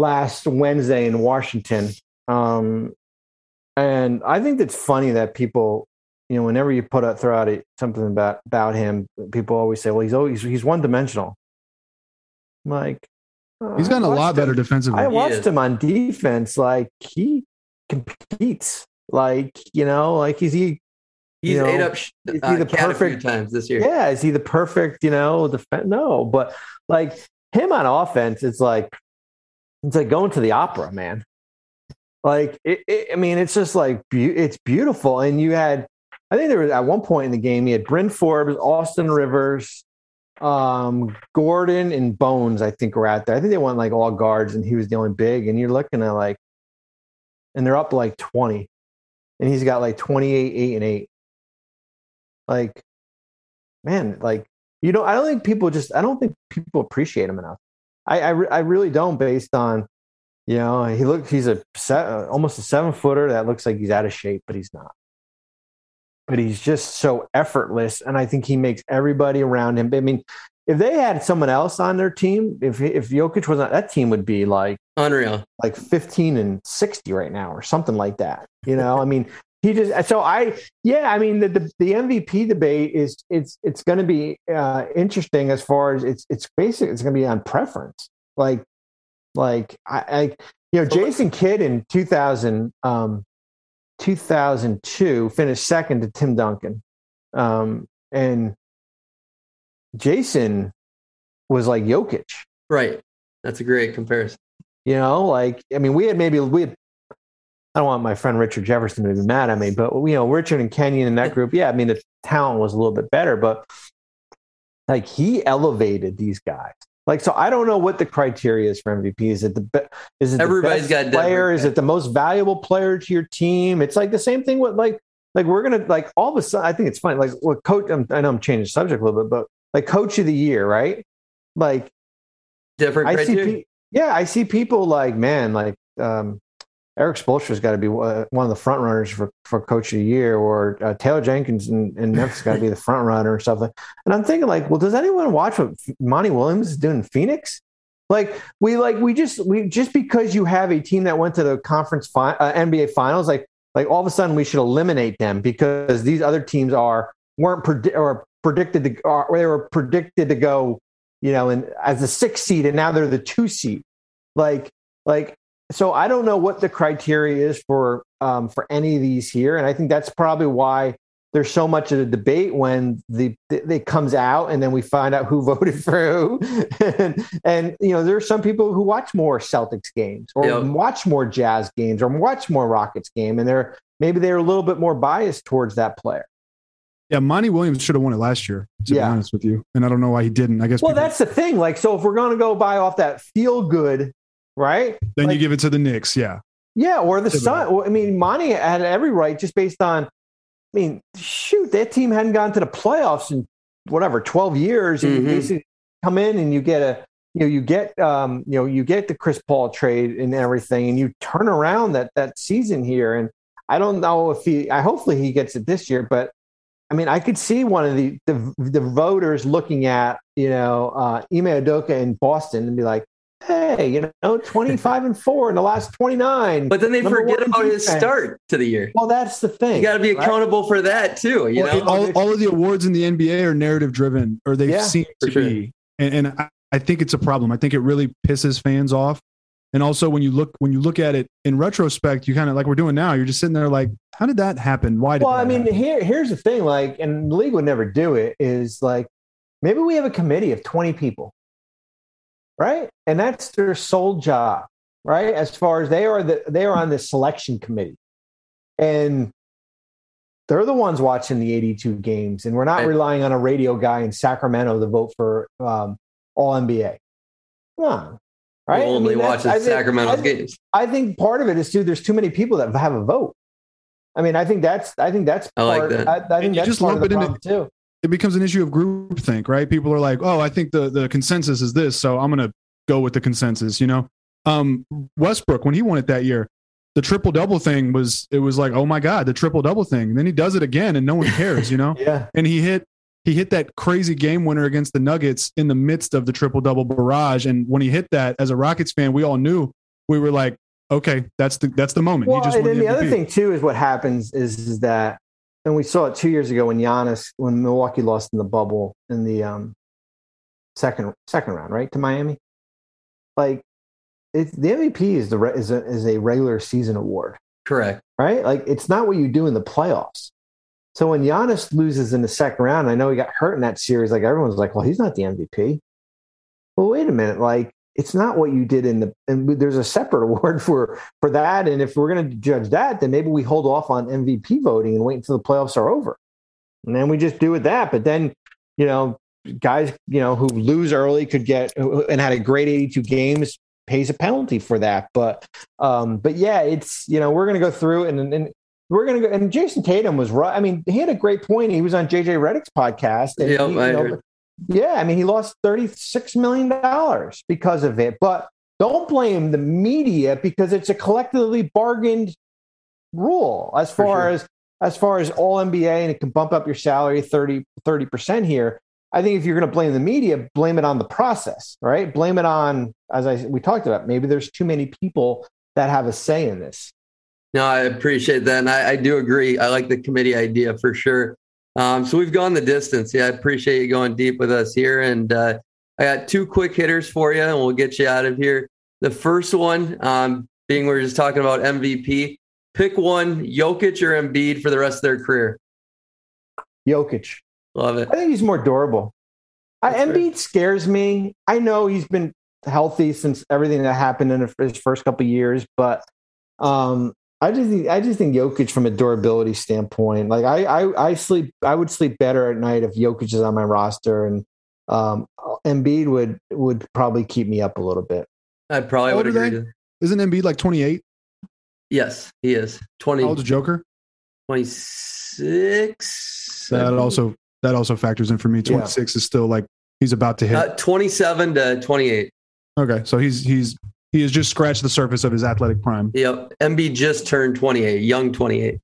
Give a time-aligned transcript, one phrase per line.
[0.00, 1.90] last Wednesday in Washington,
[2.28, 2.92] um,
[3.76, 5.86] and I think it's funny that people,
[6.28, 7.48] you know, whenever you put out throw out
[7.78, 11.34] something about about him, people always say, "Well, he's always he's one dimensional."
[12.64, 12.98] Like,
[13.76, 14.56] He's gotten a lot better him.
[14.56, 15.00] defensively.
[15.00, 16.56] I watched him on defense.
[16.56, 17.44] Like he
[17.88, 18.86] competes.
[19.12, 20.80] Like you know, like he's he.
[21.42, 23.50] He's You know, ate up sh- is he uh, the cat a few perfect- times
[23.52, 23.80] this year.
[23.80, 25.02] Yeah, is he the perfect?
[25.02, 25.86] You know, defense?
[25.86, 26.54] No, but
[26.88, 27.12] like
[27.52, 28.94] him on offense, it's like
[29.82, 31.24] it's like going to the opera, man.
[32.22, 35.20] Like it, it, I mean, it's just like beau- it's beautiful.
[35.20, 35.86] And you had,
[36.30, 39.10] I think there was at one point in the game, you had Bryn Forbes, Austin
[39.10, 39.84] Rivers,
[40.40, 42.62] um, Gordon, and Bones.
[42.62, 43.36] I think were out there.
[43.36, 45.48] I think they went like all guards, and he was the only big.
[45.48, 46.36] And you're looking at like,
[47.54, 48.68] and they're up like twenty,
[49.40, 51.08] and he's got like twenty eight, eight, and eight.
[52.46, 52.80] Like,
[53.82, 54.46] man, like
[54.82, 57.58] you know, I don't think people just, I don't think people appreciate him enough.
[58.10, 59.86] I, I, re- I really don't, based on,
[60.46, 63.78] you know, he looks, he's a se- uh, almost a seven footer that looks like
[63.78, 64.92] he's out of shape, but he's not.
[66.26, 69.92] But he's just so effortless, and I think he makes everybody around him.
[69.94, 70.22] I mean,
[70.66, 74.10] if they had someone else on their team, if if Jokic was not, that team,
[74.10, 75.42] would be like Unreal.
[75.62, 79.26] like 15 and 60 right now or something like that you know i mean
[79.62, 83.82] he just so i yeah i mean the the, the mvp debate is it's it's
[83.82, 87.26] going to be uh interesting as far as it's it's basic it's going to be
[87.26, 88.62] on preference like
[89.34, 90.22] like i, I
[90.72, 93.24] you know jason kidd in 2000 um
[93.98, 96.82] 2002 finished second to tim duncan
[97.34, 98.54] um and
[99.96, 100.72] jason
[101.48, 102.24] was like jokic
[102.70, 103.00] Right.
[103.42, 104.38] That's a great comparison.
[104.84, 106.74] you know, like I mean, we had maybe we had.
[107.74, 110.26] I don't want my friend Richard Jefferson to be mad at me, but you know,
[110.26, 113.10] Richard and Kenyon in that group, yeah, I mean, the talent was a little bit
[113.10, 113.64] better, but
[114.88, 116.72] like he elevated these guys.
[117.06, 119.30] Like, so I don't know what the criteria is for MVP.
[119.30, 119.80] Is it the be-
[120.20, 121.52] is it Everybody's got player?
[121.52, 123.82] Is it the most valuable player to your team?
[123.82, 125.00] It's like the same thing with like
[125.34, 126.66] like we're gonna like all of a sudden.
[126.66, 127.18] I think it's funny.
[127.18, 127.90] Like what coach?
[127.90, 130.34] I'm, I know I'm changing the subject a little bit, but like coach of the
[130.34, 131.04] year, right?
[131.56, 131.90] Like
[132.78, 133.56] Different I see, criteria.
[133.58, 136.40] pe- yeah, I see people like, man, like um,
[136.98, 140.04] Erik Spoelstra's got to be one of the front runners for, for coach of the
[140.04, 143.40] year, or uh, Taylor Jenkins in, in Memphis got to be the front runner or
[143.40, 143.70] something.
[144.04, 147.62] And I'm thinking, like, well, does anyone watch what Monty Williams is doing in Phoenix?
[148.08, 151.44] Like, we like we just we just because you have a team that went to
[151.44, 155.16] the conference fi- uh, NBA finals, like like all of a sudden we should eliminate
[155.18, 160.28] them because these other teams are weren't predi- or predicted to or they were predicted
[160.28, 160.80] to go
[161.20, 163.82] you know, and as the sixth seed, and now they're the two seed.
[164.34, 164.70] Like,
[165.04, 165.34] like,
[165.70, 169.56] so I don't know what the criteria is for um, for any of these here,
[169.56, 170.96] and I think that's probably why
[171.32, 174.82] there's so much of a debate when the, the it comes out, and then we
[174.82, 176.40] find out who voted for who,
[176.98, 180.62] and, and you know, there are some people who watch more Celtics games, or Yep.
[180.64, 184.62] watch more Jazz games, or watch more Rockets game, and they're maybe they're a little
[184.64, 186.24] bit more biased towards that player.
[187.10, 189.06] Yeah, Monty Williams should have won it last year, to Yeah.
[189.08, 189.64] be honest with you.
[189.74, 190.60] And I don't know why he didn't.
[190.62, 191.58] I guess Well, people- that's the thing.
[191.58, 194.12] Like, so if we're going to go buy off that feel good,
[194.56, 194.98] right?
[195.16, 196.16] then you give it to the Knicks.
[196.16, 196.40] Yeah.
[196.74, 197.82] Yeah, or the Sun.
[197.84, 200.04] I mean, Monty had every right just based on.
[200.04, 200.08] I
[200.72, 203.44] mean, shoot, that team hadn't gone to the playoffs in
[203.88, 205.16] whatever twelve years, and Mhm.
[205.16, 205.66] you basically
[206.04, 209.08] come in and you get a, you know, you get, um, you know, you get
[209.08, 213.14] the Chris Paul trade and everything, and you turn around that that season here.
[213.16, 213.30] And
[213.68, 214.70] I don't know if he.
[214.70, 216.30] I hopefully he gets it this year, but
[216.88, 220.90] I mean, I could see one of the the, the voters looking at you know
[220.90, 223.04] uh, Ime Udoka in Boston and be like,
[223.46, 226.68] hey, you know, twenty five and four in the last twenty nine.
[226.68, 228.92] But then they Number forget one about his start to the year.
[228.94, 229.76] Well, that's the thing.
[229.76, 230.22] You got to be right?
[230.24, 231.48] accountable for that too.
[231.48, 234.56] You Well, know, all, all of the awards in the NBA are narrative driven, or
[234.56, 235.42] they Yeah, seem to sure.
[235.42, 235.72] be.
[235.98, 237.52] And, and I, I think it's a problem.
[237.52, 239.20] I think it really pisses fans off.
[239.72, 242.56] And also, when you look when you look at it in retrospect, you kind of
[242.56, 243.12] like we're doing now.
[243.12, 245.00] You're just sitting there like, how did that happen?
[245.00, 245.24] Why did?
[245.24, 245.74] Well, that I mean, happen?
[245.74, 246.64] here here's the thing.
[246.64, 248.34] Like, and the league would never do it.
[248.40, 249.06] Is like
[249.62, 251.32] maybe we have a committee of twenty people,
[252.60, 252.88] right?
[253.08, 254.66] And that's their sole job,
[255.04, 255.34] right?
[255.34, 257.96] As far as they are the they are on the selection committee,
[258.78, 259.30] and
[260.46, 262.88] they're the ones watching the 82 games, and we're not Right.
[262.88, 265.96] relying on a radio guy in Sacramento to vote for um,
[266.34, 266.96] All NBA.
[267.78, 268.18] Come on,
[268.68, 268.80] right?
[268.84, 270.56] We'll I only mean, watch I the think- Sacramento's I think- games.
[270.72, 271.82] I think part of it is too.
[271.84, 273.34] There's too many people that have a vote.
[274.16, 274.92] I mean, I think that's.
[274.98, 275.48] I think that's.
[275.56, 276.08] I like part, that.
[276.08, 277.68] I, I think that's just part of lump the it into- too.
[278.02, 279.68] It becomes an issue of groupthink, right?
[279.68, 282.52] People are like, oh, I think the the consensus is this, so I'm gonna
[282.88, 283.80] go with the consensus.
[283.80, 284.08] You know,
[284.46, 284.86] um,
[285.16, 286.48] Westbrook when he won it that year,
[286.94, 290.10] the triple double thing was it was like, oh my god, the triple double thing.
[290.10, 291.70] And then he does it again, and no one cares.
[291.70, 292.84] You know, Yeah, and he hit
[293.24, 296.60] he hit that crazy game winner against the Nuggets in the midst of the triple
[296.60, 297.46] double barrage.
[297.46, 299.70] And when he hit that, as a Rockets fan, we all knew
[300.08, 300.56] we were like,
[300.90, 302.30] okay, that's the that's the moment.
[302.30, 304.80] Well, he just and then the the other thing too is what happens is, is
[304.80, 305.18] that,
[305.64, 308.94] and we saw it two years ago when Giannis, when Milwaukee lost in the bubble
[309.08, 309.74] in the um,
[310.76, 312.38] second second round, right to Miami.
[313.36, 313.62] like
[314.32, 318.00] it's the MVP is the re- is a, is a regular season award, Correct.
[318.18, 318.44] right?
[318.44, 320.30] Like it's not what you do in the playoffs.
[320.94, 323.78] So when Giannis loses in the second round, I know he got hurt in that
[323.78, 324.10] series.
[324.10, 325.78] Like everyone's like, well, he's not the MVP.
[326.76, 327.38] Well, wait a minute.
[327.40, 331.30] Like it's not what you did in the and there's a separate award for for
[331.30, 331.68] that.
[331.68, 334.96] And if we're going to judge that, then maybe we hold off on MVP voting
[334.96, 336.16] and wait until the playoffs are over,
[336.86, 337.90] and then we just do it that.
[337.90, 338.32] But then
[338.76, 339.18] you know,
[339.58, 344.08] guys, you know, who lose early could get and had a great 82 games pays
[344.08, 345.10] a penalty for that.
[345.12, 345.44] But
[345.78, 348.50] um, but yeah, it's you know we're going to go through and and
[348.88, 349.34] we're going to go.
[349.34, 350.56] And Jayson Tatum was right.
[350.56, 351.70] I mean, he had a great point.
[351.72, 353.32] He was on JJ Redick's podcast.
[353.38, 354.20] And Yep, he, you I know.
[354.68, 358.18] Yeah, I mean, he lost thirty six million dollars because of it.
[358.20, 358.48] But
[358.78, 362.34] don't blame the media because it's a collectively bargained
[363.12, 364.28] rule as far sure.
[364.30, 364.48] as
[364.80, 367.64] as far as all NBA and it can bump up your salary 30
[368.06, 368.80] percent here.
[369.12, 372.12] I think if you're going to blame the media, blame it on the process, right?
[372.12, 376.06] Blame it on, as I we talked about, maybe there's too many people that have
[376.06, 376.92] a say in this.
[377.52, 378.58] No, I appreciate that.
[378.60, 379.58] And I, I do agree.
[379.58, 381.36] I like the committee idea for sure.
[381.76, 383.14] Um, so we've gone the distance.
[383.14, 385.02] Yeah, I appreciate you going deep with us here.
[385.02, 385.58] And uh,
[385.98, 388.68] I got two quick hitters for you, and we'll get you out of here.
[389.00, 392.36] The first one, um, being we are just talking about MVP,
[392.74, 395.58] pick one, Jokic or Embiid for the rest of their career.
[396.88, 397.36] Jokic.
[397.74, 398.08] Love it.
[398.10, 399.12] I think he's more durable.
[399.82, 399.94] I.
[399.94, 401.34] Embiid scares me.
[401.46, 402.32] I know he's been
[402.66, 406.02] healthy since everything that happened in his first couple of years, but
[406.58, 411.08] um, I just think, I just think Jokic from a durability standpoint, like I, I
[411.08, 414.44] I sleep I would sleep better at night if Jokic is on my roster, and
[414.88, 415.26] um,
[415.64, 418.26] Embiid would would probably keep me up a little bit.
[418.68, 419.50] I probably would agree.
[419.50, 419.64] To,
[420.02, 421.00] Isn't Embiid like 28?
[421.90, 423.82] yes, he is 20, How old is Joker?
[424.48, 426.68] 26.
[426.70, 428.58] That also that also factors in for me.
[428.58, 428.72] Yeah.
[428.72, 429.64] 26 is still like
[429.98, 430.56] he's about to hit.
[430.56, 432.30] Uh, 27 to 28.
[432.78, 433.76] okay, so he's he's
[434.12, 436.10] he has just scratched the surface of his athletic prime.
[436.14, 436.54] Yep.
[436.60, 438.78] MB just turned 28, young 28.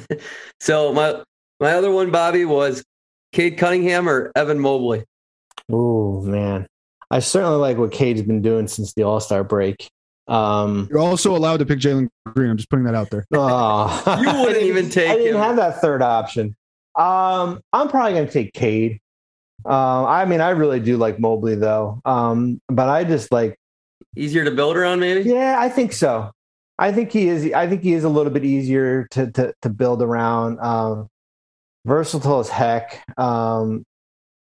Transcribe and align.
so 0.60 0.92
my 0.92 1.22
my 1.60 1.72
other 1.72 1.90
one, 1.90 2.10
Bobby, 2.10 2.44
was 2.44 2.84
Cade 3.32 3.58
Cunningham 3.58 4.08
or 4.08 4.32
Evan 4.34 4.58
Mobley. 4.58 5.04
Oh 5.70 6.20
man, 6.22 6.66
I 7.10 7.20
certainly 7.20 7.56
like 7.58 7.76
what 7.78 7.92
Cade's 7.92 8.22
been 8.22 8.42
doing 8.42 8.66
since 8.68 8.92
the 8.94 9.02
All 9.04 9.20
Star 9.20 9.44
break. 9.44 9.88
Um, 10.28 10.86
You're 10.90 11.00
also 11.00 11.34
allowed 11.36 11.56
to 11.58 11.66
pick 11.66 11.80
Jalen 11.80 12.08
Green. 12.26 12.50
I'm 12.50 12.56
just 12.56 12.70
putting 12.70 12.84
that 12.84 12.94
out 12.94 13.10
there. 13.10 13.26
oh, 13.32 14.02
You 14.20 14.26
wouldn't 14.26 14.28
I 14.48 14.52
didn't- 14.52 14.68
even 14.68 14.88
take 14.90 15.10
I 15.10 15.16
didn't 15.16 15.34
him. 15.34 15.40
have 15.42 15.56
that 15.56 15.80
third 15.80 16.02
option. 16.02 16.54
Um, 16.96 17.60
I'm 17.72 17.88
probably 17.88 18.12
going 18.14 18.26
to 18.26 18.32
take 18.32 18.52
Cade. 18.52 19.00
Um, 19.64 20.06
I 20.06 20.24
mean, 20.24 20.40
I 20.40 20.50
really 20.50 20.80
do 20.80 20.96
like 20.96 21.18
Mobley 21.18 21.54
though. 21.54 22.00
Um, 22.04 22.60
but 22.68 22.88
I 22.88 23.04
just 23.04 23.30
like, 23.32 23.56
Easier 24.16 24.44
to 24.44 24.50
build 24.50 24.76
around, 24.76 25.00
maybe? 25.00 25.28
yeah, 25.28 25.56
I 25.58 25.68
think 25.68 25.92
so. 25.92 26.30
I 26.78 26.92
think 26.92 27.12
he 27.12 27.28
is. 27.28 27.52
I 27.52 27.68
think 27.68 27.82
he 27.82 27.92
is 27.92 28.04
a 28.04 28.08
little 28.08 28.32
bit 28.32 28.44
easier 28.44 29.06
to 29.12 29.30
to, 29.32 29.54
to 29.62 29.68
build 29.68 30.02
around. 30.02 30.58
Um, 30.60 31.08
versatile 31.84 32.40
as 32.40 32.48
heck. 32.48 33.02
Um, 33.18 33.84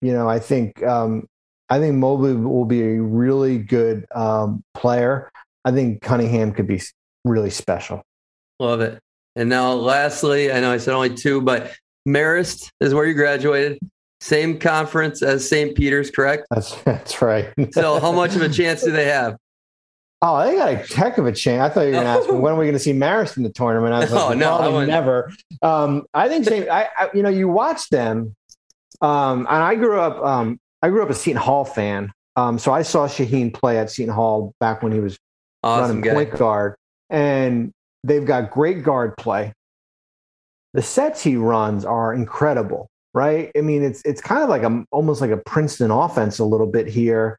you 0.00 0.12
know, 0.12 0.28
I 0.28 0.38
think 0.38 0.82
um, 0.82 1.26
I 1.68 1.78
think 1.78 1.96
Mobley 1.96 2.34
will 2.34 2.64
be 2.64 2.82
a 2.82 3.02
really 3.02 3.58
good 3.58 4.06
um, 4.14 4.62
player. 4.74 5.30
I 5.64 5.72
think 5.72 6.02
Cunningham 6.02 6.52
could 6.52 6.66
be 6.66 6.80
really 7.24 7.50
special. 7.50 8.02
Love 8.60 8.80
it. 8.80 8.98
And 9.36 9.48
now, 9.48 9.72
lastly, 9.72 10.52
I 10.52 10.60
know 10.60 10.72
I 10.72 10.78
said 10.78 10.94
only 10.94 11.14
two, 11.14 11.40
but 11.40 11.72
Marist 12.06 12.70
is 12.80 12.94
where 12.94 13.06
you 13.06 13.14
graduated. 13.14 13.78
Same 14.20 14.58
conference 14.58 15.22
as 15.22 15.48
St. 15.48 15.76
Peter's, 15.76 16.10
correct? 16.10 16.46
That's 16.50 16.74
that's 16.82 17.22
right. 17.22 17.52
So, 17.72 18.00
how 18.00 18.12
much 18.12 18.34
of 18.34 18.42
a 18.42 18.48
chance 18.48 18.82
do 18.82 18.90
they 18.90 19.06
have? 19.06 19.36
Oh, 20.20 20.44
they 20.44 20.56
got 20.56 20.68
a 20.68 20.76
heck 20.96 21.18
of 21.18 21.26
a 21.26 21.32
chance. 21.32 21.70
I 21.70 21.74
thought 21.74 21.80
you 21.82 21.86
were 21.88 21.92
going 21.92 22.04
to 22.04 22.10
ask 22.10 22.28
me 22.28 22.36
when 22.38 22.54
are 22.54 22.56
we 22.56 22.64
going 22.64 22.72
to 22.72 22.80
see 22.80 22.92
Marist 22.92 23.36
in 23.36 23.44
the 23.44 23.52
tournament. 23.52 23.94
I 23.94 24.00
was 24.00 24.10
like, 24.12 24.22
Oh, 24.30 24.34
no, 24.34 24.56
probably 24.58 24.86
never. 24.86 25.32
Um, 25.62 26.06
I 26.12 26.28
think 26.28 26.44
same. 26.44 26.64
I, 26.70 26.88
I, 26.98 27.08
you 27.14 27.22
know, 27.22 27.28
you 27.28 27.48
watch 27.48 27.88
them, 27.88 28.34
um, 29.00 29.40
and 29.40 29.62
I 29.62 29.76
grew 29.76 30.00
up. 30.00 30.22
Um, 30.24 30.58
I 30.82 30.88
grew 30.88 31.02
up 31.02 31.10
a 31.10 31.14
Seton 31.14 31.40
Hall 31.40 31.64
fan, 31.64 32.12
um, 32.34 32.58
so 32.58 32.72
I 32.72 32.82
saw 32.82 33.06
Shaheen 33.06 33.54
play 33.54 33.78
at 33.78 33.90
Seton 33.90 34.12
Hall 34.12 34.52
back 34.60 34.82
when 34.82 34.90
he 34.92 34.98
was 35.00 35.16
Awesome 35.62 35.82
running 35.82 36.00
guy. 36.02 36.14
point 36.14 36.36
guard, 36.38 36.74
and 37.10 37.72
they've 38.02 38.24
got 38.24 38.50
great 38.50 38.82
guard 38.82 39.16
play. 39.18 39.52
The 40.74 40.82
sets 40.82 41.22
he 41.22 41.36
runs 41.36 41.84
are 41.84 42.12
incredible, 42.12 42.88
right? 43.14 43.50
I 43.56 43.60
mean, 43.60 43.84
it's 43.84 44.02
it's 44.04 44.20
kind 44.20 44.42
of 44.42 44.48
like 44.48 44.62
a 44.64 44.84
almost 44.90 45.20
like 45.20 45.30
a 45.30 45.36
Princeton 45.36 45.90
offense 45.92 46.40
a 46.40 46.44
little 46.44 46.66
bit 46.66 46.88
here. 46.88 47.38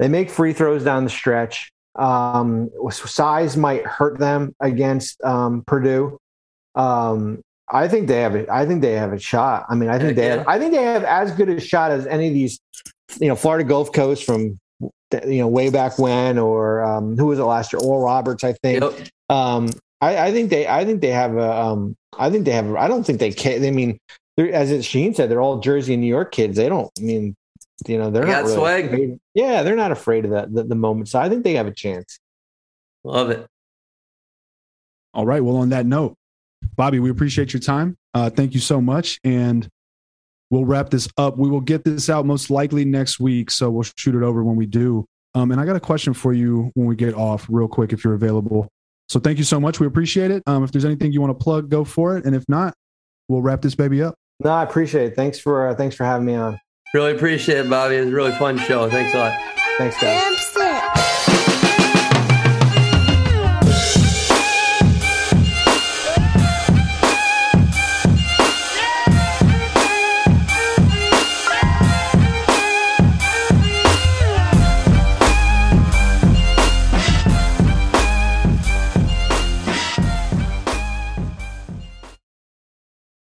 They 0.00 0.08
make 0.08 0.30
free 0.30 0.52
throws 0.52 0.82
down 0.82 1.04
the 1.04 1.10
stretch. 1.10 1.70
Um, 1.94 2.70
size 2.90 3.56
might 3.56 3.84
hurt 3.86 4.18
them 4.18 4.54
against 4.60 5.22
um, 5.22 5.62
Purdue. 5.66 6.18
Um, 6.74 7.42
I 7.68 7.88
think 7.88 8.08
they 8.08 8.20
have 8.20 8.34
it. 8.34 8.48
I 8.48 8.66
think 8.66 8.82
they 8.82 8.92
have 8.92 9.12
a 9.12 9.18
shot. 9.18 9.66
I 9.68 9.74
mean, 9.74 9.88
I 9.88 9.98
think 9.98 10.16
they 10.16 10.26
have. 10.26 10.46
I 10.46 10.58
think 10.58 10.72
they 10.72 10.82
have 10.82 11.04
as 11.04 11.32
good 11.32 11.48
a 11.48 11.60
shot 11.60 11.90
as 11.90 12.06
any 12.06 12.28
of 12.28 12.34
these, 12.34 12.58
you 13.20 13.28
know, 13.28 13.36
Florida 13.36 13.64
Gulf 13.64 13.92
Coast 13.92 14.24
from 14.24 14.58
you 15.26 15.38
know 15.38 15.48
way 15.48 15.70
back 15.70 15.98
when, 15.98 16.38
or 16.38 16.82
um, 16.82 17.16
who 17.16 17.26
was 17.26 17.38
it 17.38 17.44
last 17.44 17.72
year? 17.72 17.80
Oral 17.80 18.02
Roberts, 18.04 18.44
I 18.44 18.54
think. 18.62 18.82
Yep. 18.82 19.08
Um, 19.28 19.70
I, 20.00 20.28
I 20.28 20.32
think 20.32 20.50
they. 20.50 20.66
I 20.66 20.84
think 20.84 21.00
they 21.00 21.08
have 21.10 21.36
a. 21.36 21.52
Um, 21.52 21.94
I 22.18 22.30
think 22.30 22.44
they 22.44 22.52
have. 22.52 22.68
a- 22.70 22.78
I 22.78 22.88
don't 22.88 23.04
think 23.04 23.20
they 23.20 23.32
can. 23.32 23.64
I 23.64 23.70
mean, 23.70 23.98
as 24.38 24.70
it, 24.70 24.82
Sheen 24.84 25.14
said, 25.14 25.30
they're 25.30 25.40
all 25.40 25.60
Jersey 25.60 25.94
and 25.94 26.02
New 26.02 26.08
York 26.08 26.32
kids. 26.32 26.56
They 26.56 26.68
don't. 26.68 26.90
I 26.98 27.02
mean, 27.02 27.34
you 27.88 27.98
know, 27.98 28.10
they're 28.10 28.24
They 28.24 28.30
not 28.30 28.38
got 28.40 28.44
really 28.44 28.56
swag. 28.56 28.84
afraid- 28.86 29.18
Yeah, 29.34 29.62
they're 29.62 29.76
not 29.76 29.92
afraid 29.92 30.24
of 30.24 30.32
that 30.32 30.52
the, 30.54 30.64
the 30.64 30.74
moment. 30.74 31.08
So 31.08 31.18
I 31.18 31.28
think 31.28 31.44
they 31.44 31.54
have 31.54 31.66
a 31.66 31.72
chance. 31.72 32.18
Love 33.04 33.30
it. 33.30 33.46
All 35.14 35.26
right. 35.26 35.42
Well, 35.42 35.56
on 35.56 35.70
that 35.70 35.86
note, 35.86 36.16
Bobby, 36.76 36.98
we 37.00 37.10
appreciate 37.10 37.52
your 37.52 37.60
time. 37.60 37.96
Uh, 38.14 38.30
thank 38.30 38.54
you 38.54 38.60
so 38.60 38.80
much. 38.80 39.18
And 39.24 39.68
we'll 40.50 40.64
wrap 40.64 40.90
this 40.90 41.08
up. 41.18 41.36
We 41.36 41.50
will 41.50 41.60
get 41.60 41.84
this 41.84 42.08
out 42.08 42.24
most 42.26 42.50
likely 42.50 42.84
next 42.84 43.20
week. 43.20 43.50
So 43.50 43.70
we'll 43.70 43.84
shoot 43.96 44.14
it 44.14 44.22
over 44.22 44.42
when 44.44 44.56
we 44.56 44.66
do. 44.66 45.04
Um, 45.34 45.50
and 45.50 45.60
I 45.60 45.64
got 45.64 45.76
a 45.76 45.80
question 45.80 46.14
for 46.14 46.32
you 46.32 46.70
when 46.74 46.86
we 46.86 46.94
get 46.96 47.14
off, 47.14 47.46
real 47.50 47.68
quick, 47.68 47.92
if 47.92 48.04
you're 48.04 48.14
available. 48.14 48.68
So 49.08 49.18
thank 49.18 49.38
you 49.38 49.44
so 49.44 49.58
much. 49.60 49.80
We 49.80 49.86
appreciate 49.86 50.30
it. 50.30 50.42
Um, 50.46 50.62
if 50.64 50.72
there's 50.72 50.84
anything 50.84 51.12
you 51.12 51.20
want 51.20 51.38
to 51.38 51.42
plug, 51.42 51.68
go 51.68 51.84
for 51.84 52.16
it. 52.16 52.24
And 52.24 52.34
if 52.34 52.44
not, 52.48 52.74
we'll 53.28 53.42
wrap 53.42 53.60
this 53.62 53.74
baby 53.74 54.02
up. 54.02 54.14
No, 54.40 54.50
I 54.50 54.62
appreciate 54.62 55.12
it. 55.12 55.16
Thanks 55.16 55.38
for 55.38 55.68
uh, 55.68 55.74
thanks 55.74 55.94
for 55.94 56.04
having 56.04 56.26
me 56.26 56.34
on. 56.34 56.58
Really 56.94 57.12
appreciate 57.12 57.56
it, 57.56 57.70
Bobby. 57.70 57.96
It 57.96 58.00
was 58.00 58.10
a 58.10 58.14
really 58.14 58.32
fun 58.32 58.58
show. 58.58 58.90
Thanks 58.90 59.14
a 59.14 59.18
lot. 59.18 59.32
Thanks, 59.78 59.98
guys. 59.98 60.22
MC 60.26 60.61